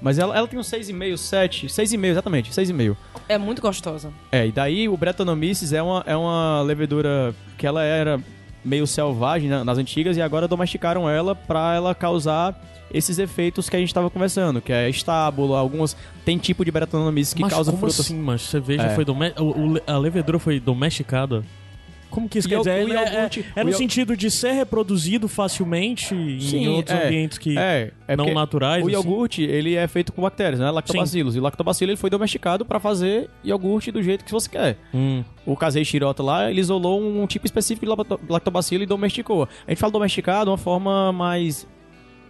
[0.00, 2.96] Mas ela, ela tem um 6,5, 7, 6,5 exatamente, 6,5.
[3.28, 4.12] É muito gostosa.
[4.32, 8.18] É, e daí o Brettanomyces é uma, é uma levedura que ela era
[8.64, 12.58] meio selvagem né, nas antigas e agora domesticaram ela pra ela causar
[12.92, 17.34] esses efeitos que a gente tava conversando, que é estábulo, algumas tem tipo de Brettanomyces
[17.34, 18.00] que mas causa como frutas.
[18.00, 18.94] assim, mas cerveja É.
[18.94, 19.32] foi dome...
[19.38, 21.42] o- o- a levedura foi domesticada?
[22.10, 22.72] Como que isso E quer o- dizer?
[22.72, 27.06] É- é, é, o no iog- sentido de ser reproduzido facilmente em Sim, outros é.
[27.06, 28.82] ambientes que É, é não naturais.
[28.82, 28.94] O assim?
[28.96, 30.68] iogurte, ele é feito com bactérias, né?
[30.72, 31.36] Lactobacillus.
[31.36, 34.76] E o lactobacillus ele foi domesticado pra fazer iogurte do jeito que você quer.
[34.92, 35.22] Hum.
[35.46, 39.48] O Casei Shirota lá, ele isolou um tipo específico de lacto- lactobacilo e domesticou.
[39.64, 41.64] A gente fala domesticado de uma forma mais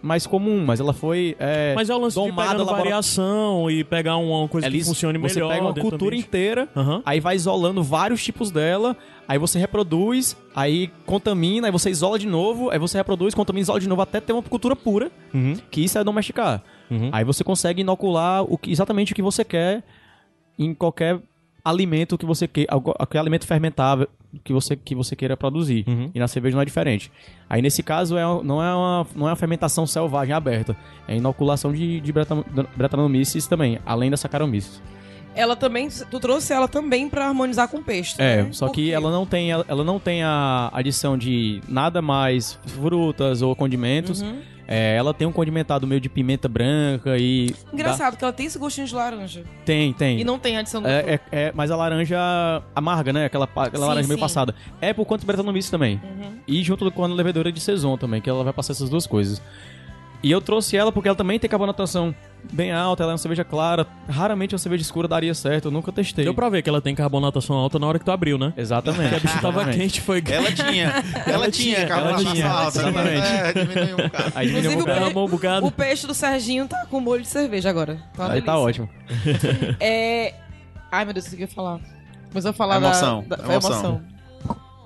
[0.01, 3.83] mais comum, mas ela foi é, Mas é o lance de domada labora- variação e
[3.83, 5.49] pegar uma coisa que Eles- funcione você melhor.
[5.53, 7.01] pega uma cultura inteira, Aham.
[7.05, 8.97] aí vai isolando vários tipos dela,
[9.27, 13.79] aí você reproduz, aí contamina, aí você isola de novo, aí você reproduz, contamina, isola
[13.79, 15.55] de novo até ter uma cultura pura, Uhum.
[15.69, 16.63] que isso é domesticar.
[16.89, 17.09] Uhum.
[17.11, 19.83] Aí você consegue inocular o que, exatamente o que você quer
[20.57, 21.19] em qualquer
[21.63, 24.07] alimento que você queira, qualquer alimento fermentável,
[24.43, 25.83] que você, que você queira produzir.
[25.87, 26.11] Uhum.
[26.13, 27.11] E na cerveja não é diferente.
[27.49, 30.75] Aí nesse caso é, não, é uma, não é uma fermentação selvagem aberta,
[31.07, 32.13] é inoculação de, de
[32.75, 34.81] Brettanomyces também, além da Saccharomyces.
[35.33, 38.19] Ela também, tu trouxe ela também pra harmonizar com o pesto.
[38.19, 38.49] É, né?
[38.51, 38.91] só Por que quê?
[38.91, 44.21] ela não tem ela não tem a adição de nada mais frutas ou condimentos.
[44.21, 44.41] Uhum.
[44.73, 48.57] É, ela tem um condimentado meio de pimenta branca e Engraçado que ela tem esse
[48.57, 49.41] gostinho de laranja.
[49.41, 50.19] dá- tem, tem.
[50.21, 52.17] E não tem adição do É, é, é, mas a laranja
[52.73, 53.25] amarga, né?
[53.25, 54.21] Aquela, aquela Sim, laranja meio sim.
[54.21, 54.55] passada.
[54.79, 55.27] É por conta do
[55.69, 55.99] também.
[56.01, 56.37] Uhum.
[56.47, 59.41] E junto com a levedura de Saison também, que ela vai passar essas duas coisas.
[60.23, 62.15] E eu trouxe ela porque ela também tem carbonatação
[62.51, 63.85] bem alta, ela é uma cerveja clara.
[64.09, 66.23] Raramente uma cerveja escura daria certo, eu nunca testei.
[66.25, 68.53] Deu pra ver que ela tem carbonatação alta na hora que tu abriu, né?
[68.55, 69.09] Exatamente.
[69.09, 70.23] Porque a bicha tava quente, foi...
[70.29, 70.91] Ela tinha.
[71.27, 72.09] Ela, tinha, tinha, cara.
[72.09, 72.89] ela tinha, alta, né?
[72.89, 73.27] exatamente.
[73.27, 74.31] É, diminuiu um bocado.
[74.35, 75.65] Aí diminuiu um Inclusive, bocado.
[75.65, 75.67] Um.
[75.67, 77.97] O peixe do Serginho tá com molho de cerveja agora.
[78.15, 78.83] Tá Aí tá delícia.
[78.83, 78.89] ótimo.
[79.79, 80.33] É...
[80.91, 81.79] Ai, meu Deus, o que eu ia falar?
[82.33, 83.35] Mas eu ia falar Emoção, da...
[83.35, 83.43] da...
[83.43, 83.71] Foi emoção.
[83.71, 84.01] emoção.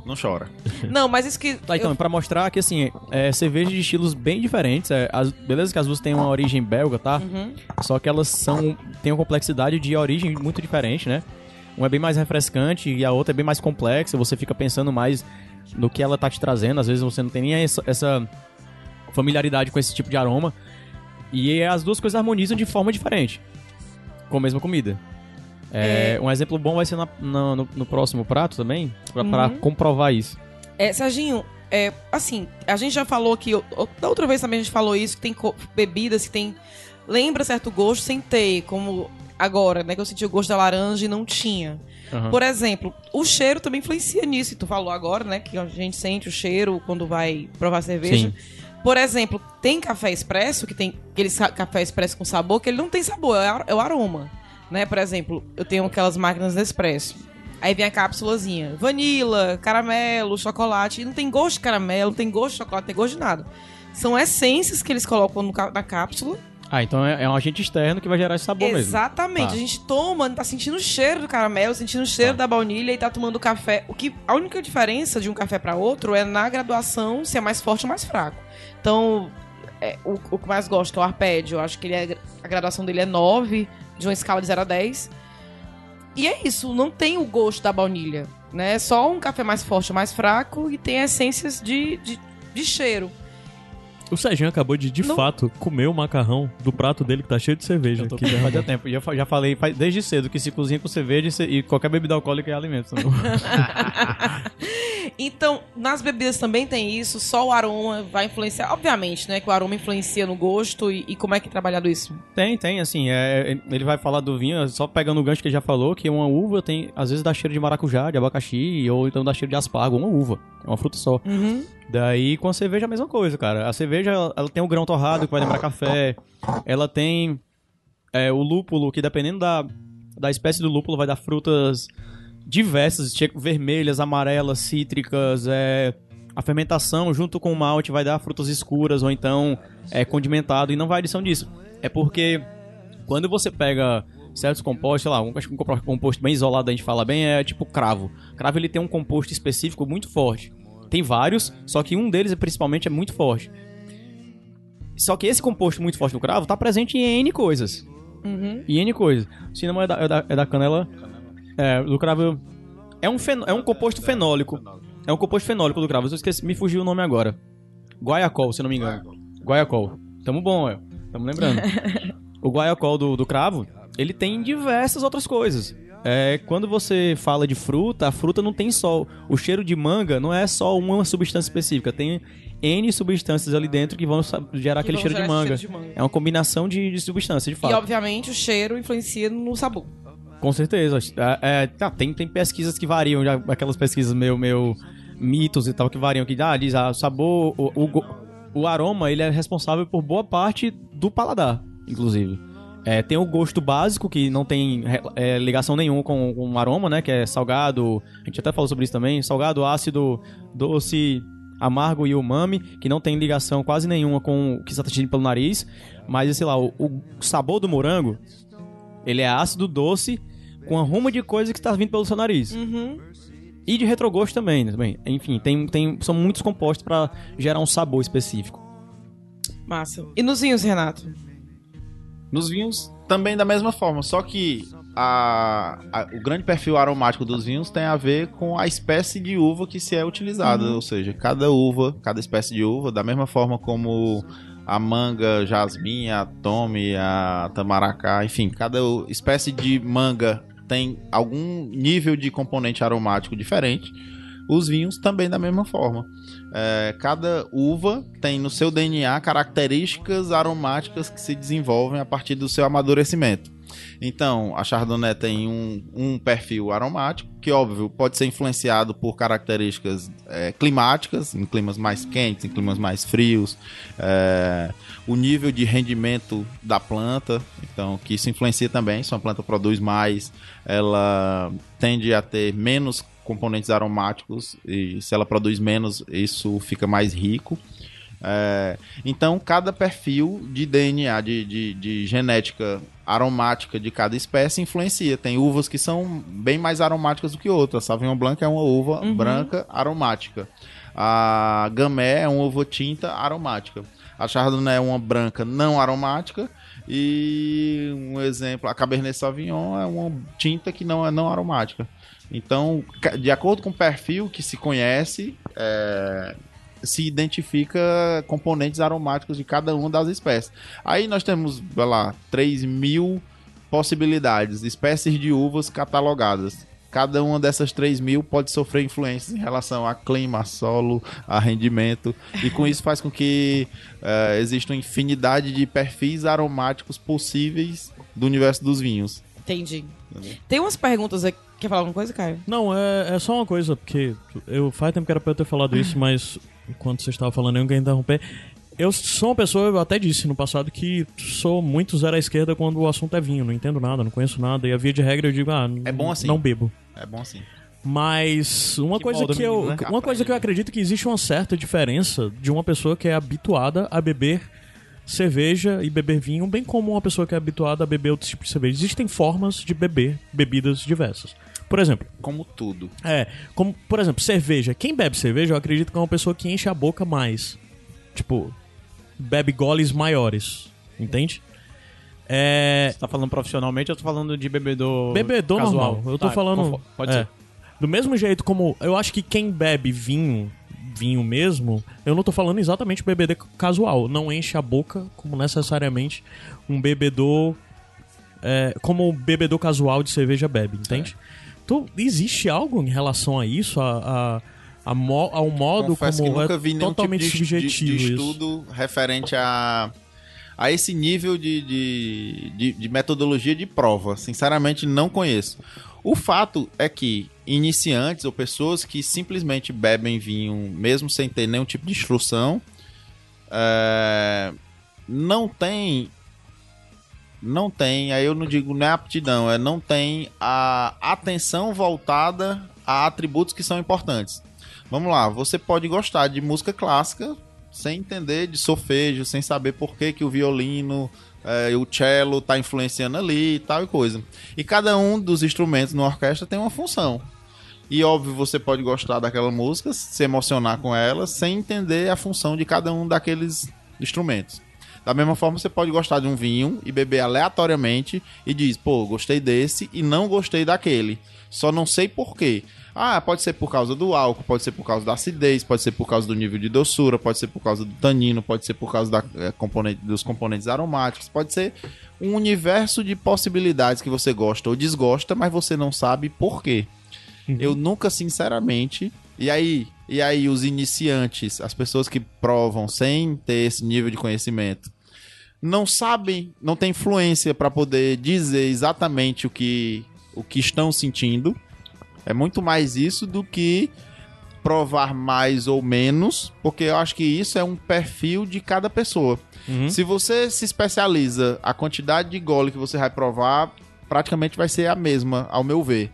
[0.05, 0.47] Não chora.
[0.89, 1.55] Não, mas isso que...
[1.55, 4.91] Tá, então, eu- pra mostrar que, assim, é cerveja de estilos bem diferentes.
[4.91, 7.17] É, as- beleza que as duas têm uma origem belga, tá?
[7.17, 7.53] Uhum.
[7.81, 8.77] Só que elas são...
[9.01, 11.23] têm uma complexidade de origem muito diferente, né?
[11.77, 14.15] Uma é bem mais refrescante e a outra é bem mais complexa.
[14.17, 15.25] Você fica pensando mais
[15.75, 16.79] no que ela tá te trazendo.
[16.79, 18.29] Às vezes você não tem nem essa, essa
[19.11, 20.53] familiaridade com esse tipo de aroma.
[21.33, 23.41] E as duas coisas harmonizam de forma diferente.
[24.29, 24.97] Com a mesma comida.
[25.71, 29.47] É, Um exemplo bom vai ser na- na- no, no próximo prato também, pra, pra
[29.47, 29.57] Uhum.
[29.57, 30.37] comprovar isso.
[30.77, 33.53] É, Serginho, é, assim, a gente já falou que.
[33.55, 33.63] o-
[33.99, 35.35] Da outra vez também a gente falou isso, que tem
[35.75, 36.55] bebidas que tem.
[37.07, 39.95] Lembra certo gosto sem ter, como agora, né?
[39.95, 41.79] Que eu senti o gosto da laranja e não tinha.
[42.13, 42.29] Aham.
[42.29, 44.53] Por exemplo, o cheiro também influencia nisso.
[44.53, 45.39] E tu falou agora, né?
[45.39, 48.27] Que a gente sente o cheiro quando vai provar cerveja.
[48.29, 48.33] Sim.
[48.83, 52.89] Por exemplo, tem café expresso, que tem aquele café expresso com sabor, que ele não
[52.89, 54.29] tem sabor, é, ar- é o aroma.
[54.69, 54.85] Né?
[54.85, 57.15] Por exemplo, eu tenho aquelas máquinas Nespresso.
[57.61, 58.75] Aí vem a cápsulazinha.
[58.79, 61.01] Vanila, caramelo, chocolate.
[61.01, 63.19] E não tem gosto de caramelo, não tem gosto de chocolate, não tem gosto de
[63.19, 63.45] nada.
[63.93, 66.37] São essências que eles colocam no na cápsula.
[66.69, 68.79] Ah, então é, é um agente externo que vai gerar esse sabor mesmo.
[68.79, 69.47] Exatamente.
[69.47, 69.53] Tá.
[69.53, 72.97] A gente toma, tá sentindo o cheiro do caramelo, sentindo o cheiro da baunilha e
[72.97, 73.85] tá tomando café.
[73.87, 77.41] O que a única diferença de um café para outro é na graduação se é
[77.41, 78.37] mais forte ou mais fraco.
[78.81, 79.31] Então,
[79.79, 81.55] é, o, o que mais gosto é o arpédio.
[81.55, 84.61] Eu acho que ele é, a graduação dele é 9, de uma escala de 0
[84.61, 85.09] a 10.
[86.15, 88.75] E é isso, não tem o gosto da baunilha, né?
[88.75, 92.19] É só um café mais forte mais fraco e tem essências de, de,
[92.53, 93.11] de cheiro.
[94.11, 97.39] O Serginho acabou de, de Não- fato, comer o macarrão do prato dele que tá
[97.39, 98.03] cheio de cerveja.
[98.03, 98.51] Eu tô que com derramou.
[98.51, 98.87] faz tempo.
[98.89, 102.13] Já, já falei faz- desde cedo que se cozinha com cerveja e e qualquer bebida
[102.13, 102.93] alcoólica é alimento.
[105.17, 108.73] Então, nas bebidas também tem isso, só o aroma vai influenciar.
[108.73, 109.39] Obviamente, né?
[109.39, 112.13] Que o aroma influencia no gosto e, e como é que é trabalhado isso.
[112.33, 115.53] tem, tem, assim, é, ele vai falar do vinho, só pegando o gancho que ele
[115.53, 119.07] já falou, que uma uva tem, às vezes dá cheiro de maracujá, de abacaxi, ou
[119.07, 121.21] então dá cheiro de aspargo, uma uva, é uma fruta só.
[121.25, 121.63] Uhum.
[121.89, 123.67] Daí com a cerveja a mesma coisa, cara.
[123.69, 126.15] A cerveja, ela, tem o grão torrado, que vai lembrar café,
[126.65, 127.39] ela tem
[128.11, 129.65] é, o lúpulo, que dependendo da,
[130.17, 131.87] da espécie do lúpulo, vai dar frutas
[132.45, 135.93] diversas, vermelhas, amarelas, cítricas, é,
[136.35, 139.57] a fermentação junto com o malte vai dar frutas escuras ou então
[139.89, 141.49] é condimentado e não vai adição disso.
[141.81, 142.41] É porque
[143.05, 146.73] quando você pega certos compostos, sei lá, um, acho que um composto bem isolado a
[146.73, 148.11] gente fala bem é tipo cravo.
[148.35, 150.51] Cravo ele tem um composto específico muito forte.
[150.95, 153.51] Tem vários, só que um deles principalmente é muito forte.
[154.95, 157.85] Só que esse composto muito forte do cravo tá presente em N coisas.
[158.23, 158.63] Uhum.
[158.65, 159.27] Em N coisas.
[159.51, 160.87] O cinema é da, é da, é da canela.
[161.57, 162.39] É, do cravo.
[163.01, 164.57] É um, fen- é um composto fenólico.
[165.05, 166.07] É um composto fenólico do cravo.
[166.07, 167.37] Eu esqueci, me fugiu o nome agora.
[168.01, 169.03] Guaiacol, se não me engano.
[169.43, 169.99] Guaiacol.
[170.23, 170.79] Tamo bom, é.
[171.11, 171.59] Tamo lembrando.
[172.41, 173.67] o guaiacol do, do cravo,
[173.97, 175.75] ele tem diversas outras coisas.
[176.07, 179.07] É, quando você fala de fruta, a fruta não tem só.
[179.27, 181.91] O cheiro de manga não é só uma substância específica.
[181.91, 182.21] Tem
[182.61, 184.21] N substâncias ali dentro que vão
[184.53, 185.57] gerar Que aquele vão cheiro de, gerar esse manga.
[185.57, 185.93] cheiro de manga.
[185.95, 187.73] É uma combinação de, de substâncias, de E fato.
[187.73, 189.83] obviamente o cheiro influencia no sabor.
[190.39, 190.99] Com certeza.
[191.41, 194.75] É, é, tá, tem, tem pesquisas que variam, já, aquelas pesquisas meio, meio
[195.19, 198.03] mitos e tal, que variam, que ah, diz, ah, o sabor, o, o,
[198.53, 202.39] o aroma, ele é responsável por boa parte do paladar, inclusive.
[202.85, 204.83] É, tem o gosto básico, que não tem
[205.15, 208.67] é, ligação nenhuma com, com o aroma, né, que é salgado, a gente até falou
[208.67, 210.21] sobre isso também, salgado, ácido,
[210.53, 211.19] doce,
[211.59, 215.23] amargo e umami, que não tem ligação quase nenhuma com o que está sentindo pelo
[215.23, 215.65] nariz,
[216.07, 218.19] mas, sei lá, o, o sabor do morango,
[219.03, 220.21] ele é ácido, doce,
[220.67, 222.53] com aroma de coisa que está vindo pelo seu nariz.
[222.53, 222.99] Uhum.
[223.65, 224.99] E de retrogosto também, né, também.
[225.07, 228.63] Enfim, tem, tem, são muitos compostos para gerar um sabor específico.
[229.65, 230.05] Massa.
[230.15, 231.11] E nos vinhos, Renato?
[232.35, 237.43] Nos vinhos, também da mesma forma, só que a, a- o grande perfil aromático dos
[237.45, 240.63] vinhos tem a ver com a espécie de uva que se é utilizada.
[240.75, 244.23] Ou seja, cada uva, cada espécie de uva, da mesma forma como
[244.65, 252.15] a manga, jasmim, a tome, a tamaracá, enfim, cada espécie de manga tem algum nível
[252.15, 253.91] de componente aromático diferente.
[254.49, 256.05] Os vinhos também da mesma forma.
[256.57, 262.47] É, cada uva tem no seu DNA características aromáticas que se desenvolvem a partir do
[262.47, 263.53] seu amadurecimento.
[264.01, 270.09] Então, a Chardonnay tem um, um perfil aromático, que, óbvio, pode ser influenciado por características
[270.27, 273.57] é, climáticas, em climas mais quentes, em climas mais frios,
[273.99, 274.71] é,
[275.05, 279.03] o nível de rendimento da planta, então, que isso influencia também.
[279.03, 280.31] Se uma planta produz mais,
[280.65, 287.13] ela tende a ter menos componentes aromáticos, e se ela produz menos, isso fica mais
[287.13, 287.57] rico.
[288.23, 295.17] É, então, cada perfil de DNA, de, de, de genética aromática de cada espécie influencia.
[295.17, 297.83] Tem uvas que são bem mais aromáticas do que outras.
[297.83, 300.47] A Sauvignon Blanc é uma uva branca aromática.
[300.95, 303.83] A Gamay é uma uva tinta aromática.
[304.17, 306.49] A Chardonnay é uma branca não aromática.
[306.87, 311.87] E um exemplo, a Cabernet Sauvignon é uma tinta que não é não aromática.
[312.31, 312.83] Então,
[313.19, 316.35] de acordo com o perfil que se conhece, é,
[316.83, 317.79] se identifica
[318.27, 320.51] componentes aromáticos de cada uma das espécies.
[320.83, 323.21] Aí nós temos, vai lá, 3 mil
[323.69, 326.67] possibilidades, espécies de uvas catalogadas.
[326.91, 331.39] Cada uma dessas 3 mil pode sofrer influências em relação a clima, a solo, a
[331.39, 332.15] rendimento.
[332.41, 333.67] E com isso faz com que
[334.01, 339.21] eh, exista uma infinidade de perfis aromáticos possíveis do universo dos vinhos.
[339.39, 339.83] Entendi.
[340.47, 341.37] Tem umas perguntas aqui.
[341.59, 342.39] Quer falar alguma coisa, Caio?
[342.45, 344.15] Não, é, é só uma coisa, porque
[344.47, 346.37] eu faz tempo que era pra eu ter falado isso, mas
[346.69, 348.19] enquanto você estava falando, eu não queria interromper.
[348.77, 352.53] Eu sou uma pessoa, eu até disse no passado, que sou muito zero à esquerda
[352.55, 353.45] quando o assunto é vinho.
[353.45, 354.67] Não entendo nada, não conheço nada.
[354.67, 356.27] E a via de regra eu digo, ah, É bom assim.
[356.27, 356.69] não bebo.
[356.93, 357.41] É bom assim.
[357.81, 359.87] Mas uma Que coisa que eu, menino, né?
[359.89, 363.13] uma coisa que eu acredito que existe uma certa diferença de uma pessoa que é
[363.13, 364.41] habituada a beber
[365.05, 368.47] cerveja e beber vinho, bem como uma pessoa que é habituada a beber outros tipos
[368.47, 368.75] de cerveja.
[368.75, 371.35] Existem formas de beber bebidas diversas.
[371.75, 372.89] Por exemplo, Como tudo.
[373.03, 374.73] é, como, por exemplo, cerveja.
[374.73, 377.59] Quem bebe cerveja, eu acredito que é uma pessoa que enche a boca mais.
[378.13, 378.53] Tipo,
[379.19, 380.71] bebe goles maiores.
[380.97, 381.41] Entende?
[382.29, 382.89] É.
[382.93, 385.93] Você tá falando profissionalmente ou tô falando de bebedor Bebedor casual?
[385.95, 386.13] normal.
[386.13, 386.81] Eu tô Tá, falando.
[386.95, 387.13] Pode é.
[387.15, 387.27] ser.
[387.79, 388.77] Do mesmo jeito como.
[388.79, 390.49] Eu acho que quem bebe vinho,
[390.97, 394.07] vinho mesmo, eu não tô falando exatamente bebedor casual.
[394.07, 396.23] Não enche a boca como necessariamente
[396.69, 397.53] um bebedor.
[398.41, 401.17] é, como o bebedor casual de cerveja bebe, entende?
[401.65, 403.81] Então, existe algo em relação a isso?
[403.81, 404.41] A,
[404.85, 407.31] a, a mo- ao modo Confesso como que nunca é vi nenhum tipo totalmente de,
[407.31, 408.13] de- subjetivo de isso.
[408.13, 409.91] estudo referente a,
[410.57, 414.15] a esse nível de, de, de, de metodologia de prova.
[414.15, 415.57] Sinceramente, não conheço.
[416.03, 421.65] O fato é que iniciantes ou pessoas que simplesmente bebem vinho, mesmo sem ter nenhum
[421.65, 422.61] tipo de instrução,
[423.49, 424.53] é,
[425.09, 426.09] não tem.
[427.45, 432.61] Não tem, aí eu não digo não é aptidão, é não tem a atenção voltada
[432.85, 434.41] a atributos que são importantes.
[434.89, 437.35] Vamos lá, você pode gostar de música clássica
[437.71, 441.09] sem entender de solfejo, sem saber por que, que o violino
[441.69, 444.23] e o cello tá influenciando ali e tal e coisa.
[444.57, 447.21] E cada um dos instrumentos na orquestra tem uma função.
[447.89, 452.57] E óbvio, você pode gostar daquela música, se emocionar com ela, sem entender a função
[452.57, 453.69] de cada um daqueles
[454.01, 454.64] instrumentos.
[455.05, 459.05] Da mesma forma, você pode gostar de um vinho e beber aleatoriamente e diz, pô,
[459.05, 461.19] gostei desse e não gostei daquele.
[461.49, 462.63] Só não sei por quê.
[462.93, 465.91] Ah, pode ser por causa do álcool, pode ser por causa da acidez, pode ser
[465.91, 468.91] por causa do nível de doçura, pode ser por causa do tanino, pode ser por
[468.91, 471.73] causa da, eh, componente, dos componentes aromáticos, pode ser
[472.19, 476.87] um universo de possibilidades que você gosta ou desgosta, mas você não sabe por quê.
[477.47, 479.11] Eu nunca, sinceramente.
[479.37, 484.17] E aí, e aí os iniciantes, as pessoas que provam sem ter esse nível de
[484.17, 484.89] conhecimento,
[485.61, 491.55] não sabem, não tem influência para poder dizer exatamente o que o que estão sentindo.
[492.25, 493.89] É muito mais isso do que
[494.61, 499.39] provar mais ou menos, porque eu acho que isso é um perfil de cada pessoa.
[499.67, 499.89] Uhum.
[499.89, 503.71] Se você se especializa, a quantidade de gole que você vai provar
[504.09, 506.11] praticamente vai ser a mesma, ao meu ver.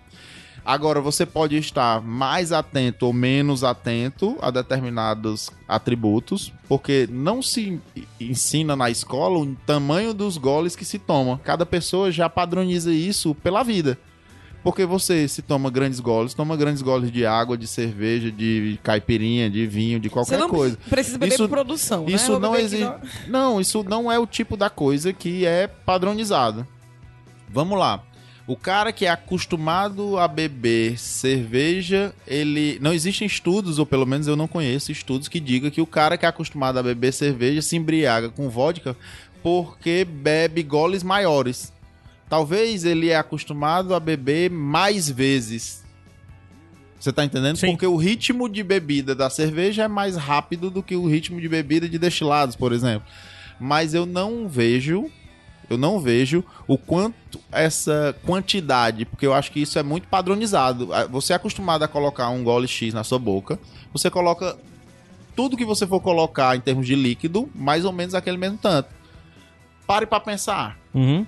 [0.63, 7.79] Agora, você pode estar mais atento ou menos atento a determinados atributos, porque não se
[8.19, 11.39] ensina na escola o tamanho dos goles que se toma.
[11.43, 13.97] Cada pessoa já padroniza isso pela vida.
[14.63, 19.49] Porque você se toma grandes goles, toma grandes goles de água, de cerveja, de caipirinha,
[19.49, 20.77] de vinho, de Você qualquer não coisa.
[20.87, 22.11] precisa beber Isso- produção, né?
[22.11, 22.85] Isso Vou não existe.
[22.85, 26.67] só- Não, isso não é o tipo da coisa que é padronizado.
[27.49, 28.03] Vamos lá.
[28.51, 32.77] O cara que é acostumado a beber cerveja, ele.
[32.81, 36.17] Não existem estudos, ou pelo menos eu não conheço estudos que digam que o cara
[36.17, 38.93] que é acostumado a beber cerveja se embriaga com vodka
[39.41, 41.71] porque bebe goles maiores.
[42.27, 45.85] Talvez ele é acostumado a beber mais vezes.
[46.99, 47.55] Você tá entendendo?
[47.55, 47.67] Sim.
[47.67, 51.47] Porque o ritmo de bebida da cerveja é mais rápido do que o ritmo de
[51.47, 53.07] bebida de destilados, por exemplo.
[53.57, 55.09] Mas eu não vejo,
[55.71, 60.93] eu não vejo o quanto essa quantidade, porque eu acho que isso é muito padronizado.
[60.93, 63.59] Ah, Você é acostumado a colocar um gole X na sua boca,
[63.93, 64.57] você coloca
[65.35, 68.89] tudo que você for colocar em termos de líquido, mais ou menos aquele mesmo tanto.
[69.87, 71.25] Pare pra pensar Uhum.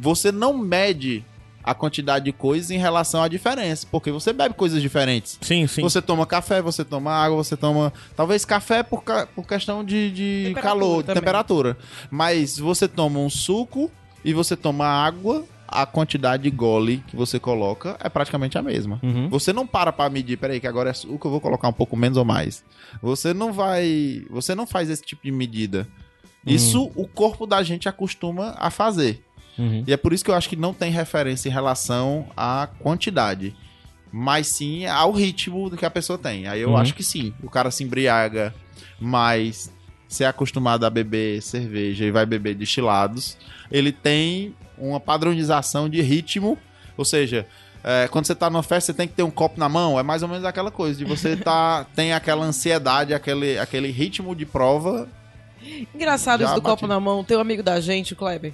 [0.00, 1.24] você não mede
[1.64, 5.38] a quantidade de coisas em relação à diferença, porque você bebe coisas diferentes.
[5.40, 5.82] Sim, sim.
[5.82, 7.92] Você toma café, você toma água, você toma.
[8.16, 11.20] Talvez café por, ca- por questão de, de Temperatura calor, de também.
[11.20, 11.78] temperatura.
[12.10, 13.90] Mas você toma um suco
[14.24, 19.00] e você toma água, a quantidade de gole que você coloca é praticamente a mesma.
[19.02, 19.28] Uhum.
[19.30, 21.96] Você não para pra medir, peraí, que agora é suco, eu vou colocar um pouco
[21.96, 22.62] menos ou mais.
[23.00, 24.22] Você não vai.
[24.30, 25.88] Você não faz esse tipo de medida.
[26.44, 29.22] Isso o corpo da gente acostuma a fazer.
[29.58, 29.84] Uhum.
[29.86, 33.54] E é por isso que eu acho que não tem referência em relação à quantidade.
[34.10, 36.46] Mas sim ao ritmo do que a pessoa tem.
[36.46, 36.76] Aí eu Uhum.
[36.76, 37.32] acho que sim.
[37.42, 38.54] O cara se embriaga,
[39.00, 39.72] mas
[40.08, 43.38] se é acostumado a beber cerveja e vai beber destilados,
[43.70, 46.58] ele tem uma padronização de ritmo.
[46.96, 47.46] Ou seja,
[47.82, 49.98] é, quando você tá numa festa, você tem que ter um copo na mão.
[49.98, 54.36] É mais ou menos aquela coisa de você tá, tem aquela ansiedade, aquele, aquele ritmo
[54.36, 55.08] de prova.
[55.94, 56.70] Engraçado Já isso do bati.
[56.74, 57.24] copo na mão.
[57.24, 58.52] Tem um amigo da gente, o Kleber,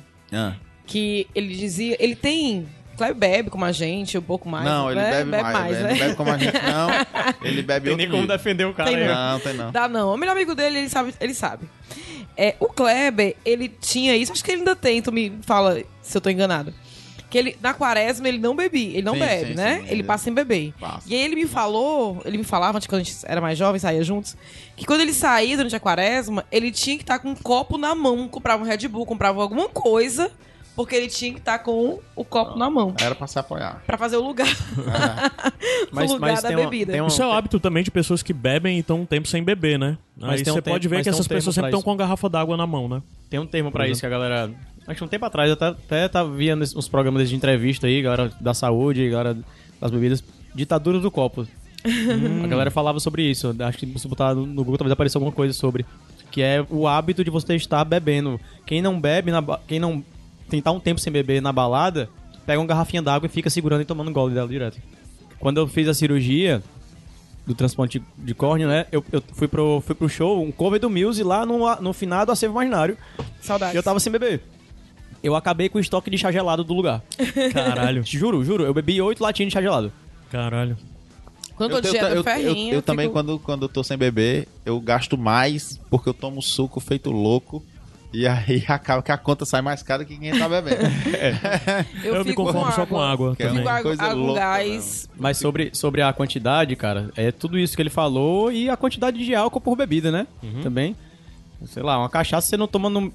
[0.89, 1.97] que ele dizia.
[2.01, 2.67] Ele tem.
[2.97, 4.65] Kleber bebe como a gente, um pouco mais.
[4.65, 5.11] não, ele né?
[5.25, 5.79] bebe, mais.
[5.81, 5.91] né?
[5.93, 6.89] Ele bebe como a gente, não.
[7.47, 8.91] Ele bebe Tem outro nem como defender o cara.
[8.91, 9.07] Tem aí.
[9.07, 9.33] não.
[9.33, 9.71] Não, tem não.
[9.71, 10.15] Dá não.
[10.15, 11.15] O melhor amigo dele, ele sabe.
[11.21, 11.69] Ele sabe.
[12.37, 16.17] É, o Kleber, ele tinha isso, acho que ele ainda tem, tu me fala se
[16.17, 16.73] eu tô enganado.
[17.29, 19.81] Que ele, na quaresma, ele não bebia, ele não Sim, bebe, sim, né?
[19.81, 20.73] sim, ele passa sem beber.
[20.81, 21.03] Passa.
[21.07, 23.79] E aí ele me falou, ele me falava, antes quando a gente era mais jovem,
[23.79, 24.37] saía juntos,
[24.77, 27.95] que quando ele saía durante a quaresma, ele tinha que estar com um copo na
[27.95, 30.33] mão, comprava um Red Bull, comprava alguma coisa,
[30.79, 32.95] porque ele tinha que estar com o copo na mão.
[33.01, 33.83] Era pra se apoiar.
[33.85, 34.47] Pra fazer o lugar,
[35.91, 36.93] Mas, o lugar mas da uma- bebida.
[36.93, 39.27] tem um- Isso é o hábito também de pessoas que bebem e estão um tempo
[39.27, 39.99] sem beber, né?
[40.17, 41.83] Mas Aí tem um você tempo- pode ver que um essas tempo pessoas sempre estão
[41.83, 43.03] com a garrafa d'água na mão, né?
[43.29, 44.51] Tem um termo pra Por isso que a galera.
[44.87, 48.01] Acho que um tempo atrás eu até, até tava vendo uns programas de entrevista aí,
[48.01, 49.37] galera da saúde, galera
[49.81, 50.23] das bebidas.
[50.55, 51.47] Ditadura do copo.
[52.45, 53.55] A galera falava sobre isso.
[53.61, 55.85] Acho que se botar no Google talvez apareça alguma coisa sobre.
[56.31, 58.39] Que é o hábito de você estar bebendo.
[58.67, 60.05] Quem não bebe, na quem não
[60.49, 62.09] tentar um tempo sem beber na balada,
[62.47, 64.79] pega uma garrafinha d'água e fica segurando e tomando um gole dela direto.
[65.39, 66.63] Quando eu fiz a cirurgia
[67.47, 68.87] do transplante de córnea, né?
[68.93, 72.31] Eu, eu fui, pro, fui pro show, um cover do Muse lá no, no finado
[72.33, 72.97] Acervo Imaginário.
[73.41, 73.75] Saudades.
[73.75, 74.43] E eu tava sem beber.
[75.23, 77.03] Eu acabei com o estoque de chá gelado do lugar.
[77.53, 78.65] Caralho, Juro, juro.
[78.65, 79.93] Eu bebi oito latinhas de chá gelado.
[80.31, 80.77] caralho.
[81.57, 83.97] Quando eu eu, dieta eu- ferrinha, eu- eu também, fico- quando, quando eu tô sem
[83.99, 87.65] beber, eu gasto mais porque eu tomo suco feito louco.
[88.13, 90.83] E aí acaba que a conta sai mais cara que quem tá bebendo.
[92.03, 93.67] eu, Eu, me conformo com só com água Que é também.
[93.67, 95.09] Água, Coisa água, louca, gás.
[95.17, 99.25] Mas sobre, sobre a quantidade, cara, é tudo isso que ele falou e a quantidade
[99.25, 100.27] de álcool por bebida, né?
[100.63, 100.97] Também.
[101.67, 103.13] Sei lá, uma cachaça você não toma no.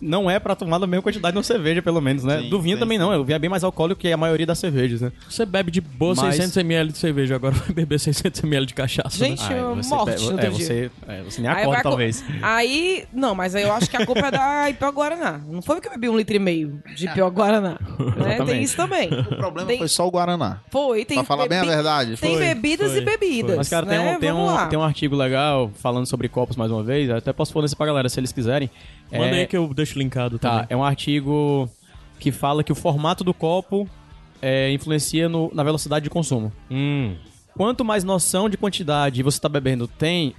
[0.00, 2.40] Não é pra tomar na mesma quantidade de uma cerveja, pelo menos, né?
[2.40, 3.04] Sim, Do vinho sim, também sim.
[3.04, 3.20] não.
[3.20, 5.12] O vinho é bem mais alcoólico que a maioria das cervejas, né?
[5.28, 9.18] Você bebe de boa Mas- 600ml de cerveja, agora vai beber 600ml de cachaça.
[9.22, 9.28] né?
[9.30, 11.88] Gente, Ah, eu você morte bebe- é, você, é, você nem Aí acorda, a co-
[11.90, 12.24] talvez.
[12.42, 15.40] Aí, não, mas aí eu acho que a culpa é da Ipio Guaraná.
[15.48, 17.78] Não foi porque eu bebi um litro e meio de Ipio Guaraná.
[18.16, 18.44] né?
[18.44, 19.08] Tem isso também.
[19.12, 20.60] o problema Tem- foi só o Guaraná.
[20.70, 22.16] Foi, tem pra falar bem a bebi- verdade.
[22.16, 23.56] Tem Foi, bebidas foi, e bebidas.
[23.56, 24.16] Mas, cara, tem, né?
[24.16, 27.08] um, tem, um, tem um artigo legal falando sobre copos mais uma vez.
[27.08, 28.70] eu Até posso fornecer pra galera se eles quiserem.
[29.18, 30.66] Manda é, aí que eu deixo linkado Tá, também.
[30.70, 31.68] é um artigo
[32.18, 33.88] que fala que o formato do copo
[34.40, 36.52] é, influencia no- na velocidade de consumo.
[36.70, 37.14] Hum,
[37.54, 40.34] Quanto mais noção de quantidade você tá bebendo tem,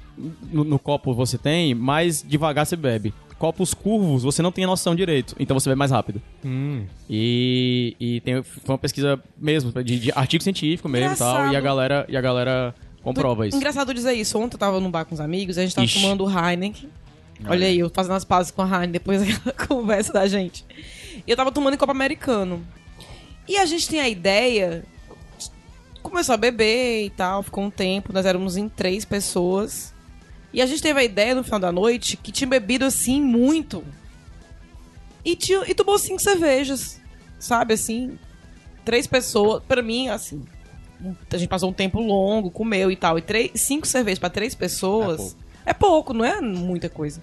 [0.51, 3.13] no, no copo você tem, mais devagar você bebe.
[3.37, 6.19] Copos curvos, você não tem noção direito, então você bebe mais rápido.
[6.43, 6.85] hum.
[7.09, 11.55] E, e tem, foi uma pesquisa mesmo, de, de artigo científico mesmo e tal, e
[11.55, 13.55] a galera, e a galera comprova isso.
[13.57, 14.37] Engraçado dizer isso.
[14.39, 16.01] Ontem eu tava num bar com os amigos, a gente tava Ixi.
[16.01, 16.89] tomando Heineken.
[17.47, 20.65] Olha aí, eu fazendo as pazes com a Heineken depois daquela conversa da gente.
[21.25, 22.65] E eu tava tomando em copo americano.
[23.47, 24.83] E a gente tem a ideia.
[26.01, 29.93] Começou a beber e tal, ficou um tempo, nós éramos em três pessoas.
[30.51, 33.83] E a gente teve a ideia no final da noite que tinha bebido assim muito.
[35.25, 37.01] E, tinha, e tomou cinco cervejas.
[37.39, 38.17] Sabe assim?
[38.85, 39.63] Três pessoas.
[39.63, 40.43] Pra mim, assim.
[41.31, 43.17] A gente passou um tempo longo, comeu e tal.
[43.17, 45.35] E três, cinco cervejas pra três pessoas.
[45.65, 46.13] É pouco.
[46.13, 47.21] não é muita coisa.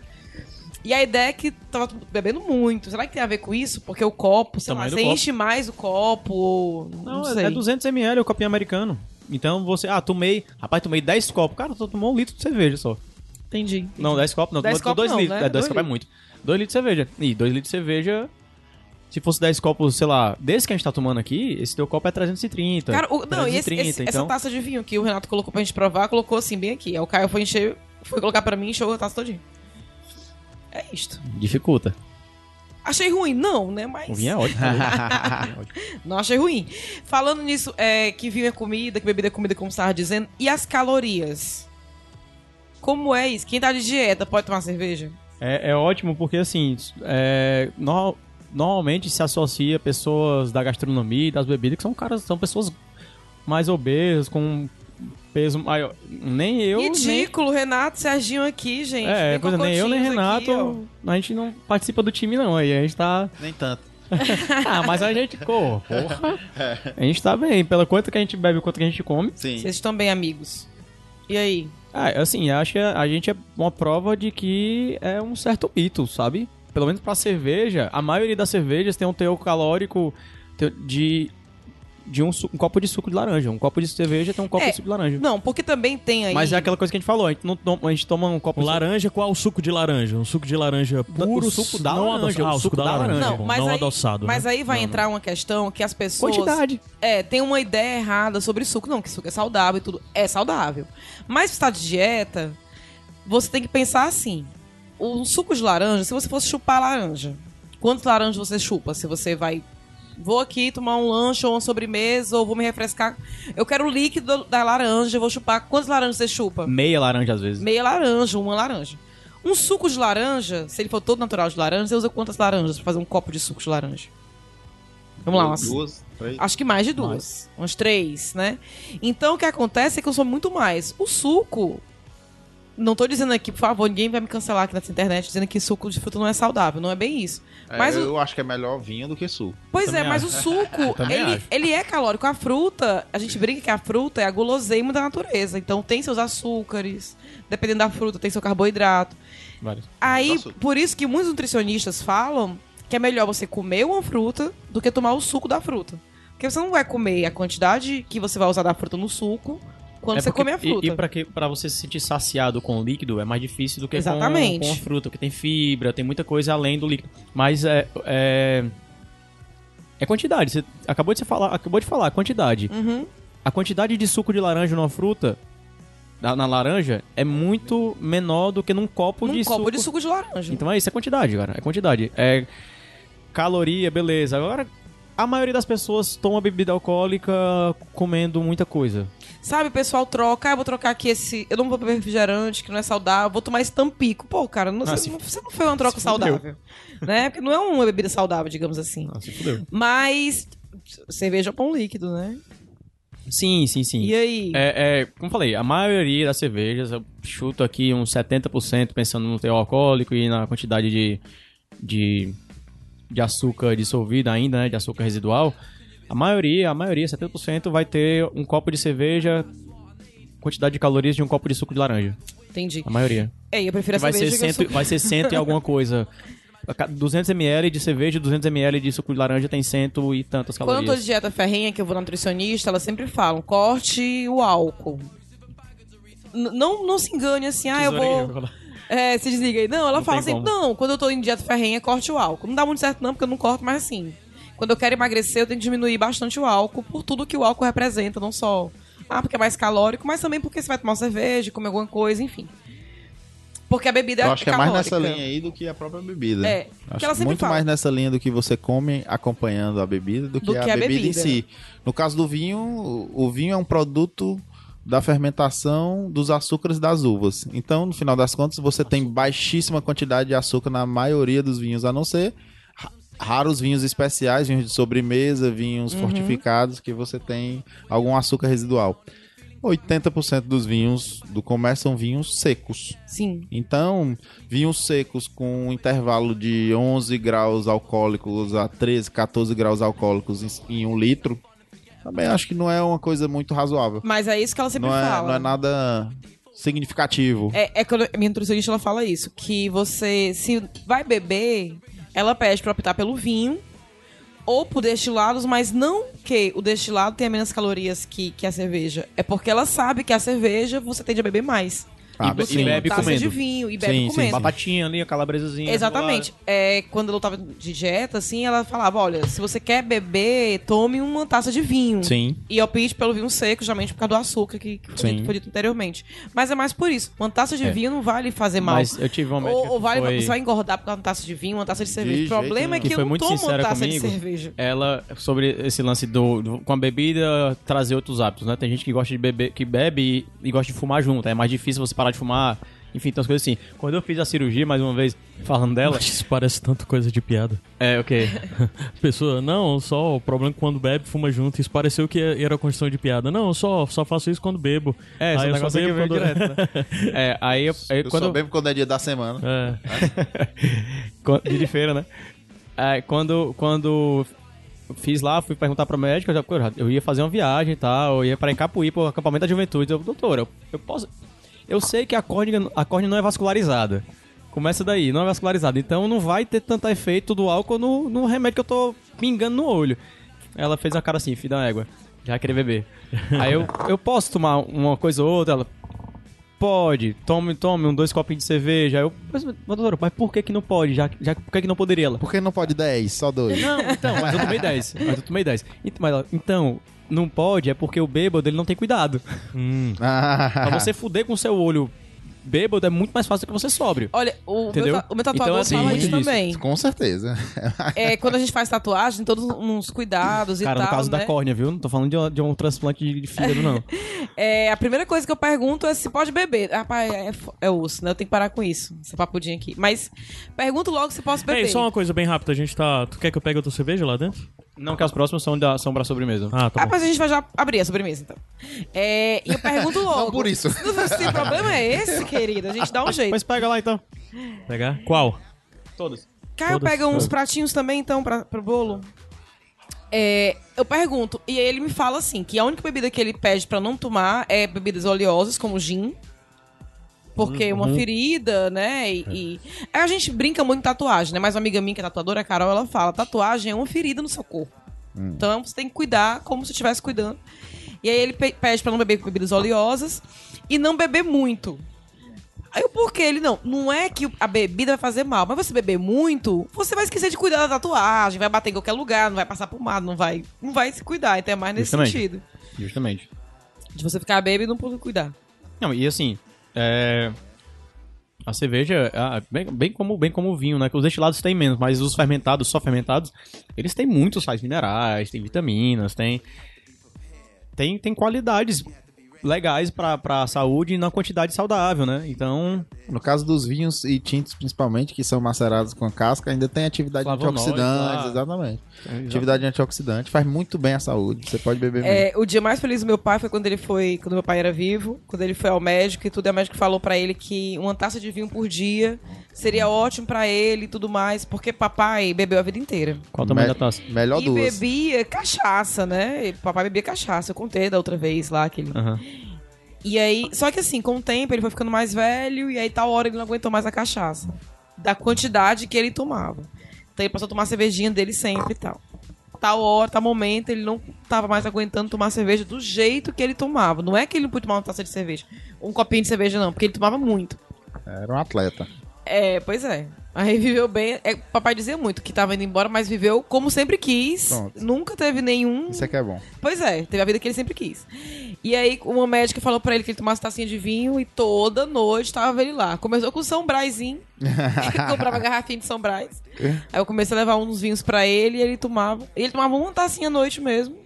[0.83, 2.91] E a ideia é que tava bebendo muito.
[2.91, 3.81] Será que tem a ver com isso?
[3.83, 5.13] Porque o copo, sei lá, você copo.
[5.13, 6.33] enche mais o copo.
[6.35, 7.45] ou- Não, Não, sei.
[7.45, 8.99] é 200ml o copinho americano.
[9.31, 11.57] Então você, ah, tomei, rapaz, tomei 10 copos.
[11.57, 12.97] Cara, tu tomou um litro de cerveja só.
[13.49, 13.87] Entendi.
[13.99, 14.63] Não, 10 copos não.
[14.63, 15.39] 10 tomou copos 2 não, litros.
[15.41, 15.47] né?
[15.47, 16.07] É, 10 Dois copos é muito.
[16.43, 17.09] 2 litros de cerveja.
[17.19, 18.31] E 2 litros de cerveja.
[19.11, 21.85] Se fosse 10 copos, sei lá, desse que a gente tá tomando aqui, esse teu
[21.87, 22.93] copo é 330.
[22.93, 24.27] Cara, o- não, e esse- 330, esse- essa então...
[24.29, 26.91] taça de vinho que o Renato colocou pra gente provar, colocou assim, bem aqui.
[26.93, 29.41] Aí o Caio foi encher, foi colocar pra mim e encheu a taça todinha.
[30.73, 31.21] É isto.
[31.37, 31.95] Dificulta.
[32.85, 33.35] Achei ruim?
[33.35, 33.87] Não, né?
[33.87, 34.09] Mas.
[34.09, 34.67] O vinho é ótimo.
[34.67, 34.83] O vinho
[35.57, 36.01] é ótimo.
[36.05, 36.67] Não achei ruim.
[37.05, 40.29] Falando nisso, é, que vinho é comida, que bebida é comida, como você estava dizendo.
[40.39, 41.69] E as calorias?
[42.81, 43.47] Como é isso?
[43.47, 45.13] Quem tá de dieta pode tomar cerveja?
[45.41, 48.17] É, é ótimo porque, assim, é, no-
[48.53, 52.73] normalmente se associa pessoas da gastronomia e das bebidas que são caras, são pessoas
[53.47, 54.69] mais obesas, com
[55.33, 55.95] peso maior.
[56.09, 56.89] Nem eu, nem...
[56.93, 59.09] Ridículo, Renato, Serginho aqui, gente.
[59.09, 62.13] É, Bem pois é, nem eu nem cocotinhos aqui, Renato, a gente não participa do
[62.13, 63.31] time não, aí a gente tá...
[63.41, 63.91] Nem tanto.
[64.67, 66.39] Ah, mas a gente, pô, porra,
[66.97, 69.03] a gente tá bem, pela quanto que a gente bebe, o quanto que a gente
[69.03, 69.31] come.
[69.35, 69.59] Sim.
[69.59, 70.67] Vocês estão bem, amigos.
[71.29, 71.69] E aí?
[71.95, 76.07] Ah, assim, acho que a gente é uma prova de que é um certo mito,
[76.07, 76.49] sabe?
[76.73, 80.13] Pelo menos pra cerveja, a maioria das cervejas tem um teor calórico
[80.85, 81.31] de,
[82.11, 83.51] de um, um copo de suco de laranja.
[83.51, 85.19] Um copo de cerveja tem um copo É, de suco de laranja.
[85.21, 86.35] Não, porque também tem aí.
[86.35, 88.27] Mas é aquela coisa que a gente falou, a gente, não toma, a gente toma
[88.29, 90.17] um copo Um de suco- laranja, qual o suco de laranja?
[90.17, 92.49] Um suco de laranja puro, o suco da não laranja, adoçado.
[92.49, 93.13] Ah, o suco da laranja.
[93.21, 93.37] laranja.
[93.39, 94.27] Não, mas não aí, adoçado.
[94.27, 94.51] Mas né?
[94.51, 96.35] aí vai Não, entrar uma questão que as pessoas.
[96.37, 96.81] Quantidade.
[97.01, 98.89] É, tem uma ideia errada sobre suco.
[98.91, 100.03] Não, que suco é saudável e tudo.
[100.13, 100.87] É saudável.
[101.29, 102.53] Mas se você tá de dieta,
[103.25, 104.45] você tem que pensar assim.
[104.99, 107.35] O suco de laranja, se você fosse chupar laranja,
[107.81, 108.95] quantos laranjas você chupa?
[108.95, 109.63] Se você vai.
[110.23, 113.17] Vou aqui tomar um lanche ou uma sobremesa, ou vou me refrescar.
[113.57, 115.67] Eu quero o líquido da laranja, eu vou chupar.
[115.69, 116.67] Quantas laranjas você chupa?
[116.67, 117.63] Meia laranja às vezes.
[117.63, 118.99] Meia laranja, uma laranja.
[119.45, 122.77] Um suco de laranja, se ele for todo natural de laranja, você usa quantas laranjas
[122.77, 124.09] pra fazer um copo de suco de laranja?
[125.25, 126.37] Vamos lá, umas, Duas, três.
[126.39, 127.49] acho que mais de duas.
[127.57, 128.59] Umas três, né?
[129.03, 130.95] Então o que acontece é que eu sou muito mais.
[130.99, 131.81] O suco.
[132.83, 135.61] Não tô dizendo aqui, por favor, ninguém vai me cancelar aqui nessa internet dizendo que
[135.61, 136.81] suco de fruta não é saudável.
[136.81, 137.43] Não é bem isso.
[137.69, 139.55] É, Mas o- eu acho que é melhor vinho do que suco.
[139.71, 140.39] Pois é, Também mas acho.
[140.39, 140.81] o suco,
[141.13, 141.47] ele, acho.
[141.51, 142.27] ele é calórico.
[142.27, 145.59] A fruta, a gente brinca que a fruta é a guloseima da natureza.
[145.59, 147.17] Então tem seus açúcares,
[147.51, 149.15] dependendo da fruta, tem seu carboidrato.
[149.61, 149.85] Vários.
[150.01, 152.59] Aí, por isso que muitos nutricionistas falam
[152.89, 156.01] que é melhor você comer uma fruta do que tomar o suco da fruta.
[156.31, 159.61] Porque você não vai comer a quantidade que você vai usar da fruta no suco
[160.01, 160.87] quando É você porque- come a fruta.
[160.87, 163.81] E, e pra, que, pra você se sentir saciado com o líquido é mais difícil
[163.81, 164.67] do que com, Exatamente.
[164.67, 167.09] com a fruta, porque tem fibra, tem muita coisa além do líquido.
[167.35, 167.87] Mas é.
[168.05, 168.65] É,
[169.99, 170.51] é quantidade.
[170.51, 172.71] Você acabou de, você falar, acabou de falar, quantidade.
[172.73, 173.07] Uhum.
[173.45, 175.39] A quantidade de suco de laranja numa fruta,
[176.21, 179.71] na, na laranja, é muito menor do que num copo Num de copo suco.
[179.71, 180.53] de suco de laranja.
[180.53, 181.55] Então é isso, é quantidade, cara.
[181.57, 182.11] É quantidade.
[182.17, 182.47] É
[183.33, 184.37] caloria, beleza.
[184.37, 184.67] Agora,
[185.17, 187.33] a maioria das pessoas toma bebida alcoólica
[187.93, 189.07] comendo muita coisa.
[189.43, 191.47] Sabe, o pessoal troca, ah, eu vou trocar aqui esse.
[191.49, 194.27] Eu não vou beber refrigerante, que não é saudável, vou tomar esse tampico.
[194.27, 196.57] Pô, cara, não, Ah, você, você não foi uma troca saudável.
[197.01, 197.31] Né?
[197.31, 199.09] Porque não é uma bebida saudável, digamos assim.
[199.15, 199.67] Ah, se fudeu.
[199.71, 200.47] Mas.
[201.09, 202.37] Cerveja é pão líquido, né?
[203.31, 204.03] Sim, sim, sim.
[204.03, 204.53] E aí?
[204.55, 209.27] É, é, como eu falei, a maioria das cervejas, eu chuto aqui uns 70% pensando
[209.27, 211.21] no teor alcoólico e na quantidade de,
[211.81, 212.35] de,
[213.11, 215.55] de açúcar dissolvido ainda, né, de açúcar residual.
[216.11, 219.45] A maioria, a maioria, 70% vai ter um copo de cerveja,
[220.41, 222.17] quantidade de calorias de um copo de suco de laranja.
[222.51, 222.83] Entendi.
[222.85, 223.31] A maioria.
[223.53, 226.09] É, eu prefiro a vai, ser cerveja eu cento, vai ser cento e alguma coisa.
[226.67, 230.71] A ca- 200ml de cerveja, 200ml de suco de laranja tem cento e tantas Quando
[230.71, 230.99] eu tô calorias.
[231.01, 234.99] de dieta ferrenha, que eu vou na nutricionista, elas sempre falam, corte o álcool.
[236.35, 238.45] N- não, não se engane assim, ah, eu vou...
[238.89, 239.69] É, se desliga aí.
[239.69, 240.45] Não, ela Não fala assim, como.
[240.45, 242.49] não, quando eu tô em dieta ferrenha, corte o álcool.
[242.49, 244.13] Não dá muito certo não, porque eu não corto mais assim.
[244.61, 247.43] Quando eu quero emagrecer, eu tenho que diminuir bastante o álcool, por tudo que o
[247.45, 248.71] álcool representa, não só...
[249.09, 251.87] Ah, porque é mais calórico, mas também porque você vai tomar uma cerveja, comer alguma
[251.87, 252.47] coisa, enfim.
[253.71, 255.73] Porque a bebida Eu é acho que é mais nessa linha aí do que a
[255.73, 256.47] própria bebida.
[256.47, 257.53] É, Acho que ela muito fala.
[257.55, 260.71] mais nessa linha do que você come acompanhando a bebida do que, Do a, que
[260.71, 261.09] a bebida, bebida.
[261.09, 261.45] em si.
[261.87, 264.39] No caso do vinho, o- vinho é um produto
[264.85, 267.47] da fermentação dos açúcares das uvas.
[267.55, 271.85] Então, no final das contas, você tem baixíssima quantidade de açúcar na maioria dos vinhos,
[271.85, 272.35] a não ser
[273.21, 276.01] raros vinhos especiais, vinhos de sobremesa, vinhos Uhum.
[276.01, 279.03] fortificados, que você tem algum açúcar residual.
[279.63, 282.97] 80% dos vinhos do comércio são vinhos secos.
[283.07, 283.43] Sim.
[283.53, 284.17] Então,
[284.49, 290.79] vinhos secos com um intervalo de 11 graus alcoólicos a 13, 14 graus alcoólicos em,
[290.81, 291.39] em um litro,
[292.03, 294.01] também acho que não é uma coisa muito razoável.
[294.03, 295.29] Mas é isso que ela sempre Não é, fala.
[295.29, 296.09] não é nada
[296.55, 297.51] significativo.
[297.53, 301.77] É, é quando a minha nutricionista ela fala isso, que você, se vai beber,
[302.15, 303.61] ela pede pra optar pelo vinho
[304.47, 309.09] ou por destilados, mas não que o destilado tenha menos calorias que, que a cerveja.
[309.17, 311.87] É porque ela sabe que a cerveja você tende a beber mais.
[312.23, 312.61] Ah, e, sim.
[312.61, 313.21] e bebe taça comendo.
[313.21, 314.23] de vinho e bebe sim, comendo.
[314.23, 315.73] Sim, batatinha ali, a calabresazinha.
[315.73, 316.35] Exatamente.
[316.47, 321.01] É, quando eu tava de dieta, assim, ela falava, olha, se você quer beber, tome
[321.01, 322.03] uma taça de vinho.
[322.05, 322.37] Sim.
[322.49, 325.35] E opte pelo vinho seco, justamente por causa do açúcar que, que foi, dito, foi
[325.35, 326.05] dito anteriormente.
[326.35, 327.13] Mas é mais por isso.
[327.19, 327.71] Uma taça de É.
[327.71, 328.77] vinho não vai lhe fazer mal.
[328.77, 331.01] Mas eu tive uma médica ou, ou vale, foi- você vai engordar por causa de
[331.01, 332.19] uma taça de vinho, uma taça de cerveja.
[332.21, 334.05] De o problema é que, que eu foi não muito tomo uma sincera taça comigo.
[334.07, 334.53] de cerveja.
[334.57, 338.57] Ela, sobre esse lance do, do- com a bebida, trazer outros hábitos, né?
[338.57, 341.29] Tem gente que gosta de beber, que bebe e, e gosta de fumar junto.
[341.29, 342.59] É mais difícil você parar de fumar.
[342.93, 343.57] Enfim, tem umas coisas assim.
[343.79, 347.09] Quando eu fiz a cirurgia, mais uma vez, falando dela, que isso parece tanto coisa
[347.09, 347.57] de piada.
[347.79, 348.29] é o quê?
[349.01, 351.61] Pessoa, não, só o problema é que quando bebe, fuma junto.
[351.61, 353.31] Isso pareceu que era construção de piada.
[353.31, 354.97] Não, eu só, só faço isso quando bebo.
[355.21, 356.15] É, Aí eu só bebo quando...
[356.15, 356.87] direto, né?
[357.15, 359.39] É, aí eu, aí Eu quando só bebo quando é dia da semana.
[359.45, 360.41] É.
[361.49, 362.05] Dia de feira, né?
[362.77, 364.27] É, quando, quando
[364.97, 368.17] fiz lá, fui perguntar pra médica, eu, já- eu ia fazer uma viagem e tal,
[368.19, 369.93] eu ia pra Encapuí, pro acampamento da juventude.
[369.93, 371.09] Eu, doutor, eu, eu posso...
[371.71, 374.05] Eu sei que a córnea, a córnea não é vascularizada.
[374.51, 375.79] Começa daí, não é vascularizada.
[375.79, 379.57] Então não vai ter tanto efeito do álcool no, no remédio que eu tô pingando
[379.57, 379.97] no olho.
[380.57, 381.87] Ela fez uma cara assim, filho da égua.
[382.25, 382.87] Já querer beber.
[383.41, 385.55] Aí eu, eu posso tomar uma coisa ou outra?
[385.55, 385.67] Ela,
[386.59, 388.99] Pode, tome, tome um dois copinhos de cerveja.
[388.99, 390.93] Aí Eu, mas, mas, doutora, mas por que que não pode?
[390.93, 392.05] Já, já, por que que não poderia?
[392.05, 393.11] Ela, Por que não pode 10?
[393.11, 393.59] Só dois.
[393.63, 394.95] não, então, mas eu tomei 10.
[395.07, 395.65] Mas eu tomei 10.
[395.83, 396.79] Ent- Mas, ela, então,
[397.11, 399.21] não pode é porque o bêbado ele não tem cuidado.
[399.55, 399.95] Hum.
[400.01, 401.91] Ah, Pra você fuder com o seu olho
[402.43, 404.09] bêbado é muito mais fácil do que você sóbrio.
[404.15, 404.95] Olha, o Entendeu?
[404.95, 406.25] meu, ta- o meu tatuador Então, assim, fala isso disso.
[406.25, 406.55] também.
[406.55, 407.37] Com certeza.
[407.95, 411.19] É, quando a gente faz tatuagem, todos uns cuidados e Cara, tal, no caso né?
[411.19, 411.71] da córnea, viu?
[411.71, 413.83] Não tô falando de, um- de um transplante de, de fígado, não.
[414.37, 416.71] É, a primeira coisa que eu pergunto é se pode beber.
[416.71, 418.11] Rapaz, é, f- é osso, né?
[418.11, 419.75] Eu tenho que parar com isso, essa papudinha aqui.
[419.77, 420.11] Mas
[420.57, 421.61] pergunto logo se posso beber.
[421.65, 422.53] Ei, só uma coisa bem rápida.
[422.53, 423.07] A gente tá...
[423.07, 424.41] Tu quer que eu pegue outra cerveja lá dentro?
[424.83, 426.49] Não que as próximas são, da, são pra sobremesa.
[426.51, 426.93] Ah, tá Ah, bom.
[426.93, 428.37] mas a gente vai já abrir a sobremesa, então.
[428.95, 430.19] É, e eu pergunto logo.
[430.25, 430.71] Não por isso.
[430.73, 433.31] Se o problema é esse, querida, a gente dá um jeito.
[433.31, 434.01] Mas pega lá então.
[434.67, 434.99] Pegar?
[435.05, 435.39] Qual?
[435.99, 436.27] Todas.
[436.57, 439.03] Caio Todas, pega uns pratinhos também, então, pra, pro bolo.
[440.11, 443.33] É, eu pergunto, e aí ele me fala assim, que a única bebida que ele
[443.35, 446.15] pede pra não tomar é bebidas oleosas, como gin.
[447.35, 449.13] Porque é uma ferida, né?
[449.13, 449.61] E, e-
[449.93, 451.39] Aí a gente brinca muito em tatuagem, né?
[451.39, 454.21] Mas uma amiga minha que é tatuadora, a Carol, ela fala, tatuagem é uma ferida
[454.21, 454.73] no seu corpo.
[455.17, 457.39] Então você tem que cuidar como se estivesse cuidando.
[458.03, 460.23] E aí ele pe- pede pra não beber bebidas oleosas
[460.69, 461.79] e não beber muito.
[462.73, 463.23] Aí o porquê?
[463.23, 463.59] Ele não.
[463.65, 467.29] Não é que a bebida vai fazer mal, mas você beber muito, você vai esquecer
[467.31, 470.45] de cuidar da tatuagem, vai bater em qualquer lugar, não vai passar pomada, não vai,
[470.63, 471.39] não vai se cuidar.
[471.39, 472.13] Então é mais nesse Justamente.
[472.13, 472.43] sentido.
[472.79, 473.29] Justamente.
[473.95, 475.33] De você ficar bêbado e não poder cuidar.
[475.81, 476.39] Não, e assim,
[476.75, 477.33] é...
[478.47, 479.13] a cerveja,
[479.51, 480.89] bem, bem, como, bem como o vinho, né?
[480.89, 483.33] Que os destilados têm menos, mas os fermentados, só fermentados,
[483.77, 486.41] eles têm muitos sais minerais, têm vitaminas, têm.
[487.77, 488.83] Tem, tem qualidades
[489.43, 492.25] legais pra, pra saúde e na quantidade saudável, né?
[492.27, 496.69] Então, No caso dos vinhos e tintos, principalmente, que são macerados com a casca, ainda
[496.69, 497.79] tem atividade antioxidante.
[497.81, 498.27] lá.
[498.29, 498.83] Exatamente.
[499.27, 501.49] Atividade antioxidante faz muito bem à saúde.
[501.49, 502.17] Você pode beber mesmo.
[502.17, 504.59] É, o dia mais feliz do meu pai foi quando ele foi, quando meu pai
[504.59, 507.35] era vivo, quando ele foi ao médico e tudo, e o médico falou pra ele
[507.35, 509.19] que uma taça de vinho por dia
[509.53, 513.17] seria ótimo pra ele e tudo mais, porque papai bebeu a vida inteira.
[513.33, 514.01] qual o tamanho Me- da taça?
[514.09, 514.75] Melhor e duas.
[514.79, 516.49] bebia cachaça, né?
[516.49, 519.19] E papai bebia cachaça, eu contei da outra vez lá que ele Aham.
[520.05, 522.89] E aí, só que assim, com o tempo ele foi ficando mais velho e aí
[522.89, 524.49] tal hora ele não aguentou mais a cachaça.
[524.97, 526.63] Da quantidade que ele tomava.
[527.13, 529.01] Então ele passou a tomar a cervejinha dele sempre e tal.
[529.61, 530.99] Tal hora, tal momento, ele não
[531.29, 534.01] tava mais aguentando tomar cerveja do jeito que ele tomava.
[534.01, 535.45] Não é que ele não podia tomar uma taça de cerveja,
[535.83, 537.59] um copinho de cerveja, não, porque ele tomava muito.
[538.07, 538.89] Era um atleta.
[539.27, 540.07] É, pois é.
[540.35, 541.19] Aí viveu bem.
[541.25, 544.49] É, papai dizia muito que tava indo embora, mas viveu como sempre quis.
[544.49, 544.85] Pronto.
[544.85, 546.41] Nunca teve nenhum Isso é que é bom.
[546.61, 548.07] Pois é, teve a vida que ele sempre quis.
[548.63, 551.87] E aí, uma médica falou pra ele que ele tomasse tacinha de vinho e toda
[551.87, 552.97] noite tava ele lá.
[552.99, 554.21] Começou com o São Braizinho.
[555.11, 556.43] comprava garrafinha de São Braz.
[556.93, 559.27] Aí eu comecei a levar uns vinhos pra ele e ele tomava.
[559.35, 560.97] E ele tomava uma tacinha à noite mesmo.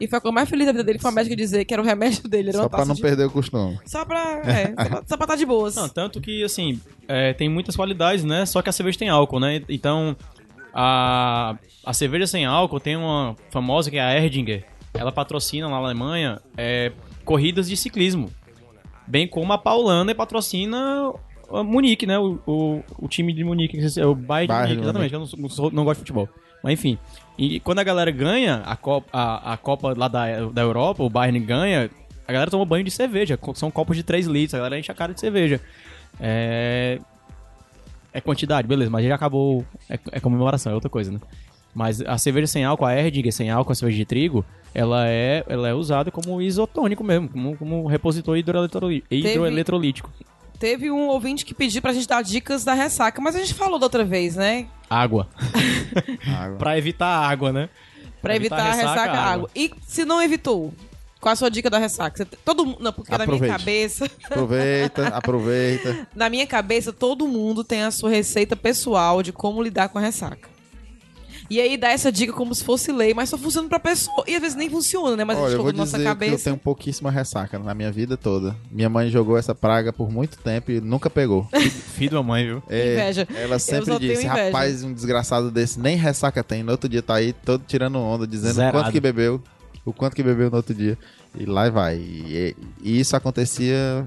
[0.00, 1.82] E foi a coisa mais feliz da vida dele, foi a médica dizer que era
[1.82, 2.48] o remédio dele.
[2.48, 3.00] Era Só pra não de...
[3.02, 3.78] perder o costume.
[3.86, 4.42] Só pra.
[4.44, 5.74] É, só pra, só pra estar de boas.
[5.76, 8.44] Não, tanto que, assim, é, tem muitas qualidades, né?
[8.46, 9.62] Só que a cerveja tem álcool, né?
[9.68, 10.16] Então,
[10.74, 14.64] a, a cerveja sem álcool tem uma famosa que é a Erdinger.
[14.94, 16.92] Ela patrocina lá na Alemanha é,
[17.24, 18.30] corridas de ciclismo.
[19.06, 21.12] Bem como a Paulana patrocina
[21.50, 22.18] a Munique, né?
[22.18, 25.14] O, o, o time de Munique, que é o Bayern de Bayern Munique, de exatamente.
[25.14, 26.28] Eu não, sou- não, sou- não gosto de futebol.
[26.62, 26.98] Mas enfim.
[27.38, 31.08] E quando a galera ganha a Copa, a, a Copa lá da, da Europa, o
[31.10, 31.90] Bayern ganha,
[32.28, 34.94] A galera toma banho de cerveja, são copos de 3 litros, a galera enche a
[34.94, 35.60] cara de cerveja.
[36.20, 36.98] É.
[38.14, 39.64] É quantidade, beleza, mas já acabou.
[39.88, 41.18] É, é comemoração, é outra coisa, né?
[41.74, 44.44] Mas a cerveja sem álcool, a Erdinger sem álcool, a cerveja de trigo,
[44.74, 50.10] ela é, ela é usada como isotônico mesmo, como, como repositor hidroeletroli- hidroeletrolítico.
[50.62, 53.80] Teve um ouvinte que pediu pra gente dar dicas da ressaca, mas a gente falou
[53.80, 54.68] da outra vez, né?
[54.88, 55.28] Água.
[56.40, 56.56] Água.
[56.56, 57.68] pra evitar água, né?
[58.22, 59.50] Pra evitar, a ressaca, água.
[59.56, 60.72] E se não evitou,
[61.20, 62.16] qual a sua dica da ressaca?
[62.16, 66.06] Você- todo mundo, não, porque na minha cabeça, Aproveita, aproveita.
[66.14, 70.00] na minha cabeça todo mundo tem a sua receita pessoal de como lidar com a
[70.00, 70.48] ressaca.
[71.52, 74.24] E aí dá essa dica como se fosse lei, mas só funciona pra pessoa.
[74.26, 75.22] E às vezes nem funciona, né?
[75.22, 76.44] Mas a Olha, eu vou na nossa dizer que eu cabeça.
[76.44, 78.56] tenho pouquíssima ressaca na minha vida toda.
[78.70, 81.46] Minha mãe jogou essa praga por muito tempo e nunca pegou.
[81.94, 82.62] Filho da mãe, viu?
[82.70, 83.28] É, Inveja.
[83.34, 86.62] Ela sempre disse, rapaz, um desgraçado desse nem ressaca tem.
[86.62, 88.78] No outro dia tá aí todo tirando onda, dizendo o Zerado.
[88.78, 89.38] quanto que bebeu,
[89.84, 90.96] o quanto que bebeu no outro dia.
[91.38, 91.96] E lá vai.
[91.96, 94.06] E, e isso acontecia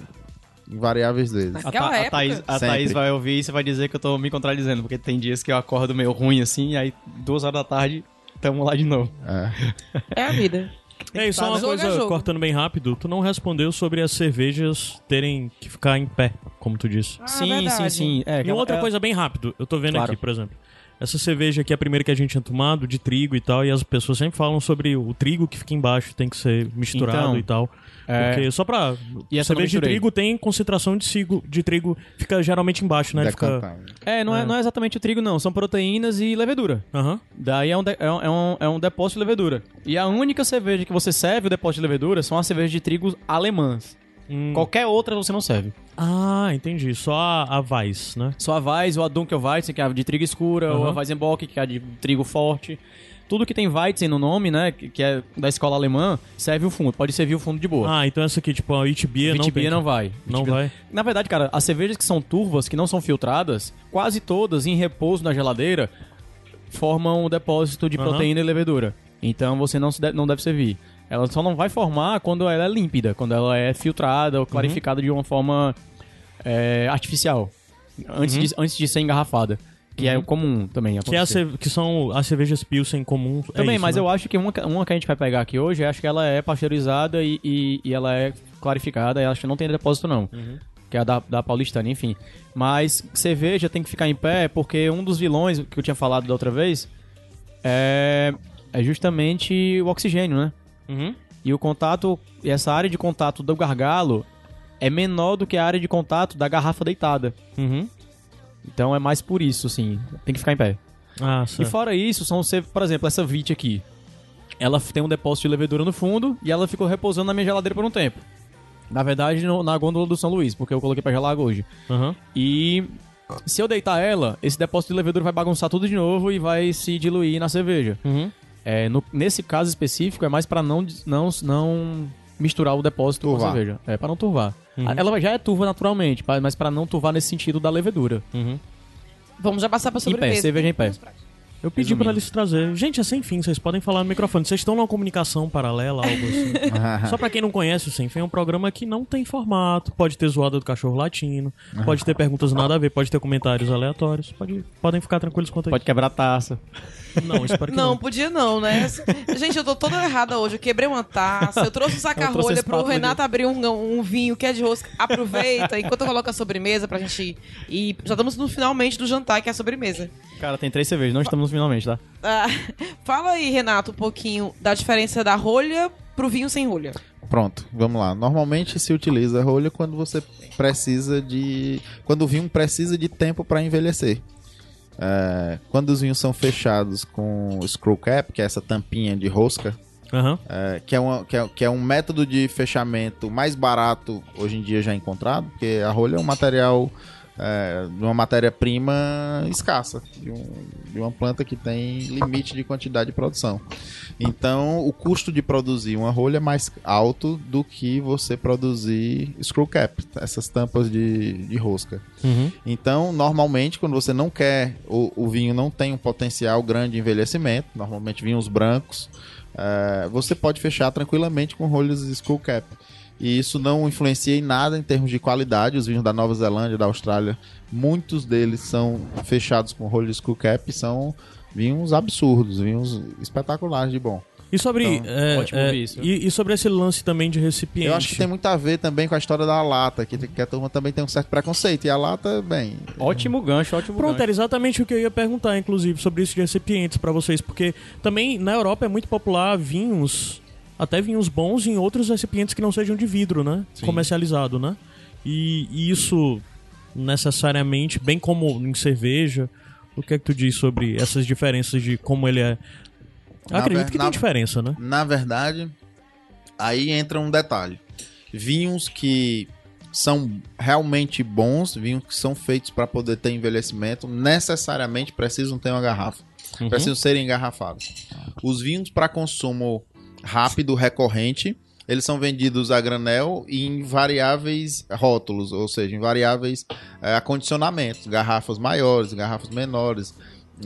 [0.69, 1.55] invariáveis vezes.
[1.65, 2.09] A, Tha- a.
[2.09, 2.59] Thaís, a.
[2.59, 5.43] Thaís vai ouvir isso e vai dizer que eu tô me contradizendo, porque tem dias
[5.43, 8.03] que eu acordo meio ruim assim, e aí duas horas da tarde
[8.41, 9.11] tamo lá de novo.
[9.27, 10.21] É.
[10.21, 10.71] É a vida.
[11.13, 12.07] É, e só uma coisa, jogo.
[12.07, 16.77] cortando bem rápido, tu não respondeu sobre as cervejas terem que ficar em pé, como
[16.77, 17.17] tu disse.
[17.21, 17.71] Ah, sim, verdade.
[17.75, 18.23] sim, sim.
[18.25, 20.11] É, E outra é- coisa bem rápido, eu tô vendo Claro.
[20.11, 20.57] aqui, por exemplo.
[20.99, 23.65] Essa cerveja aqui é a primeira que a gente tinha tomado, de trigo e tal,
[23.65, 27.38] e as pessoas sempre falam sobre o trigo que fica embaixo, tem que ser misturado
[27.38, 27.69] Então, e tal.
[28.07, 28.95] é, Porque só pra.
[29.30, 33.30] E cerveja de trigo tem concentração de, cigo, de trigo, fica geralmente embaixo, né?
[33.30, 33.77] Fica...
[34.05, 34.45] É, não é.
[34.45, 35.38] não é exatamente o trigo, não.
[35.38, 36.84] São proteínas e levedura.
[36.93, 37.19] Aham.
[37.38, 39.63] Daí é um, de- é, um, é, um, é um depósito de levedura.
[39.85, 42.80] E a única cerveja que você serve o depósito de levedura são as cervejas de
[42.80, 43.97] trigo alemãs.
[44.30, 44.53] Hum.
[44.53, 45.72] Qualquer outra você não serve.
[45.95, 46.93] Ah, entendi.
[46.95, 48.34] Só a, a Weiss, né?
[48.38, 50.91] Só a Weiss, ou a Dunkelweizen, que é a de trigo escura, ou a.
[50.91, 52.80] Weizenbock, que é a de trigo forte.
[53.27, 56.93] Tudo que tem Weizen no nome, né, que é da escola alemã, serve o fundo.
[56.93, 57.99] Pode servir o fundo de boa.
[58.02, 59.72] Ah, então essa aqui, tipo, a Witbier não Vitibia tem.
[59.72, 60.11] não vai.
[60.27, 60.72] Não vai.
[60.91, 64.76] Na verdade, cara, as cervejas que são turvas, que não são filtradas, quase todas em
[64.76, 65.89] repouso na geladeira,
[66.69, 68.10] formam um depósito de Aham.
[68.10, 68.95] proteína e levedura.
[69.22, 70.77] Então você não, se de- não deve servir.
[71.10, 75.02] Ela só não vai formar quando ela é límpida, quando ela é filtrada ou clarificada
[75.02, 75.76] de uma forma
[76.44, 77.49] é, artificial.
[78.10, 79.57] Antes, de, antes de ser engarrafada.
[79.95, 80.99] Que é comum também.
[80.99, 81.26] Que, é a
[81.57, 83.41] que são as cervejas Pilsen comum.
[83.49, 84.02] é Também, isso, mas né?
[84.02, 86.07] eu acho que uma, que- uma que a gente vai pegar aqui hoje, acho que
[86.07, 90.06] ela é pasteurizada e, e, e ela é clarificada, e acho que não tem depósito
[90.06, 90.27] não.
[90.90, 92.14] Que é a da, da paulistana, enfim.
[92.53, 96.27] Mas cerveja tem que ficar em pé porque um dos vilões que eu tinha falado
[96.27, 96.90] da outra vez
[97.64, 98.34] é,
[98.73, 100.52] é justamente o oxigênio, né?
[100.88, 101.16] Uhum.
[101.44, 104.26] E o contato, essa área de contato do gargalo
[104.80, 107.34] é menor do que a área de contato da garrafa deitada.
[107.57, 107.88] Uhum.
[108.68, 109.99] Então é mais por isso, assim.
[110.24, 110.78] Tem que ficar em pé.
[111.22, 112.41] Ah, E fora isso, são,
[112.74, 113.82] por exemplo, essa Vit aqui.
[114.60, 117.76] Ela tem um depósito de levedura no fundo e ela ficou repousando na minha geladeira
[117.76, 118.20] por um tempo.
[118.90, 121.66] Na verdade, no- na gôndola do São Luís, porque eu coloquei pra gelar água hoje.
[121.90, 122.16] Aham.
[122.36, 122.84] E
[123.45, 126.72] se eu deitar ela, esse depósito de levedura vai bagunçar tudo de novo e vai
[126.74, 127.98] se diluir na cerveja.
[128.06, 128.32] Uhum.
[128.65, 132.07] É, no- nesse caso específico, é mais pra não, não, não
[132.39, 133.49] misturar o depósito com Turvar.
[133.49, 133.79] a cerveja.
[133.85, 134.53] É, pra não turvar.
[134.75, 134.85] Uhum.
[134.97, 138.21] Ela já é turva naturalmente, mas pra não turvar nesse sentido da levedura.
[138.33, 138.59] Uhum.
[139.39, 140.41] Vamos já passar pra Em pé, sobremesa.
[140.41, 140.91] cerveja em pé.
[141.63, 142.75] Eu pedi pra eles trazer.
[142.75, 144.45] Gente, é sem fim, vocês podem falar no microfone.
[144.45, 146.53] Vocês estão numa comunicação paralela, algo assim.
[147.09, 149.91] Só pra quem não conhece, o Sem Fim é um programa que não tem formato.
[149.93, 151.51] Pode ter zoada do cachorro latino,
[151.83, 154.31] pode ter perguntas nada a ver, pode ter comentários aleatórios.
[154.33, 156.59] Pode, podem ficar tranquilos quanto a Pode quebrar a taça.
[157.23, 157.97] Não, espero que Não, não.
[157.97, 158.87] podia não, né?
[159.35, 160.55] Gente, eu tô toda errada hoje.
[160.55, 164.35] Eu quebrei uma taça, eu trouxe um trouxe saca-rolha pro Renato abrir um, um vinho
[164.35, 164.89] que é de rosca.
[164.97, 167.37] Aproveita, enquanto eu coloco a sobremesa pra gente
[167.69, 167.97] ir.
[168.03, 170.09] Já estamos no finalmente do jantar, que é a sobremesa.
[170.39, 171.99] Cara, tem três cervejas, não estamos finalmente, tá?
[172.21, 172.47] Ah,
[173.05, 176.93] fala aí, Renato, um pouquinho da diferença da rolha pro vinho sem rolha.
[177.29, 178.13] Pronto, vamos lá.
[178.13, 180.21] Normalmente se utiliza a rolha quando você
[180.55, 181.81] precisa de.
[182.03, 184.21] Quando o vinho precisa de tempo para envelhecer.
[184.99, 189.76] É, quando os vinhos são fechados com screw cap, que é essa tampinha de rosca,
[190.13, 190.39] Aham.
[190.47, 194.57] é, que, é uma, que, é, que é um método de fechamento mais barato hoje
[194.57, 196.89] em dia já encontrado, porque a rolha é um material
[197.38, 200.53] é, de uma matéria-prima escassa, de, um-
[200.91, 203.60] de uma planta que tem limite de quantidade de produção.
[204.20, 209.68] Então, o custo de produzir uma rolha é mais alto do que você produzir screw
[209.68, 212.02] cap, essas tampas de, de rosca.
[212.24, 212.52] Uhum.
[212.66, 216.99] Então, normalmente, quando você não quer, o, o vinho não tem um potencial grande de
[216.99, 219.10] envelhecimento, normalmente vinhos brancos,
[219.57, 222.66] eh, você pode fechar tranquilamente com rolhas screw cap.
[223.19, 225.77] E isso não influencia em nada em termos de qualidade.
[225.77, 227.37] Os vinhos da Nova Zelândia, da Austrália,
[227.71, 231.15] muitos deles são fechados com rolhas screw cap e são
[231.55, 234.21] vinhos absurdos, vinhos espetaculares de bom.
[234.51, 235.99] E sobre, Então, é, é, isso.
[236.01, 237.87] e, e sobre esse lance também de recipiente.
[237.89, 240.41] Eu acho que tem muito a ver também com a história da lata, que, que
[240.41, 241.85] a turma também tem um certo preconceito.
[241.85, 242.77] E a lata, bem.
[242.99, 244.21] Ótimo gancho, ótimo Pronto, gancho.
[244.23, 247.73] era exatamente o que eu ia perguntar, inclusive, sobre isso de recipientes pra vocês, porque
[248.03, 250.41] também na Europa é muito popular vinhos,
[250.77, 253.65] até vinhos bons em outros recipientes que não sejam de vidro, né?
[253.73, 253.85] Sim.
[253.85, 254.76] Comercializado, né?
[255.26, 256.41] E, e isso
[256.95, 259.49] necessariamente, bem como em cerveja,
[259.95, 262.57] o que é que tu diz sobre essas diferenças de como ele é?
[263.49, 264.76] Na Acredito ver- que na- tem diferença, né?
[264.80, 265.69] Na verdade,
[266.57, 267.80] aí entra um detalhe.
[268.34, 269.47] Vinhos que
[269.91, 270.30] são
[270.60, 276.23] realmente bons, vinhos que são feitos para poder ter envelhecimento, necessariamente precisam ter uma garrafa.
[276.60, 276.69] Uhum.
[276.69, 278.07] Precisam ser engarrafados.
[278.43, 279.84] Os vinhos para consumo
[280.26, 281.56] rápido, recorrente,
[281.88, 286.65] eles são vendidos a granel em variáveis rótulos, ou seja, em variáveis
[287.02, 290.14] eh, acondicionamentos, garrafas maiores, garrafas menores,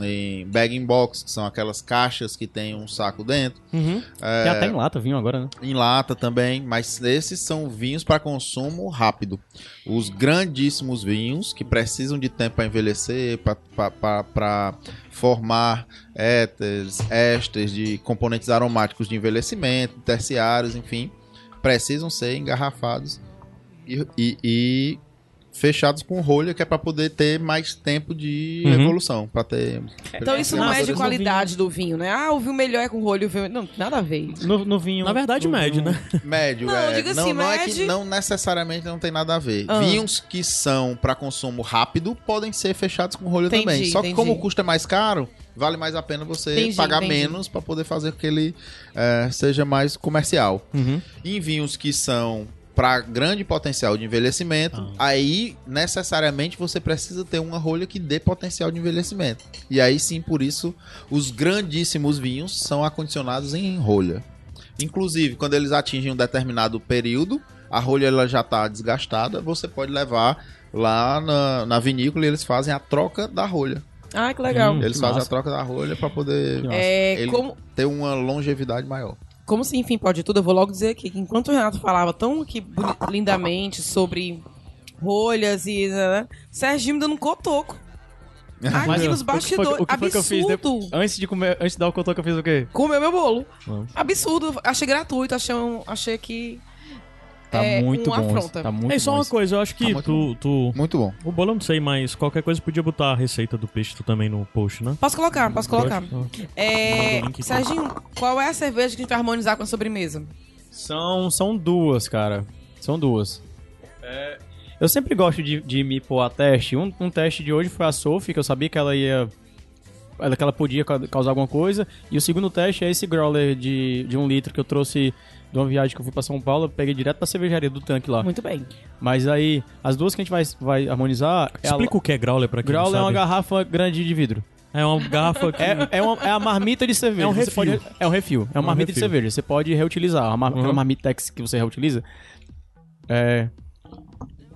[0.00, 3.60] em bag box, que são aquelas caixas que tem um saco dentro.
[3.72, 4.02] Uhum.
[4.22, 5.48] É, E até em lata, vinho agora, né?
[5.62, 9.38] em lata também, mas esses são vinhos para consumo rápido.
[9.86, 14.74] Os grandíssimos vinhos que precisam de tempo para envelhecer, para
[15.10, 21.10] formar éteres, ésteres de componentes aromáticos de envelhecimento, terciários, enfim,
[21.62, 23.20] precisam ser engarrafados
[23.86, 24.98] e, e- e
[25.60, 28.72] fechados com rolha, que é para poder ter mais tempo de Uhum.
[28.72, 29.82] evolução, para ter
[30.14, 32.10] Então isso não é de qualidade do vinho, né?
[32.10, 33.48] Ah, o vinho melhor é com rolho, o vinho...
[33.48, 34.30] Não, nada a ver.
[34.42, 35.04] No, no vinho.
[35.04, 36.00] Na verdade, vinho- né?
[36.24, 36.94] Médio, Não, é.
[36.94, 39.66] diga não, assim, não é mede- que não necessariamente não tem nada a ver.
[39.68, 39.80] Ah.
[39.80, 43.84] Vinhos que são para consumo rápido podem ser fechados com rolho Entendi, também.
[43.86, 44.14] Só que entendi.
[44.16, 47.12] como o custo é mais caro, vale mais a pena você Entendi, pagar entendi.
[47.20, 48.54] menos para poder fazer com que ele
[48.94, 50.66] é, seja mais comercial.
[50.72, 51.02] Uhum.
[51.22, 52.46] Em vinhos que são
[52.80, 55.04] para grande potencial de envelhecimento, Ah.
[55.10, 59.44] aí necessariamente você precisa ter uma rolha que dê potencial de envelhecimento.
[59.68, 60.74] E aí sim, por isso,
[61.10, 64.24] os grandíssimos vinhos são acondicionados em rolha.
[64.82, 67.38] Inclusive, quando eles atingem um determinado período,
[67.70, 70.42] a rolha ela já está desgastada, você pode levar
[70.72, 73.82] lá na, na vinícola e eles fazem a troca da rolha.
[74.14, 74.72] Ah, que legal.
[74.72, 74.82] Hum.
[74.82, 75.26] Eles que fazem massa.
[75.26, 79.16] a troca da rolha para poder É, Ele- como, ter uma longevidade maior.
[79.50, 82.12] Como se enfim pode tudo, eu vou logo dizer aqui que enquanto o Renato falava
[82.12, 82.64] tão aqui
[83.10, 84.40] lindamente sobre
[85.02, 87.76] rolhas e né, Serginho me dando um cotoco.
[88.62, 89.80] Aqui Mas, nos o que foi- bastidores.
[89.80, 90.88] o que foi que eu fiz Absurdo.
[90.92, 92.68] Antes de comer, antes de dar o cotoco, eu fiz o quê?
[92.72, 93.44] Comeu meu bolo.
[93.66, 93.86] Hum.
[93.94, 94.54] Absurdo.
[94.62, 95.34] Achei gratuito.
[95.34, 96.60] Achei, um- achei que.
[97.50, 98.36] Tá É muito uma bom.
[98.36, 98.62] afronta.
[98.62, 100.72] Tá muito É só bom uma coisa, eu acho que Tá muito tu, tu.
[100.78, 101.12] Muito bom.
[101.24, 104.04] O bolo eu não sei, mas qualquer coisa podia botar a receita do peixe tu
[104.04, 104.96] também no post, né?
[105.00, 106.02] Posso colocar, posso colocar.
[106.54, 107.20] É.
[107.40, 110.22] Serginho, qual é a cerveja que a gente vai harmonizar com a sobremesa?
[110.70, 112.44] São, são duas, cara.
[112.80, 113.42] São duas.
[114.02, 114.38] É,
[114.80, 116.76] eu sempre gosto de, de me pôr a teste.
[116.76, 119.28] Um, um teste de hoje foi a Sophie, que eu sabia que ela ia.
[120.22, 121.86] Ela- Que ela podia ca- causar alguma coisa.
[122.10, 125.12] E o segundo teste é esse growler de, de um litro que eu trouxe
[125.52, 126.66] de uma viagem que eu fui pra São Paulo.
[126.66, 128.22] Eu peguei direto pra cervejaria do tanque lá.
[128.22, 128.64] Muito bem.
[129.00, 131.50] Mas aí, as duas que a gente vai, vai harmonizar.
[131.62, 133.14] é a- Explica o que é growler pra quem Growler é não uma sabe.
[133.14, 134.44] garrafa grande de vidro.
[134.72, 135.60] É uma garrafa que...
[135.60, 137.24] É, é, uma- é a marmita de cerveja.
[137.24, 137.54] É um Você refil.
[137.54, 138.48] pode- é um refil.
[138.54, 139.08] É uma Um marmita de refil.
[139.10, 139.30] cerveja.
[139.32, 140.24] Você pode reutilizar.
[140.30, 140.58] A mar, Uhum.
[140.58, 142.04] aquela marmitex que você reutiliza.
[143.08, 143.48] É.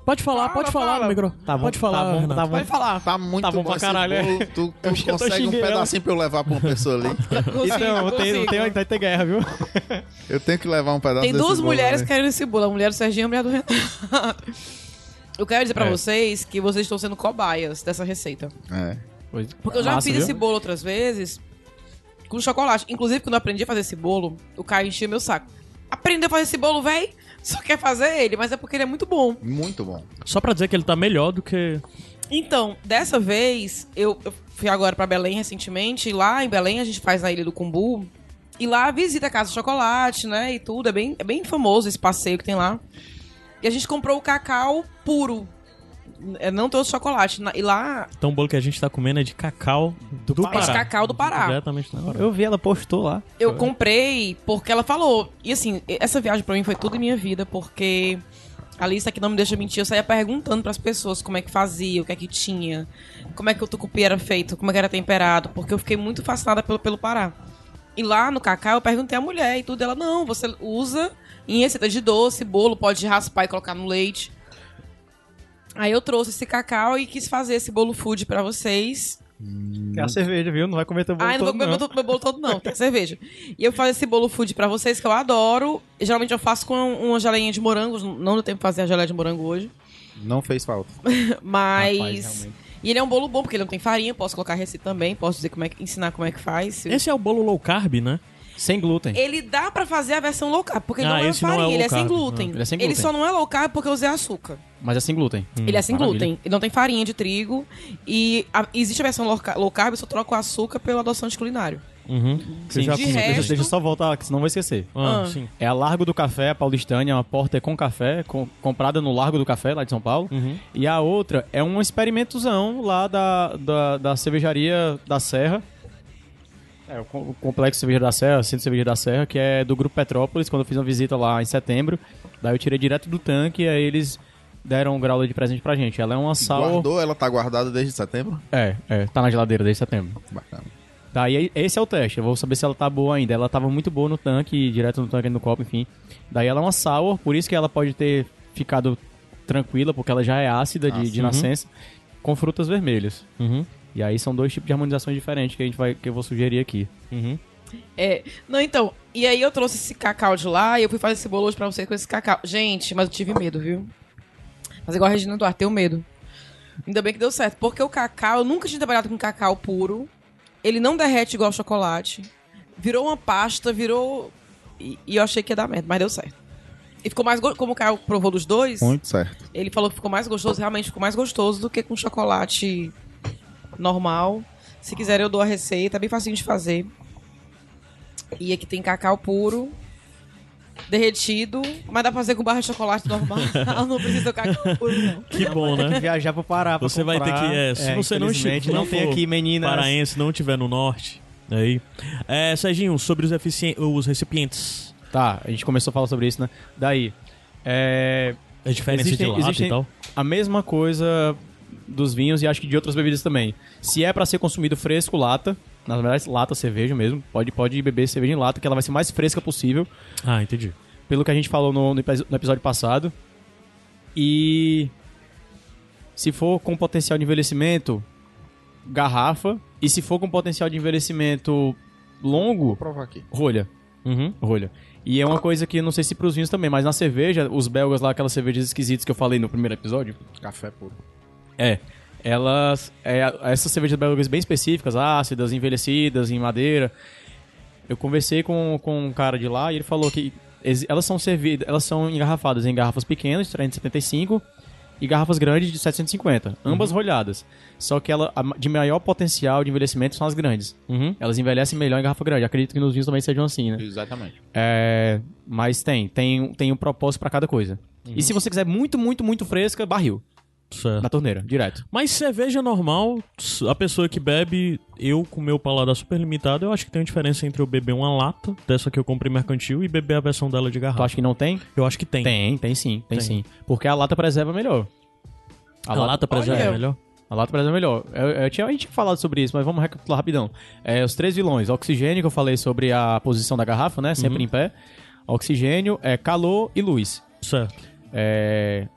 [0.04, 1.02] Pode falar, Fala, pode falar fala.
[1.04, 1.30] no micro.
[1.46, 2.34] Tá bom, pode falar, tá bom, Renato.
[2.40, 2.52] tá bom.
[2.56, 3.00] Pode falar.
[3.00, 4.22] Tá muito Tá bom pra esse caralho, é.
[4.22, 4.38] bolo.
[4.38, 7.08] Tu, tu consegue um pedacinho pra eu levar pra uma pessoa ali?
[7.64, 9.38] Então, tem, tem, vai ter guerra, viu?
[10.28, 12.06] Eu tenho que levar um pedaço Tem duas mulheres né?
[12.06, 12.64] querendo esse bolo.
[12.64, 14.44] A mulher do Serginho e a mulher do Renato.
[15.38, 15.90] Eu quero dizer pra É.
[15.90, 18.48] vocês que vocês estão sendo cobaias dessa receita.
[18.70, 18.96] É.
[19.62, 20.22] Porque eu já Massa, fiz viu?
[20.22, 21.40] esse bolo outras vezes
[22.28, 22.84] com chocolate.
[22.88, 25.46] Inclusive, quando eu aprendi a fazer esse bolo, o Caio enchia meu saco.
[25.90, 27.10] Aprendeu a fazer esse bolo, véi?
[27.44, 29.36] Só quer fazer ele, mas é porque ele é muito bom.
[29.42, 30.02] Muito bom.
[30.24, 31.78] Só pra dizer que ele tá melhor do que...
[32.30, 36.84] Então, dessa vez, eu, eu fui agora pra Belém recentemente, e lá em Belém a
[36.84, 38.08] gente faz na Ilha do Cumbu.
[38.58, 40.54] E lá visita a Casa de Chocolate, né?
[40.54, 40.88] E tudo.
[40.88, 42.80] É bem, é bem famoso esse passeio que tem lá.
[43.62, 45.46] E a gente comprou o cacau puro.
[46.38, 47.42] É, não todo chocolate.
[47.42, 49.94] Na- E lá, Então o bolo que a gente tá comendo é de cacau
[50.26, 50.48] do, Pará.
[50.50, 50.64] Pará.
[50.64, 51.46] É de cacau do Pará.
[51.46, 52.18] Diretamente do Pará.
[52.18, 53.22] Eu vi, ela postou lá.
[53.38, 55.32] eu comprei porque ela falou.
[55.42, 58.18] E assim, essa viagem pra mim foi tudo em minha vida, porque
[58.78, 61.50] a lista que não me deixa mentir, eu saía perguntando pras pessoas como é que
[61.50, 62.88] fazia, o que é que tinha,
[63.36, 65.96] como é que o tucupi era feito, como é que era temperado, porque eu fiquei
[65.96, 67.32] muito fascinada pelo, pelo Pará.
[67.96, 71.12] E lá no cacau eu perguntei à mulher e tudo, ela, não, você usa
[71.46, 74.32] em receita de doce, bolo, pode raspar e colocar no leite.
[75.74, 79.18] Aí eu trouxe esse cacau e quis fazer esse bolo food pra vocês.
[79.96, 80.66] É a cerveja, viu?
[80.66, 81.78] Não vai comer teu bolo Ai, não vou todo, comer não.
[81.78, 82.60] meu, meu bolo todo, não.
[82.60, 83.18] Tem cerveja.
[83.58, 85.82] E eu faço esse bolo food pra vocês, que eu adoro.
[86.00, 88.02] Geralmente eu faço com uma geleinha de morangos.
[88.02, 89.70] Não deu tempo de fazer a geleia de morango hoje.
[90.22, 90.90] Não fez falta.
[91.42, 91.98] Mas...
[91.98, 92.48] Rapaz,
[92.82, 94.14] e ele é um bolo bom, porque ele não tem farinha.
[94.14, 95.14] Posso colocar receita também.
[95.16, 95.82] Posso dizer como é que...
[95.82, 96.84] Ensinar como é que faz.
[96.86, 98.20] Esse é o bolo low carb, né?
[98.56, 99.16] Sem glúten.
[99.16, 101.56] Ele dá pra fazer a versão low carb, porque Ah, não é esse não é
[101.56, 102.50] farinha, ele é sem glúten.
[102.50, 102.94] Ele é sem glúten.
[102.96, 104.58] só não é low carb porque eu usei açúcar.
[104.80, 105.46] Mas é sem glúten.
[105.56, 106.18] ele é sem maravilha.
[106.18, 107.66] glúten, ele não tem farinha de trigo.
[108.06, 110.98] E a- existe a versão low ca- low carb, eu só troco o açúcar pelo
[111.00, 111.80] adoçante culinário.
[112.06, 112.38] Uhum.
[112.68, 114.86] Sim, já de resto- Deixa, eu só voltar, que senão vou esquecer.
[114.94, 115.26] Ah, Ah.
[115.26, 115.48] sim.
[115.58, 119.10] É a Largo do Café, a paulistânia, é uma porta com café, com- comprada no
[119.10, 120.28] Largo do Café, lá de São Paulo.
[120.30, 120.54] Uhum.
[120.74, 125.62] E a outra é um experimentozão lá da, da, da cervejaria da Serra.
[126.88, 129.74] É, o, com- o Complexo Cerveja da Serra, Centro Cerveja da Serra, que é do
[129.74, 131.98] Grupo Petrópolis, quando eu fiz uma visita lá em setembro.
[132.42, 134.18] Daí eu tirei direto do tanque e aí eles
[134.64, 136.00] deram um grau de presente pra gente.
[136.00, 136.70] Ela é uma sour...
[136.72, 138.40] Guardou, ela tá guardada desde setembro?
[138.52, 140.22] É, é, tá na geladeira desde setembro.
[140.30, 140.64] Bacana.
[141.12, 142.18] Tá, e aí, esse é o teste.
[142.18, 143.32] Eu vou saber se ela tá boa ainda.
[143.32, 145.86] Ela tava muito boa no tanque, direto no tanque no copo, enfim.
[146.30, 148.98] Daí ela é uma sour, por isso que ela pode ter ficado
[149.46, 151.68] tranquila, porque ela já é ácida de, Ah, de nascença,
[152.22, 153.24] com frutas vermelhas.
[153.38, 153.64] Uhum.
[153.94, 156.22] E aí são dois tipos de harmonizações diferentes que a gente vai que eu vou
[156.22, 156.88] sugerir aqui.
[157.12, 157.38] Uhum.
[157.96, 161.14] É, não, então, e aí eu trouxe esse cacau de lá e eu fui fazer
[161.14, 162.38] esse bolo hoje pra vocês com esse cacau.
[162.44, 163.86] Gente, mas eu tive medo, viu?
[164.86, 166.04] Mas igual a Regina Duarte, tenho medo.
[166.86, 170.08] Ainda bem que deu certo, porque o cacau, eu nunca tinha trabalhado com cacau puro.
[170.62, 172.22] Ele não derrete igual chocolate.
[172.76, 174.32] Virou uma pasta, virou.
[174.80, 176.34] E, e eu achei que ia dar merda, mas deu certo.
[177.04, 177.38] E ficou mais.
[177.38, 179.44] go- Como o Caio provou dos dois, Muito certo.
[179.54, 182.92] ele falou que ficou mais gostoso, realmente ficou mais gostoso do que com chocolate
[183.78, 184.42] normal.
[184.80, 186.86] Se quiser, eu dou a receita, é bem facinho de fazer.
[188.38, 189.70] E aqui tem cacau puro,
[190.88, 193.38] derretido, mas dá pra fazer com barra de chocolate normal.
[193.88, 195.22] não precisa do cacau puro, não.
[195.22, 196.00] Que bom, Tem que né?
[196.00, 197.48] viajar pro Pará pra Você vai ter comprar.
[197.50, 197.54] que.
[197.56, 198.72] É, se você não estiver.
[198.72, 199.70] não tem aqui meninas.
[199.70, 201.22] Paraense, não tiver no norte.
[201.50, 201.80] Aí.
[202.26, 203.32] É, Serginho, sobre os,
[203.78, 204.94] os recipientes.
[205.12, 206.50] Tá, a gente começou a falar sobre isso, né?
[206.76, 207.12] Daí,
[207.64, 208.34] é,
[208.64, 209.86] A diferença Existem- de lata e tal.
[210.16, 211.36] a mesma coisa
[211.86, 213.54] dos vinhos e acho que de outras bebidas também.
[213.80, 215.56] Se é pra ser consumido fresco, lata.
[215.86, 217.22] Na verdade, lata, cerveja mesmo.
[217.32, 219.86] Pode, pode beber cerveja em lata, que ela vai ser mais fresca possível.
[220.24, 220.72] Ah, entendi.
[221.08, 223.12] Pelo que a gente falou no, no epi- no episódio passado.
[224.16, 224.88] E.
[226.14, 228.02] Se for com potencial de envelhecimento,
[228.86, 229.58] garrafa.
[229.82, 231.74] E se for com potencial de envelhecimento
[232.22, 233.22] longo, Vou provar aqui.
[233.30, 233.68] rolha.
[234.04, 234.32] Uhum.
[234.40, 234.70] Rolha.
[235.04, 237.48] E é uma coisa que eu não sei se pros vinhos também, mas na cerveja,
[237.50, 240.92] os belgas lá, aquelas cervejas esquisitas que eu falei no primeiro episódio, Café puro.
[241.58, 241.78] É.
[242.22, 242.90] Elas.
[243.04, 246.90] É, essas cervejas belgas bem específicas, ácidas, envelhecidas, em madeira.
[247.88, 250.32] Eu conversei com, com um cara de lá e ele falou que
[250.88, 254.40] elas são servidas, elas são engarrafadas em garrafas pequenas, de 375,
[255.00, 257.44] e garrafas grandes de 750, ambas rolhadas.
[257.78, 260.74] Só que ela, de maior potencial de envelhecimento são as grandes.
[260.88, 261.14] Uhum.
[261.20, 262.44] Elas envelhecem melhor em garrafa grande.
[262.44, 263.78] Acredito que nos vinhos também sejam assim, né?
[263.80, 264.40] Exatamente.
[264.54, 267.78] É, mas tem, tem, tem um propósito pra cada coisa.
[268.14, 270.22] E se você quiser muito, muito, muito fresca, barril.
[270.70, 271.02] Certo.
[271.02, 271.84] Na torneira, direto.
[271.90, 273.18] Mas cerveja normal,
[273.68, 277.04] a pessoa que bebe, eu com meu paladar super limitado, eu acho que tem uma
[277.06, 280.50] diferença entre eu beber uma lata, dessa que eu comprei mercantil, e beber a versão
[280.50, 281.04] dela de Tu garrafa.
[281.04, 281.60] acha que não tem?
[281.76, 282.24] Eu acho que tem.
[282.24, 283.20] Tem, tem sim, tem, Tem.
[283.20, 283.44] sim.
[283.66, 284.86] Porque a lata preserva melhor.
[285.86, 286.68] A, lata preserva Olha.
[286.68, 286.96] é melhor?
[287.30, 288.04] A lata preserva melhor.
[288.12, 290.50] Eu, eu tinha, a gente tinha falado sobre isso, mas vamos recapitular rapidão.
[290.82, 291.68] É, os três vilões.
[291.68, 294.14] Oxigênio, que eu falei sobre a posição da garrafa, né?
[294.14, 294.72] Sempre em pé.
[295.26, 297.22] Oxigênio, é, calor e luz.
[297.40, 297.74] Certo.
[298.12, 298.88] É,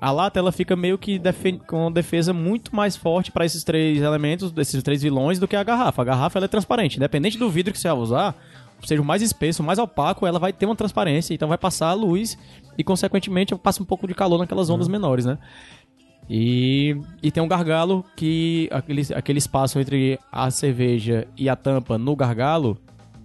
[0.00, 1.20] a lata ela fica meio que
[1.66, 5.56] com uma defesa muito mais forte para esses três elementos, desses três vilões, do que
[5.56, 6.02] a garrafa.
[6.02, 8.34] A garrafa ela é transparente, independente do vidro que você vai usar,
[8.84, 11.88] seja o mais espesso, o mais opaco, ela vai ter uma transparência, então vai passar
[11.88, 12.38] a luz
[12.76, 15.38] e, consequentemente, passa um pouco de calor naquelas ondas menores, né?
[16.28, 21.96] E, e tem um gargalo que aquele, aquele espaço entre a cerveja e a tampa
[21.96, 22.76] no gargalo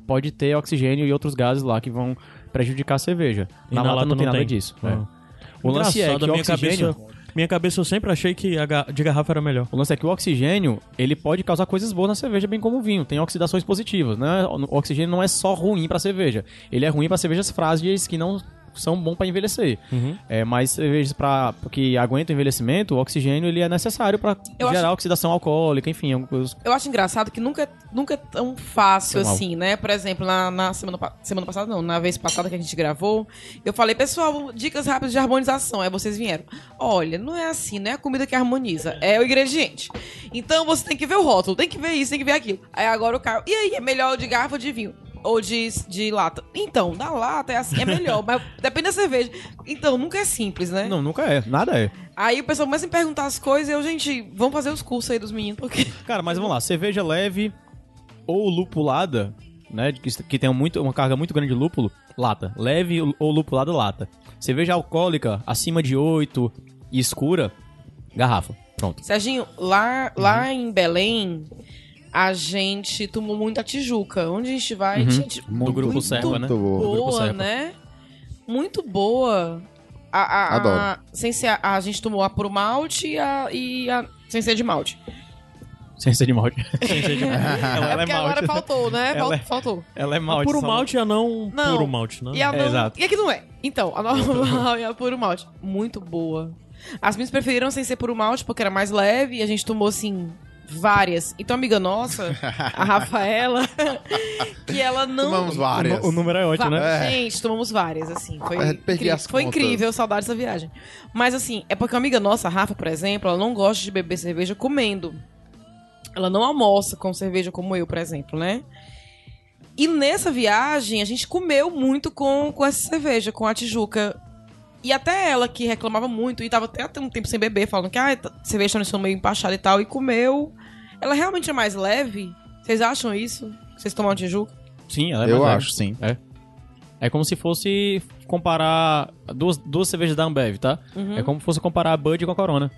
[0.06, 2.15] pode ter oxigênio e outros gases lá que vão
[2.53, 3.48] prejudicar a cerveja.
[3.72, 4.76] E na, lata, não tem nada disso.
[4.84, 4.89] Ah.
[5.18, 5.20] é.
[5.64, 6.94] O lance é que o minha oxigênio...
[6.94, 9.68] cabeça, minha cabeça eu sempre achei que a de garrafa era melhor.
[9.72, 12.78] O lance é que o oxigênio, ele pode causar coisas boas na cerveja, bem como
[12.78, 13.06] o vinho.
[13.06, 14.46] Tem oxidações positivas, né?
[14.46, 16.44] O oxigênio não é só ruim pra cerveja.
[16.72, 18.42] Ele é ruim pra cervejas frágeis que não
[18.76, 19.77] são bom pra envelhecer.
[19.91, 20.18] Uhum.
[20.30, 24.88] É, mas cervejas pra, que aguentam envelhecimento, o oxigênio ele é necessário pra Eu gerar
[24.88, 26.57] acho- oxidação alcoólica, enfim, algumas coisas.
[26.64, 29.76] Eu acho engraçado que nunca, nunca é tão fácil assim, né?
[29.76, 33.27] Por exemplo, na, na semana, semana passada, não, na vez passada que a gente gravou,
[33.65, 35.81] eu falei, pessoal, dicas rápidas de harmonização.
[35.81, 36.43] Aí vocês vieram.
[36.80, 39.89] Olha, não é assim, não é a comida que harmoniza, é o ingrediente.
[40.34, 42.60] Então você tem que ver o rótulo, tem que ver isso, tem que ver aquilo.
[42.73, 43.43] Aí agora o cara.
[43.48, 44.93] E aí, é melhor de garrafa ou de vinho?
[45.23, 46.43] Ou de, de lata?
[46.53, 49.31] Então, da lata é assim, é melhor, mas depende da cerveja.
[49.65, 50.88] Então, nunca é simples, né?
[50.88, 51.91] Não, nunca é, nada é.
[52.15, 54.81] Aí o pessoal começa a me perguntar as coisas e eu, gente, vamos fazer os
[54.81, 55.85] cursos aí dos meninos, porque.
[56.06, 57.53] Cara, mas vamos lá, cerveja leve
[58.27, 59.34] ou lupulada,
[59.69, 62.53] né, que, que tem muito, uma carga muito grande de lúpulo, lata.
[62.57, 64.10] Leve ou lupulada, lata.
[64.39, 66.52] Cerveja alcoólica, acima de 8
[66.91, 67.52] e escura,
[68.15, 68.56] garrafa.
[68.77, 69.03] Pronto.
[69.06, 71.45] Serginho, lá, lá em Belém,
[72.12, 74.30] a gente tomou muita Tijuca.
[74.30, 75.10] Onde a gente vai, Uhum.
[75.12, 76.48] gente, Do grupo muito Serpa, né?
[76.48, 76.80] Boa.
[76.80, 77.34] Grupo boa, Serpa.
[77.34, 77.74] né?
[78.48, 79.62] Muito boa.
[80.12, 81.02] A, a, a- Adoro.
[81.14, 84.56] sem ser a, a gente tomou a puro malte e a, e a sem ser
[84.56, 85.00] de malte.
[85.98, 86.60] Sem ser de malte.
[86.82, 88.46] é ela é porque agora malte.
[88.48, 89.14] faltou, né?
[89.16, 89.84] Ela é- faltou.
[89.96, 90.46] Ela é malte.
[90.46, 91.72] puro só- malte e a não, Não.
[91.78, 92.32] puro malte, né?
[92.34, 93.00] E a É, não, exato.
[93.00, 93.44] E aqui não é.
[93.64, 95.48] Então, a normal e a puro malte.
[95.62, 96.52] Muito boa.
[97.02, 99.88] As minhas preferiram sem ser puro malte, porque era mais leve e a gente tomou,
[99.88, 100.30] assim,
[100.77, 101.35] várias.
[101.38, 102.35] Então, amiga nossa,
[102.73, 103.68] a Rafaela,
[104.68, 105.26] que ela não...
[105.26, 106.03] Tomamos várias.
[106.03, 107.10] O, o número é ótimo, Va- né?
[107.11, 108.39] Gente, tomamos várias, assim.
[108.39, 109.57] Foi, É, perdi as foi contas.
[109.61, 110.72] incrível, saudade dessa viagem.
[111.14, 113.91] Mas, assim, é porque uma amiga nossa, a Rafa, por exemplo, ela não gosta de
[113.91, 115.14] beber cerveja comendo.
[116.15, 118.61] Ela não almoça com cerveja como eu, por exemplo, né?
[119.77, 124.19] E nessa viagem, a gente comeu muito com, com essa cerveja, com a Tijuca.
[124.84, 127.99] E até ela, que reclamava muito, e tava até um tempo sem beber, falando que
[127.99, 130.53] ah, a cerveja tá meio empachada e tal, e comeu.
[130.99, 132.34] Ela realmente é mais leve?
[132.64, 133.53] Vocês acham isso?
[133.78, 134.53] Vocês tomam Tijuca?
[134.90, 135.56] Sim, ela é Eu mais leve.
[135.58, 135.95] acho, sim.
[136.99, 140.80] É como se fosse comparar duas, duas cervejas da Ambev, tá?
[140.95, 141.18] Uhum.
[141.18, 142.72] É como se fosse comparar a Bud com a Corona.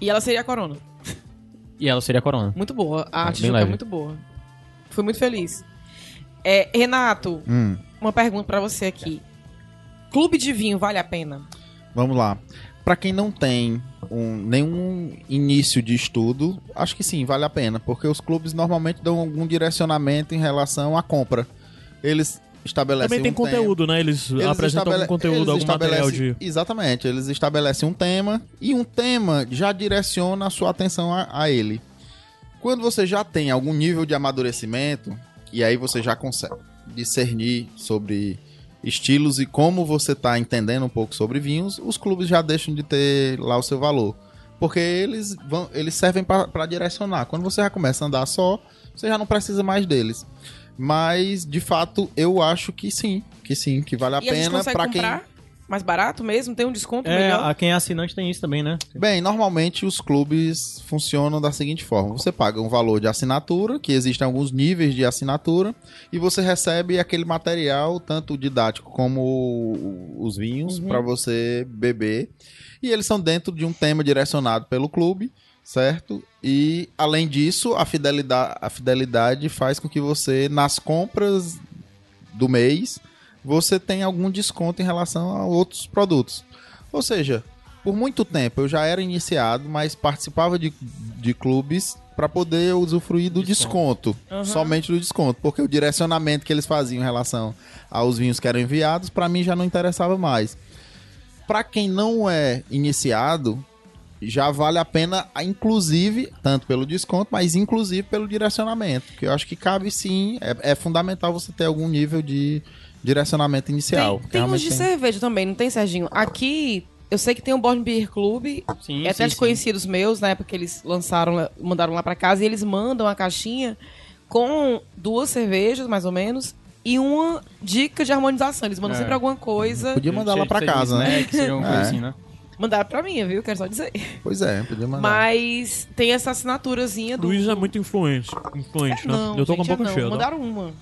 [0.00, 0.76] E ela seria a Corona.
[1.78, 2.52] E ela seria a Corona.
[2.56, 3.08] Muito boa.
[3.10, 4.16] A É, Tijuca é muito boa.
[4.90, 5.64] Fui muito feliz.
[6.44, 9.20] É, Renato, Hum, uma pergunta pra você aqui.
[10.14, 11.42] Clube de vinho vale a pena?
[11.94, 12.38] vamos lá.
[12.84, 17.78] Pra quem não tem um- nenhum início de estudo, acho que sim, vale a pena.
[17.80, 21.46] Porque os clubes normalmente dão algum direcionamento em relação à compra.
[22.02, 23.56] Eles estabelecem Também tem um tema.
[23.58, 24.00] conteúdo, né?
[24.00, 26.36] Eles, Eles apresentam estabele- algum conteúdo, eles algum material de...
[26.40, 31.50] Exatamente, eles estabelecem um tema e um tema já direciona a sua atenção a, a
[31.50, 31.80] ele.
[32.60, 35.16] Quando você já tem algum nível de amadurecimento,
[35.52, 36.54] e aí você já consegue
[36.94, 38.38] discernir sobre
[38.84, 42.82] estilos e como você está entendendo um pouco sobre vinhos, os clubes já deixam de
[42.82, 44.14] ter lá o seu valor.
[44.60, 47.26] Porque eles, vão, eles servem para direcionar.
[47.26, 48.62] Quando você já começa a andar só,
[48.94, 50.24] você já não precisa mais deles.
[50.78, 53.22] Mas, de fato, eu acho que sim.
[53.42, 55.02] Que sim, que vale a e pena para quem.
[55.68, 56.54] Mais barato mesmo?
[56.54, 57.48] Tem um desconto É, melhor?
[57.50, 58.78] a quem é assinante tem isso também, né?
[58.94, 63.92] Bem, normalmente os clubes funcionam da seguinte forma: você paga um valor de assinatura, que
[63.92, 65.74] existem alguns níveis de assinatura,
[66.12, 70.88] e você recebe aquele material, tanto didático como os vinhos, Uhum.
[70.88, 72.30] para você beber.
[72.82, 75.32] E eles são dentro de um tema direcionado pelo clube,
[75.62, 76.22] certo?
[76.42, 81.58] E além disso, a fidelidade, a fidelidade faz com que você, nas compras
[82.34, 82.98] do mês,
[83.44, 86.44] você tenha algum desconto em relação a outros produtos.
[86.90, 87.44] Ou seja,
[87.82, 93.30] por muito tempo eu já era iniciado, mas participava de, de clubes para poder usufruir
[93.30, 94.44] do desconto, Aham.
[94.44, 97.54] somente do desconto, porque o direcionamento que eles faziam em relação
[97.90, 100.56] aos vinhos que eram enviados, para mim já não interessava mais.
[101.46, 103.62] Para quem não é iniciado,
[104.22, 109.46] já vale a pena, inclusive, tanto pelo desconto, mas inclusive pelo direcionamento, que eu acho
[109.46, 112.62] que cabe sim, é, é fundamental você ter algum nível de
[113.04, 114.18] direcionamento inicial.
[114.18, 114.76] Tem, tem uns de tem.
[114.78, 116.08] cerveja também, não tem, Serginho?
[116.10, 119.38] Aqui, eu sei que tem o Born Beer Club, Sim, é até sim, de sim.
[119.38, 123.14] conhecidos meus, na época que eles lançaram, mandaram lá pra casa, e eles mandam a
[123.14, 123.76] caixinha
[124.28, 126.54] com duas cervejas, mais ou menos,
[126.84, 128.66] e uma dica de harmonização.
[128.66, 128.98] Eles mandam É.
[128.98, 129.94] sempre alguma coisa.
[129.94, 131.20] Podia mandar lá um casa, né?
[131.20, 131.86] snack, seja alguma coisa É.
[131.88, 132.14] assim, né?
[132.58, 133.42] Mandaram pra mim, viu?
[133.42, 133.90] Quero só dizer.
[134.22, 135.00] Pois é, podia mandar.
[135.02, 137.26] Mas tem essa assinaturazinha do.
[137.26, 139.12] Luiz é muito influente, influente, né?
[139.12, 139.92] Não, Eu tô com a gente, boca não.
[139.94, 140.04] cheia.
[140.06, 140.10] tá?
[140.10, 140.72] Mandaram uma.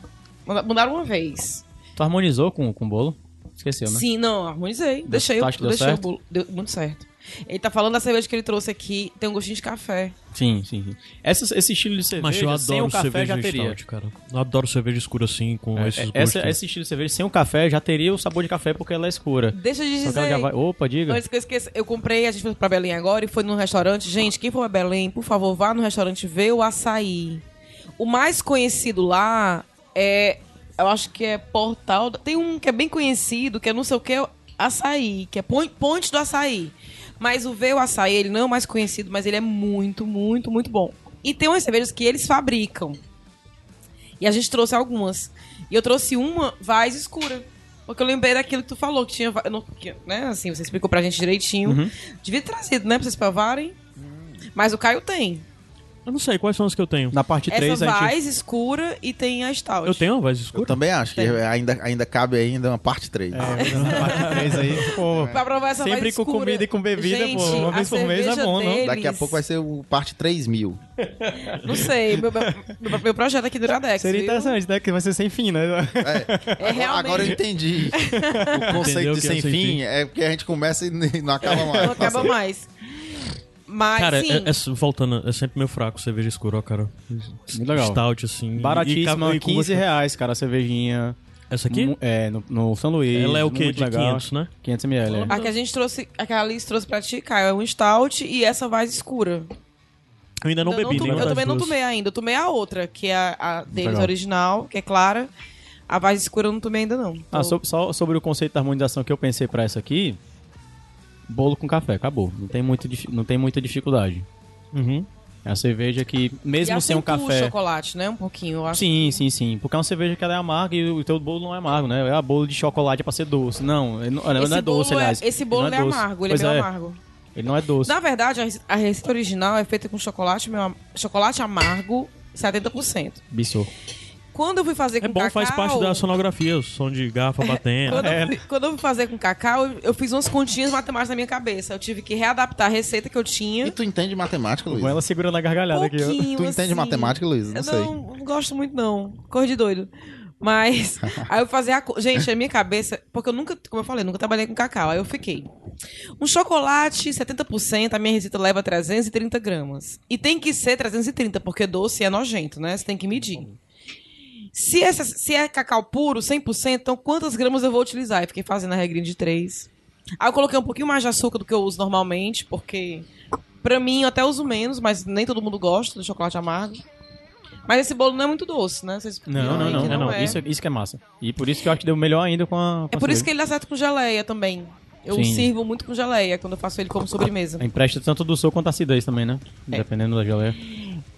[0.47, 1.65] Manda- Mandaram uma vez.
[1.97, 3.17] Tu harmonizou com, com o bolo?
[3.55, 3.99] Esqueceu, né?
[3.99, 5.05] Sim, não, harmonizei.
[5.07, 6.01] Deixei, tu o, acha que deu deixei o certo?
[6.03, 6.21] bolo.
[6.31, 7.07] Deu muito certo.
[7.49, 10.11] Ele tá falando da cerveja que ele trouxe aqui, tem um gostinho de café.
[10.35, 10.97] Sim, sim, sim.
[11.23, 13.63] Essa- esse estilo de cerveja, Mas eu sem adoro o café cerveja já teria.
[13.63, 14.05] stout, cara.
[14.33, 16.45] Eu adoro cerveja escura assim, com É, esses essa, gostos.
[16.47, 19.07] esse estilo de cerveja sem o café já teria o sabor de café porque ela
[19.07, 19.53] é escura.
[19.53, 20.11] Deixa de dizer.
[20.41, 20.53] vai.
[20.53, 21.13] Opa, diga.
[21.15, 23.55] Antes que eu esqueça, eu comprei, a gente foi pra Belém agora e foi num
[23.55, 24.11] restaurante.
[24.11, 27.41] Gente, quem for a Belém, por favor, vá no restaurante ver o açaí.
[27.97, 29.65] O mais conhecido lá
[29.95, 30.39] é.
[30.79, 32.11] Eu acho que é Portal.
[32.11, 34.15] Tem um que é bem conhecido, que é não sei o que,
[34.59, 36.73] açaí, que é Pon- Ponte do Açaí.
[37.19, 40.07] Mas o Vê o Açaí, ele não é o mais conhecido, mas ele é muito,
[40.07, 40.93] muito, muito bom.
[41.23, 42.93] E tem umas cervejas que eles fabricam.
[44.21, 45.31] E a gente trouxe algumas.
[45.71, 47.45] E eu trouxe uma Vaz escura.
[47.87, 49.33] Porque eu lembrei daquilo que tu falou, que tinha.
[49.51, 51.71] não- que, né, assim, você explicou pra gente direitinho.
[51.71, 51.91] Uhum.
[52.23, 52.97] Devia ter trazido, né?
[52.97, 53.73] Pra vocês provarem.
[54.55, 55.41] Mas o Caio tem.
[56.05, 57.11] Eu não sei, quais são as que eu tenho?
[57.13, 58.01] Na parte 3 Essa a gente.
[58.01, 59.87] Vaz escura e tem a Stout.
[59.87, 60.67] Eu tenho uma voz Eu escura?
[60.67, 61.31] também acho que Tem.
[61.43, 63.33] ainda, ainda cabe ainda uma parte 3.
[63.33, 64.79] É, na parte 3 aí.
[64.97, 66.39] Pô, Pra provar essa Sempre Vaz com escura.
[66.41, 68.71] comida e com bebida, Gente, pô, uma a vez por mês é bom, não?
[68.73, 70.77] deles- Daqui a pouco vai ser o parte 3 mil.
[71.65, 72.17] Não sei.
[72.17, 74.03] Meu, meu, meu projeto aqui do Iradex.
[74.03, 74.25] seria viu?
[74.29, 74.81] interessante, né?
[74.81, 75.61] Que vai ser sem fim, né?
[75.95, 77.07] É, É realmente.
[77.07, 77.91] Agora eu entendi.
[78.71, 79.83] O conceito Entendeu de que é sem sem fim fim?
[79.83, 80.91] é porque a gente começa e
[81.23, 81.85] não acaba mais.
[81.87, 82.69] Não acaba mais.
[83.73, 86.89] Mas, Cara, sim, é, é- voltando, é sempre meio fraco cerveja escura, ó, cara.
[87.11, 87.87] Muito legal.
[87.87, 88.59] Stout, assim.
[88.59, 91.17] Baratíssima, e- e com 15 gosto- reais, cara, a cervejinha.
[91.51, 91.97] Essa aqui?
[92.01, 93.23] É, no, no São Luís.
[93.23, 93.65] Ela é o quê?
[93.65, 94.03] muito De legal.
[94.07, 94.49] 500, né?
[94.63, 95.17] 500 ml.
[95.17, 95.27] é.
[95.29, 97.67] a que a gente trouxe, a que a Alice trouxe pra ti, Caio, é um
[97.67, 99.43] stout e essa mais escura.
[100.43, 102.09] Eu ainda não Ainda bebi tomei- nenhuma Eu também não tomei ainda.
[102.09, 104.03] Eu tomei a outra, que é a, a deles Legal.
[104.03, 105.29] original, que é clara.
[105.89, 107.15] A mais escura eu não tomei ainda, não.
[107.31, 110.17] Ah, Tô- so- só sobre o conceito da harmonização que eu pensei pra essa aqui.
[111.33, 112.33] Bolo com café, acabou.
[112.39, 114.25] Não tem, muito, não tem muita dificuldade.
[114.73, 115.05] Uhum.
[115.45, 117.41] É uma cerveja que, E mesmo sem um café.
[117.41, 118.09] o chocolate, né?
[118.09, 118.79] Um pouquinho, eu acho.
[118.79, 119.59] Sim, sim, sim.
[119.61, 121.89] Porque é uma cerveja que ela é amarga e o teu bolo não é amargo,
[121.89, 122.09] né?
[122.09, 123.61] É a bolo de chocolate pra ser doce.
[123.63, 125.21] Não, ele não, ele Esse não é doce, bolo é- aliás.
[125.23, 125.99] Esse Ele bolo não é, doce.
[125.99, 126.95] amargo, ele Pois é meio é, amargo.
[127.35, 127.89] Ele não é doce.
[127.91, 133.15] Na verdade, a rece- a receita original é feita com chocolate, am- chocolate amargo 70%.
[133.31, 133.67] Bicho.
[134.33, 135.31] Quando eu fui fazer com É bom, cacau...
[135.31, 137.93] faz parte da sonografia, o som de garrafa batendo.
[137.93, 141.15] Quando, eu fui, quando eu fui fazer com cacau, eu- fiz umas continhas matemáticas na
[141.15, 141.75] minha cabeça.
[141.75, 143.67] Eu tive que readaptar a receita que eu tinha.
[143.67, 144.83] E tu entende matemática, Luiz?
[144.83, 146.75] Com ela segurando a gargalhada aqui, Tu entende assim.
[146.75, 147.49] matemática, Luiz?
[147.49, 147.79] Não Eu sei.
[147.81, 149.13] Não, não gosto muito, não.
[149.29, 149.89] Cor de doido.
[150.41, 150.99] Mas,
[151.29, 152.01] aí eu fazia a...
[152.01, 153.01] Gente, a minha cabeça...
[153.13, 154.91] Porque eu nunca, como eu falei, nunca trabalhei com cacau.
[154.91, 155.45] Aí eu fiquei...
[156.21, 160.01] Um chocolate, 70%, a minha receita leva 330 gramas.
[160.11, 162.77] E tem que ser 330, porque doce é nojento, né?
[162.77, 163.47] Você tem que medir.
[164.53, 168.23] Se, essa, se é cacau puro, 100%, então quantas gramas eu vou utilizar?
[168.23, 169.71] Eu fiquei fazendo a regrinha de 3.
[170.21, 173.03] Aí eu coloquei um pouquinho mais de açúcar do que eu uso normalmente, porque
[173.63, 176.77] pra mim eu até uso menos, mas nem todo mundo gosta do chocolate amargo.
[177.67, 178.99] Mas esse bolo não é muito doce, né?
[178.99, 179.83] Vocês Não, não, não.
[179.83, 180.25] que não, é.
[180.25, 181.01] Isso, isso que é massa.
[181.21, 182.89] E por isso que eu acho que deu melhor ainda com a.
[182.91, 183.25] com É a por isso cerveja.
[183.25, 184.67] que ele dá certo com geleia também.
[185.05, 185.25] Eu Sim.
[185.25, 187.65] sirvo muito com geleia quando eu faço ele como sobremesa.
[187.65, 189.39] Empresta tanto do sol quanto a acidez também, né?
[189.71, 189.79] É.
[189.79, 190.55] Dependendo da geleia.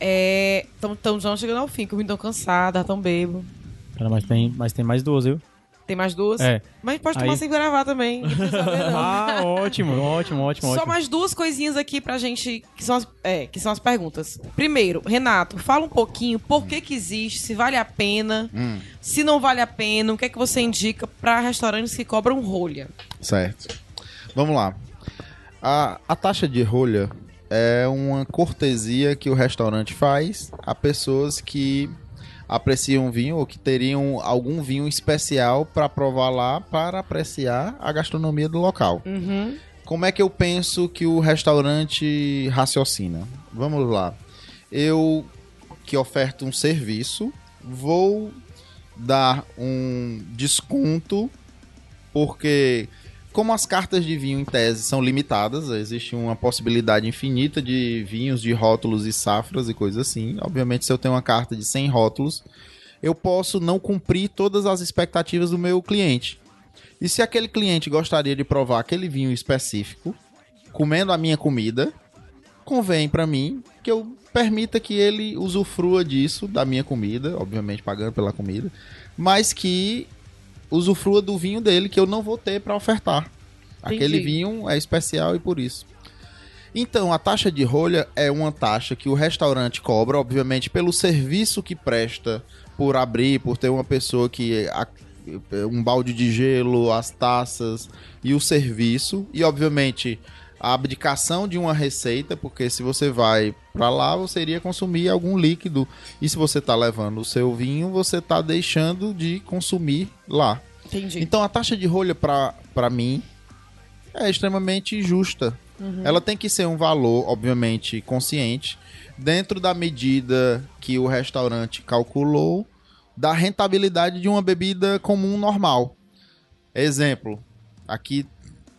[0.06, 0.66] É.
[0.92, 3.42] Estamos já chegando ao fim, que eu vim tão cansada, tão bebo.
[3.96, 5.40] Cara, mas tem, mas tem mais duas, viu?
[5.86, 6.40] Tem mais duas?
[6.40, 6.62] É.
[6.82, 8.22] Mas pode tomar Aí- sem gravar também.
[8.96, 10.86] Ah, ótimo, ótimo, ótimo, Só ótimo.
[10.88, 14.38] mais duas coisinhas aqui pra gente, que são, as, é, que são as perguntas.
[14.56, 19.22] Primeiro, Renato, fala um pouquinho por que que existe, se vale a pena, Hum, se
[19.22, 22.88] não vale a pena, o que é que você indica pra restaurantes que cobram rolha?
[23.20, 23.78] certo.
[24.34, 24.74] Vamos lá.
[25.62, 27.08] A, a taxa de rolha
[27.50, 31.90] é uma cortesia que o restaurante faz a pessoas que
[32.48, 38.48] apreciam vinho ou que teriam algum vinho especial para provar lá para apreciar a gastronomia
[38.48, 39.02] do local.
[39.04, 39.56] Uhum.
[39.84, 43.26] Como é que eu penso que o restaurante raciocina?
[43.52, 44.14] Vamos lá.
[44.70, 45.24] Eu
[45.84, 48.32] que oferto um serviço, vou
[48.96, 51.30] dar um desconto
[52.12, 52.88] porque
[53.34, 58.40] como as cartas de vinho em tese são limitadas, existe uma possibilidade infinita de vinhos
[58.40, 60.36] de rótulos e safras e coisas assim.
[60.40, 62.44] Obviamente, se eu tenho uma carta de 100 rótulos,
[63.02, 66.38] eu posso não cumprir todas as expectativas do meu cliente.
[67.00, 70.14] E se aquele cliente gostaria de provar aquele vinho específico,
[70.72, 71.92] comendo a minha comida,
[72.64, 78.12] convém pra mim que eu permita que ele usufrua disso, da minha comida, obviamente pagando
[78.12, 78.70] pela comida,
[79.18, 80.06] mas que
[80.74, 83.30] usufrua do vinho dele que eu não vou ter pra ofertar.
[83.78, 83.96] Entendi.
[83.96, 85.86] Aquele vinho é especial e por isso.
[86.74, 91.62] Então, a taxa de rolha é uma taxa que o restaurante cobra, obviamente, pelo serviço
[91.62, 92.42] que presta,
[92.76, 94.66] por abrir, por ter uma pessoa que
[95.70, 97.88] um balde de gelo, as taças
[98.22, 100.18] e o serviço e obviamente
[100.64, 105.36] a abdicação de uma receita, porque se você vai pra lá, você iria consumir algum
[105.36, 105.86] líquido
[106.22, 110.60] e se você tá levando o seu vinho, você tá deixando de consumir lá.
[110.86, 111.20] Entendi.
[111.20, 113.22] Então a taxa de rolha pra pra mim
[114.14, 115.56] é extremamente justa.
[116.04, 118.78] Ela tem que ser um valor, obviamente, consciente,
[119.18, 122.66] dentro da medida que o restaurante calculou
[123.16, 125.96] da rentabilidade de uma bebida comum normal.
[126.74, 127.42] Exemplo,
[127.86, 128.24] aqui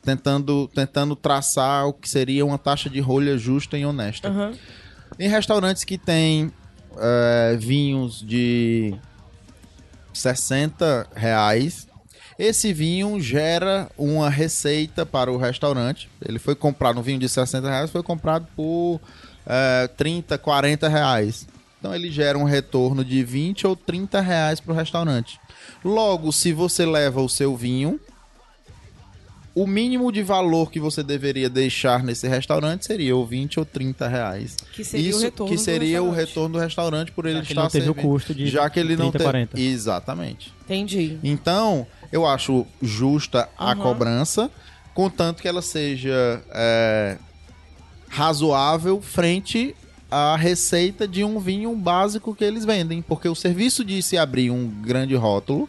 [0.06, 4.30] tentando, tentando traçar o que seria uma taxa de rolha justa e honesta.
[4.30, 4.54] Aham.
[5.20, 6.52] Em restaurantes que têm
[6.98, 8.96] eh, vinhos de
[10.14, 11.88] 60 reais,
[12.38, 16.10] esse vinho gera uma receita para o restaurante.
[16.26, 19.00] Ele foi comprado, um vinho de 60 reais foi comprado por
[19.46, 21.48] eh, 30, 40 reais.
[21.80, 25.40] Então ele gera um retorno de 20 ou 30 reais para o restaurante.
[25.84, 28.00] Logo, se você leva o seu vinho,
[29.56, 34.06] o mínimo de valor que você deveria deixar nesse restaurante seria ou 20 ou 30
[34.08, 34.58] reais.
[34.74, 36.28] Que seria Isso o retorno que do seria o restaurante.
[36.28, 38.12] retorno do restaurante por ele Já que estar não teve o servindo.
[38.12, 39.60] custo de já que ele não 30, teve 40.
[39.60, 40.54] exatamente.
[40.66, 41.18] Entendi.
[41.24, 43.78] Então eu acho justa a Uhum.
[43.82, 44.52] cobrança,
[44.94, 47.18] contanto que ela seja é,
[48.10, 49.76] razoável frente
[50.12, 54.52] à receita de um vinho básico que eles vendem, porque o serviço de se abrir
[54.52, 55.68] um grande rótulo,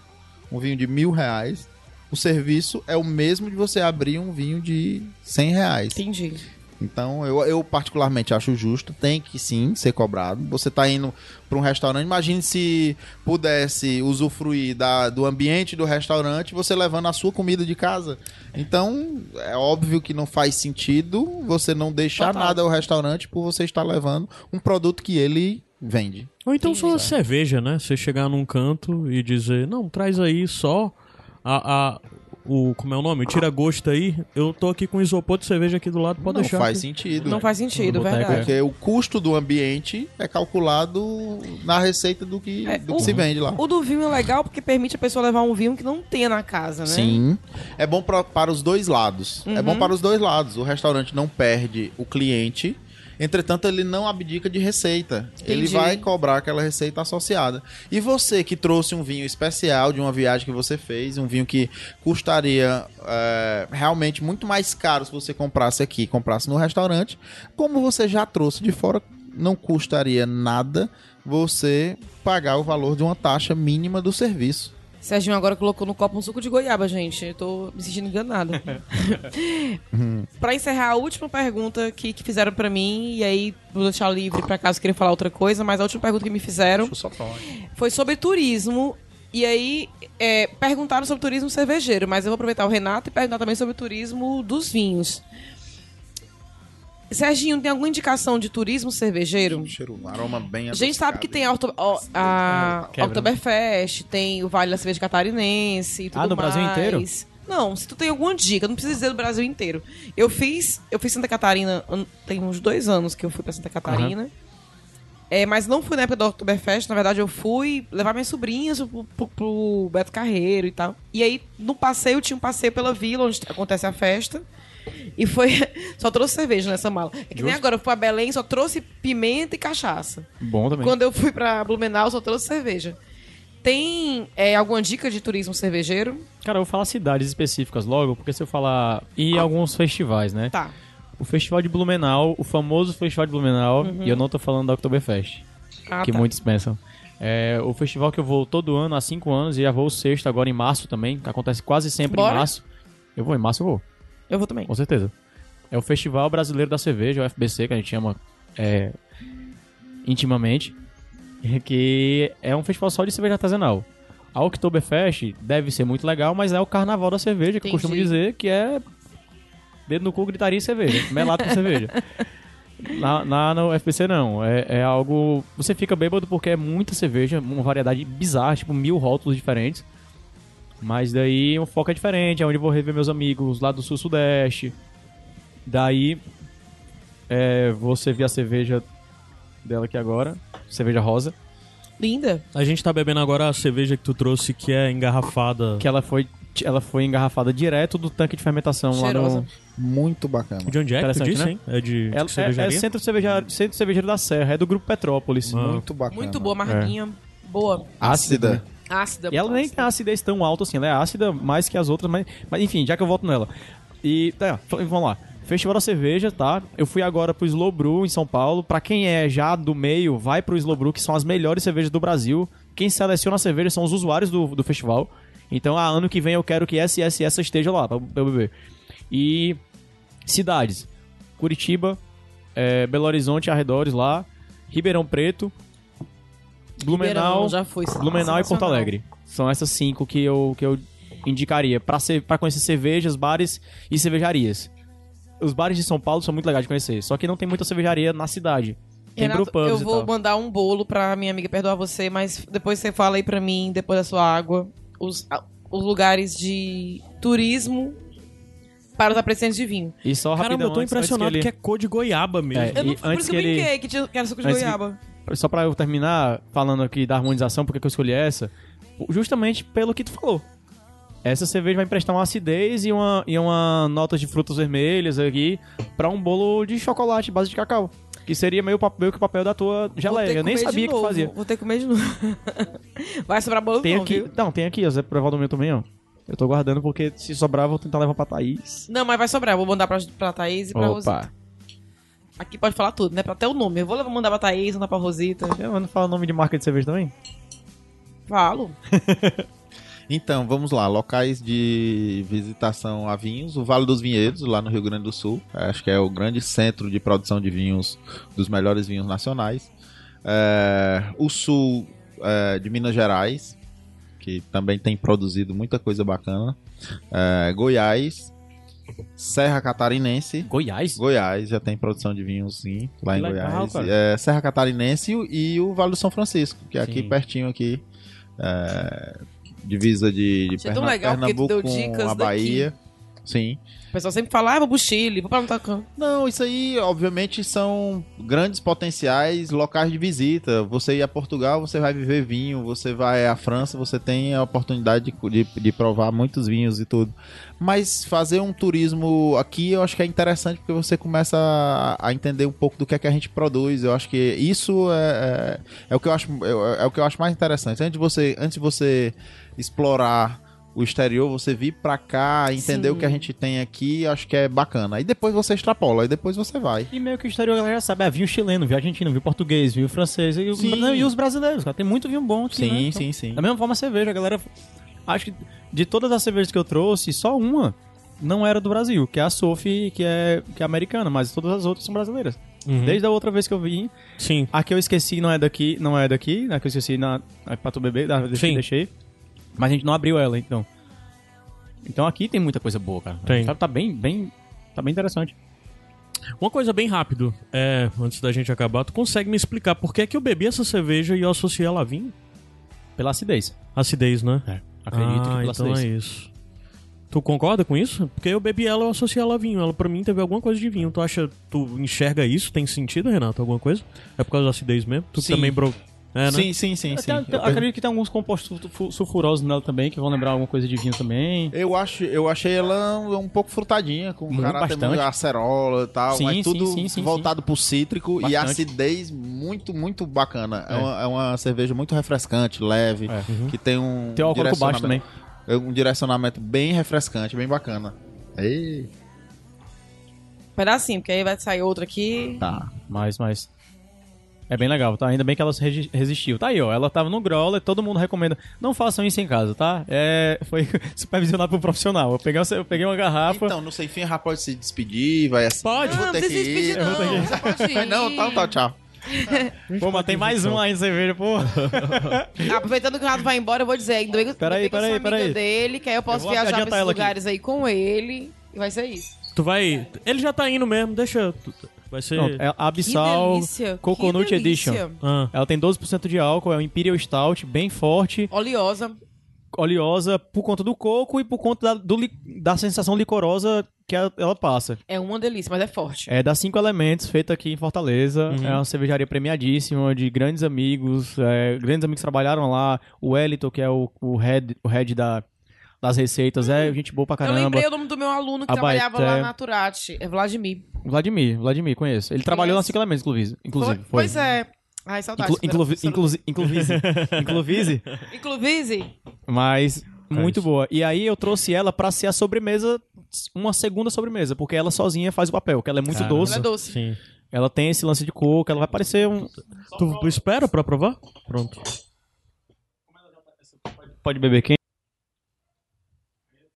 [0.52, 1.68] um vinho de mil reais,
[2.16, 5.92] o serviço é o mesmo de você abrir um vinho de 100 reais.
[5.92, 6.34] Entendi.
[6.80, 10.44] Então, eu, eu particularmente acho justo, tem que sim ser cobrado.
[10.50, 11.12] Você tá indo
[11.48, 17.12] para um restaurante, imagine se pudesse usufruir da, do ambiente do restaurante, você levando a
[17.12, 18.18] sua comida de casa.
[18.54, 22.42] Então, é óbvio que não faz sentido você não deixar Total.
[22.42, 26.28] nada ao restaurante por você estar levando um produto que ele vende.
[26.44, 26.92] Ou então Entendi.
[26.92, 27.78] só cerveja, né?
[27.78, 30.92] Você chegar num canto e dizer, não, traz aí só
[31.54, 31.94] a.
[31.96, 32.00] a
[32.48, 33.24] o, como é o nome?
[33.24, 34.14] O tira-gosto aí.
[34.32, 36.58] Eu tô aqui com isopor de cerveja aqui do lado, pode não deixar.
[36.58, 36.86] faz aqui.
[36.86, 37.28] sentido.
[37.28, 38.38] Não faz sentido, No boteco, verdade.
[38.38, 43.02] Porque o custo do ambiente é calculado na receita do que, É, do o- que
[43.02, 43.52] se vende lá.
[43.58, 46.28] O do vinho é legal porque permite a pessoa levar um vinho que não tenha
[46.28, 46.86] na casa, né?
[46.88, 47.38] Sim.
[47.76, 49.42] É bom pra- para os dois lados.
[49.44, 49.62] É Uhum.
[49.64, 50.56] bom para os dois lados.
[50.56, 52.76] O restaurante não perde o cliente.
[53.18, 55.30] Entretanto, ele não abdica de receita.
[55.44, 55.72] Ele Entendi.
[55.72, 57.62] vai cobrar aquela receita associada.
[57.90, 61.46] E você que trouxe um vinho especial de uma viagem que você fez, um vinho
[61.46, 61.70] que
[62.02, 67.18] custaria é, realmente muito mais caro se você comprasse aqui e comprasse no restaurante,
[67.56, 69.02] como você já trouxe de fora,
[69.34, 70.88] não custaria nada
[71.24, 74.74] você pagar o valor de uma taxa mínima do serviço.
[75.06, 77.26] Serginho agora colocou no copo um suco de goiaba, gente.
[77.26, 78.60] Eu tô me sentindo enganada.
[80.40, 84.42] pra encerrar, a última pergunta que, que fizeram pra mim, e aí vou deixar livre
[84.42, 86.90] pra caso queira falar outra coisa, mas a última pergunta que me fizeram
[87.76, 88.96] foi sobre turismo.
[89.32, 89.88] E aí,
[90.18, 93.70] é, perguntaram sobre turismo cervejeiro, mas eu vou aproveitar o Renato e perguntar também sobre
[93.72, 95.22] o turismo dos vinhos.
[97.10, 99.64] Serginho, tem alguma indicação de turismo cervejeiro?
[99.66, 104.02] Cheiro, um aroma bem A gente sabe que tem a, Okto- ó, a Quebra, Oktoberfest,
[104.04, 106.76] tem o Vale da Cerveja Catarinense e tudo Ah, no Brasil mais.
[106.76, 107.04] inteiro?
[107.46, 109.80] Não, se tu tem alguma dica, não precisa dizer do Brasil inteiro.
[110.16, 111.84] Eu fiz, eu fiz Santa Catarina,
[112.26, 114.28] tem uns dois anos que eu fui pra Santa Catarina.
[115.30, 118.80] É, mas não fui na época da Oktoberfest, na verdade eu fui levar minhas sobrinhas
[118.80, 120.96] pro, pro- pro Beto Carreiro e tal.
[121.12, 124.42] E aí, no passeio, tinha um passeio pela vila, onde acontece a festa.
[125.16, 125.50] E foi.
[125.98, 127.10] Só trouxe cerveja nessa mala.
[127.30, 130.26] É que nem agora, eu fui pra Belém, só trouxe pimenta e cachaça.
[130.40, 130.84] Bom também.
[130.84, 132.96] Quando eu fui pra Blumenau, só trouxe cerveja.
[133.62, 136.20] Tem é, alguma dica de turismo cervejeiro?
[136.44, 139.02] Cara, eu vou falar cidades específicas logo, porque se eu falar.
[139.16, 140.50] E alguns festivais, né?
[140.50, 140.70] Tá.
[141.18, 144.74] O Festival de Blumenau, o famoso Festival de Blumenau, e eu não tô falando da
[144.74, 145.42] Oktoberfest,
[145.90, 146.18] Ah, que tá.
[146.18, 146.78] muitos pensam.
[147.18, 149.90] É o festival que eu vou todo ano há cinco anos e já vou o
[149.90, 152.34] sexto agora em março também, que acontece quase sempre Bora?
[152.34, 152.62] em março.
[153.16, 153.82] Eu vou, em março eu vou,
[154.28, 154.66] Eu vou também.
[154.66, 155.10] com certeza.
[155.70, 158.16] É o Festival Brasileiro da Cerveja, o FBC, que a gente chama
[158.56, 158.92] é,
[160.06, 160.74] intimamente,
[161.64, 163.84] que é um festival só de cerveja artesanal.
[164.32, 167.82] A Oktoberfest deve ser muito legal, mas é o carnaval da cerveja, que eu Entendi.
[167.82, 168.80] costumo dizer que é
[169.88, 171.88] dedo no cu, gritaria e cerveja, melado com cerveja.
[173.00, 175.42] Na, na, no FBC não, é, é algo...
[175.56, 179.82] Você fica bêbado porque é muita cerveja, uma variedade bizarra, tipo mil rótulos diferentes.
[180.80, 183.82] Mas daí o foco é diferente, é onde eu vou rever meus amigos lá do
[183.82, 184.72] sul-sudeste.
[185.64, 186.18] Daí
[187.28, 188.82] é, vou servir a cerveja
[189.64, 190.36] dela aqui agora,
[190.68, 191.34] cerveja rosa,
[191.98, 192.42] Linda.
[192.54, 195.78] A gente tá bebendo agora a cerveja que tu trouxe, que é engarrafada.
[195.80, 196.28] que ela foi,
[196.62, 199.36] ela foi engarrafada direto do tanque de fermentação Cheirosa.
[199.36, 199.46] lá no...
[199.78, 200.62] Muito bacana.
[200.70, 201.50] De onde é que tu disse, né?
[201.52, 201.60] hein?
[201.66, 202.80] É de, de É, é, é cervejaria?
[202.80, 205.54] centro, cerveja, centro cervejeiro da Serra, é do grupo Petrópolis.
[205.54, 205.68] Ah.
[205.68, 206.20] Muito bacana.
[206.20, 207.08] Muito boa, marquinha.
[207.50, 207.86] Boa.
[208.00, 208.62] Ácida.
[208.88, 209.30] Ácida.
[209.32, 209.76] E ela nem ácida.
[209.76, 212.86] tem acidez tão alta assim, ela é ácida mais que as outras, mas, mas enfim,
[212.86, 213.48] já que eu volto nela.
[214.04, 215.16] E, tá, f- vamos lá.
[215.44, 216.60] Festival da Cerveja, tá?
[216.76, 218.62] Eu fui agora pro Slow Brew em São Paulo.
[218.64, 221.88] Pra quem é já do meio, vai pro Slow Brew, que são as melhores cervejas
[221.90, 222.48] do Brasil.
[222.74, 225.08] Quem seleciona a cerveja são os usuários do, do festival.
[225.50, 227.96] Então, ah, ano que vem eu quero que essa e essa essa esteja lá pra,
[227.96, 228.50] eu beber.
[229.10, 229.54] E
[230.24, 230.88] cidades:
[231.38, 231.96] Curitiba,
[232.54, 234.24] eh, Belo Horizonte, arredores lá,
[234.68, 235.50] Ribeirão Preto,
[236.84, 237.84] Blumenau, Ribeirão, já foi.
[237.98, 238.64] Blumenau e Porto.
[238.64, 239.02] Alegre.
[239.24, 240.78] São essas cinco que eu, que eu
[241.26, 244.70] indicaria pra conhecer cervejas, bares e cervejarias.
[245.40, 247.64] Os bares de São Paulo são muito legais de conhecer, só que não tem muita
[247.64, 248.76] cervejaria na cidade.
[249.14, 250.06] Tem Renato, brewpubs eu e vou tal.
[250.06, 253.70] mandar um bolo pra minha amiga perdoar você, mas depois você fala aí pra mim,
[253.72, 254.68] depois da sua água,
[255.00, 255.26] os,
[255.70, 257.94] os lugares de turismo
[258.96, 259.92] para os apreciantes de vinho.
[260.04, 262.62] E só Caramba, rapidão, eu tô impressionado que que, ele- é cor de goiaba mesmo.
[262.62, 264.40] É, Eu não, por isso que eu que ele- brinquei, que, tinha, que era suco
[264.42, 264.98] de antes que- goiaba.
[265.34, 268.50] Só pra eu terminar falando aqui da harmonização, porque que eu escolhi essa,
[269.08, 270.40] justamente pelo que tu falou.
[271.24, 275.58] Essa cerveja vai emprestar uma acidez e uma, e uma nota de frutas vermelhas aqui
[275.96, 277.90] pra um bolo de chocolate base de cacau.
[278.24, 280.38] Que seria meio, que o papel da tua geleia.
[280.38, 281.30] Eu nem sabia que novo, fazia.
[281.34, 282.02] Vou ter que comer de novo.
[283.26, 284.14] Vai sobrar bolo Tem não, aqui.
[284.14, 284.30] viu?
[284.36, 284.90] Não, tem aqui, ó.
[284.90, 285.82] Zé provar do meu também, ó.
[286.28, 288.88] Eu tô guardando porque se sobrar, eu vou tentar levar pra Thaís.
[288.90, 289.54] Não, mas vai sobrar.
[289.54, 291.32] Eu vou mandar pra, pra Thaís e pra Rosita.
[292.38, 293.22] Aqui pode falar tudo, né?
[293.22, 293.80] Pra até o nome.
[293.80, 295.48] Eu vou levar- mandar pra Thaís, mandar pra Rosita.
[295.58, 297.12] Eu não falo nome de marca de cerveja também?
[298.26, 298.70] Falo.
[300.08, 300.86] Então, vamos lá.
[300.86, 303.56] Locais de visitação a vinhos.
[303.56, 305.42] O Vale dos Vinhedos, lá no Rio Grande do Sul.
[305.52, 307.98] Acho que é o grande centro de produção de vinhos,
[308.36, 309.68] dos melhores vinhos nacionais.
[310.24, 311.88] É, o sul
[312.22, 313.58] é, de Minas Gerais,
[314.20, 316.56] que também tem produzido muita coisa bacana.
[317.10, 318.32] É, Goiás.
[319.16, 320.42] Serra Catarinense.
[320.42, 320.96] Goiás?
[320.96, 323.88] Goiás já tem produção de vinhos, sim, lá Que em legal, Goiás.
[323.88, 327.08] É, Serra Catarinense e o Vale do São Francisco, que é aqui Sim.
[327.08, 327.80] pertinho aqui.
[328.38, 329.18] é,
[329.64, 332.72] divisa de, de Perna- legal Pernambuco com a Bahia.
[333.24, 333.58] Sim.
[333.96, 335.80] Pessoal sempre fala, ah, vou pro Chile, vou pra tocar.
[335.96, 340.62] Não, isso aí, obviamente, são grandes potenciais locais de visita.
[340.64, 342.62] Você ir a Portugal, você vai viver vinho.
[342.62, 346.84] Você vai à França, você tem a oportunidade de, de, de provar muitos vinhos e
[346.84, 347.10] tudo.
[347.58, 352.12] Mas fazer um turismo aqui, eu acho que é interessante porque você começa a, a
[352.12, 353.82] entender um pouco do que é que a gente produz.
[353.82, 357.00] Eu acho que isso é, é, é o que eu acho é, é o que
[357.00, 357.82] eu acho mais interessante.
[357.82, 359.14] Antes de você, antes de você
[359.56, 360.45] explorar
[360.76, 362.94] o exterior, você vir pra cá, entender Sim.
[362.94, 364.96] o que a gente tem aqui, acho que é bacana.
[364.96, 366.86] Aí depois você extrapola, aí depois você vai.
[366.92, 369.74] E meio que o exterior a galera sabe, ah, vinho chileno, vinho argentino, vinho português,
[369.74, 371.72] vinho francês e, o- e os brasileiros, cara.
[371.74, 372.80] Tem muito vinho bom aqui, Sim, né?
[372.82, 373.32] Então, sim, sim.
[373.34, 374.38] Da mesma forma a cerveja, a galera.
[375.06, 375.34] Acho que
[375.72, 377.74] de todas as cervejas que eu trouxe, só uma
[378.20, 381.52] não era do Brasil, que é a Sophie, que é, que é americana, mas todas
[381.52, 382.38] as outras são brasileiras.
[382.66, 382.84] Uhum.
[382.84, 383.88] Desde a outra vez que eu vim,
[384.18, 384.46] Sim.
[384.52, 387.20] a que eu esqueci não é daqui, não é daqui, a que eu esqueci na,
[387.46, 388.54] na pra tu beber, da, deixei, Sim.
[388.54, 388.88] deixei.
[389.56, 390.64] Mas a gente não abriu ela, então.
[391.88, 393.18] Então aqui tem muita coisa boa, cara.
[393.24, 393.44] Tem.
[393.44, 394.32] Tá, tá bem, bem,
[394.74, 395.34] tá bem interessante.
[396.40, 400.02] Uma coisa bem rápido, é, antes da gente acabar, tu consegue me explicar por que,
[400.02, 402.12] é que eu bebi essa cerveja e eu associei ela a vinho?
[402.96, 403.54] Pela acidez.
[403.74, 404.42] Acidez, né?
[404.46, 404.60] É.
[404.84, 405.84] Acredito ah, que pela então acidez.
[405.84, 406.36] é isso.
[407.10, 408.10] Tu concorda com isso?
[408.14, 409.60] Porque eu bebi ela, eu associei ela a vinho.
[409.60, 410.90] Ela pra mim teve alguma coisa de vinho.
[410.90, 412.52] Tu acha, tu enxerga isso?
[412.52, 413.40] Tem sentido, Renato?
[413.40, 413.82] Alguma coisa?
[414.18, 415.06] É por causa da acidez mesmo?
[415.12, 415.34] Tu Sim.
[415.34, 415.72] também bro...
[416.16, 416.30] É, né?
[416.32, 417.04] Sim, sim, sim, sim.
[417.24, 420.66] Tem- acredito que tem alguns compostos sulfu- sulfurosos nela também, que vão lembrar alguma coisa
[420.66, 421.50] de vinho também.
[421.52, 424.88] eu acho, eu achei ela um, um pouco frutadinha, com Muito, caráter bastante.
[424.88, 428.50] muito acerola e tal, Sim, mas sim, tudo sim, sim, voltado pro cítrico e Bastante.
[428.50, 430.64] acidez muito, muito bacana.
[430.68, 430.76] É, É.
[430.78, 433.22] uma, é uma cerveja muito refrescante, leve, É.
[433.50, 435.02] que tem um Tem o álcool baixo também.
[435.46, 437.94] é um direcionamento bem refrescante, bem bacana.
[438.38, 438.88] Ei,
[440.54, 442.36] Pedacinho, porque aí vai sair outro aqui.
[442.40, 442.68] tá.
[442.88, 443.50] Mas, mas.
[444.48, 445.08] É bem legal, tá?
[445.08, 445.50] Ainda bem que ela
[445.92, 446.38] resistiu.
[446.38, 446.72] Tá aí, ó.
[446.72, 448.38] Ela tava no growler, todo mundo recomenda.
[448.60, 449.84] Não façam isso em casa, tá?
[449.88, 452.12] É, foi supervisionado por um profissional.
[452.12, 453.46] Eu peguei, eu peguei uma garrafa.
[453.46, 455.62] Então, no sem fim, já pode se despedir, vai assim.
[455.62, 455.90] Pode.
[455.92, 456.78] Não, vou não ter que despedir, ir.
[456.78, 457.52] Eu vou ter não.
[457.66, 457.86] que- ir.
[457.86, 458.76] Não, tá, tá, tchau.
[459.80, 461.36] Pô, mas tem mais um aí de cerveja, pô.
[462.56, 464.96] Aproveitando que o Renato vai embora, eu vou dizer, ainda bem que Peraí, peraí, sou
[464.96, 465.32] amiga peraí.
[465.32, 467.00] dele, que aí eu posso Eu viajar pra esses ela aqui.
[467.00, 468.32] lugares aí com ele.
[468.54, 469.16] E vai ser isso.
[469.34, 469.86] Tu vai...
[470.04, 471.32] Ele já tá indo mesmo, deixa...
[471.90, 472.16] Vai ser...
[472.16, 473.78] Pronto, é a Que Abyssal delícia.
[473.80, 474.34] Coconut.
[474.34, 474.74] Edition.
[475.02, 478.90] Ah, Ela tem 12% de álcool, é um Imperial Stout, bem forte, Oleosa.
[479.56, 481.96] oleosa por conta do coco e por conta da, do
[482.42, 484.76] da sensação licorosa que ela, ela passa.
[484.88, 486.10] É uma delícia, mas é forte.
[486.10, 488.30] É das cinco elementos, feita aqui em Fortaleza.
[488.30, 488.46] Uhum.
[488.46, 491.16] É uma cervejaria premiadíssima, de grandes amigos.
[491.18, 492.80] é, grandes amigos trabalharam lá.
[493.00, 495.22] O Wellington, que é o, o head, o head da,
[495.80, 497.40] das receitas, é gente boa pra Eu caramba.
[497.42, 499.12] lembrei o nome do meu aluno que A trabalhava Baeté.
[499.14, 499.96] lá na Turati.
[500.00, 500.62] É Vladimir.
[500.86, 502.14] Vladimir, Vladimir, conheço.
[502.14, 502.66] Ele trabalhou Conhece?
[502.68, 503.36] cinco elementos, inclusive.
[503.44, 503.84] inclusive Foi-.
[503.90, 504.46] Pois é.
[504.84, 505.34] Ai, saudades.
[505.42, 507.82] Inclu, inclusive, inclusive,
[508.14, 508.94] Inclusive,
[509.26, 510.68] mas muito boa.
[510.70, 512.80] E aí eu trouxe ela pra ser a sobremesa,
[513.34, 516.14] uma segunda sobremesa, porque ela sozinha faz o papel, que ela é muito Caramba.
[516.16, 516.32] doce.
[516.32, 516.72] ela é doce.
[516.72, 516.96] sim.
[517.32, 519.26] Ela tem esse lance de coco, ela vai parecer um.
[519.78, 520.96] Tu espera pra provar?
[521.26, 521.60] Pronto.
[524.02, 524.55] Pode beber quente?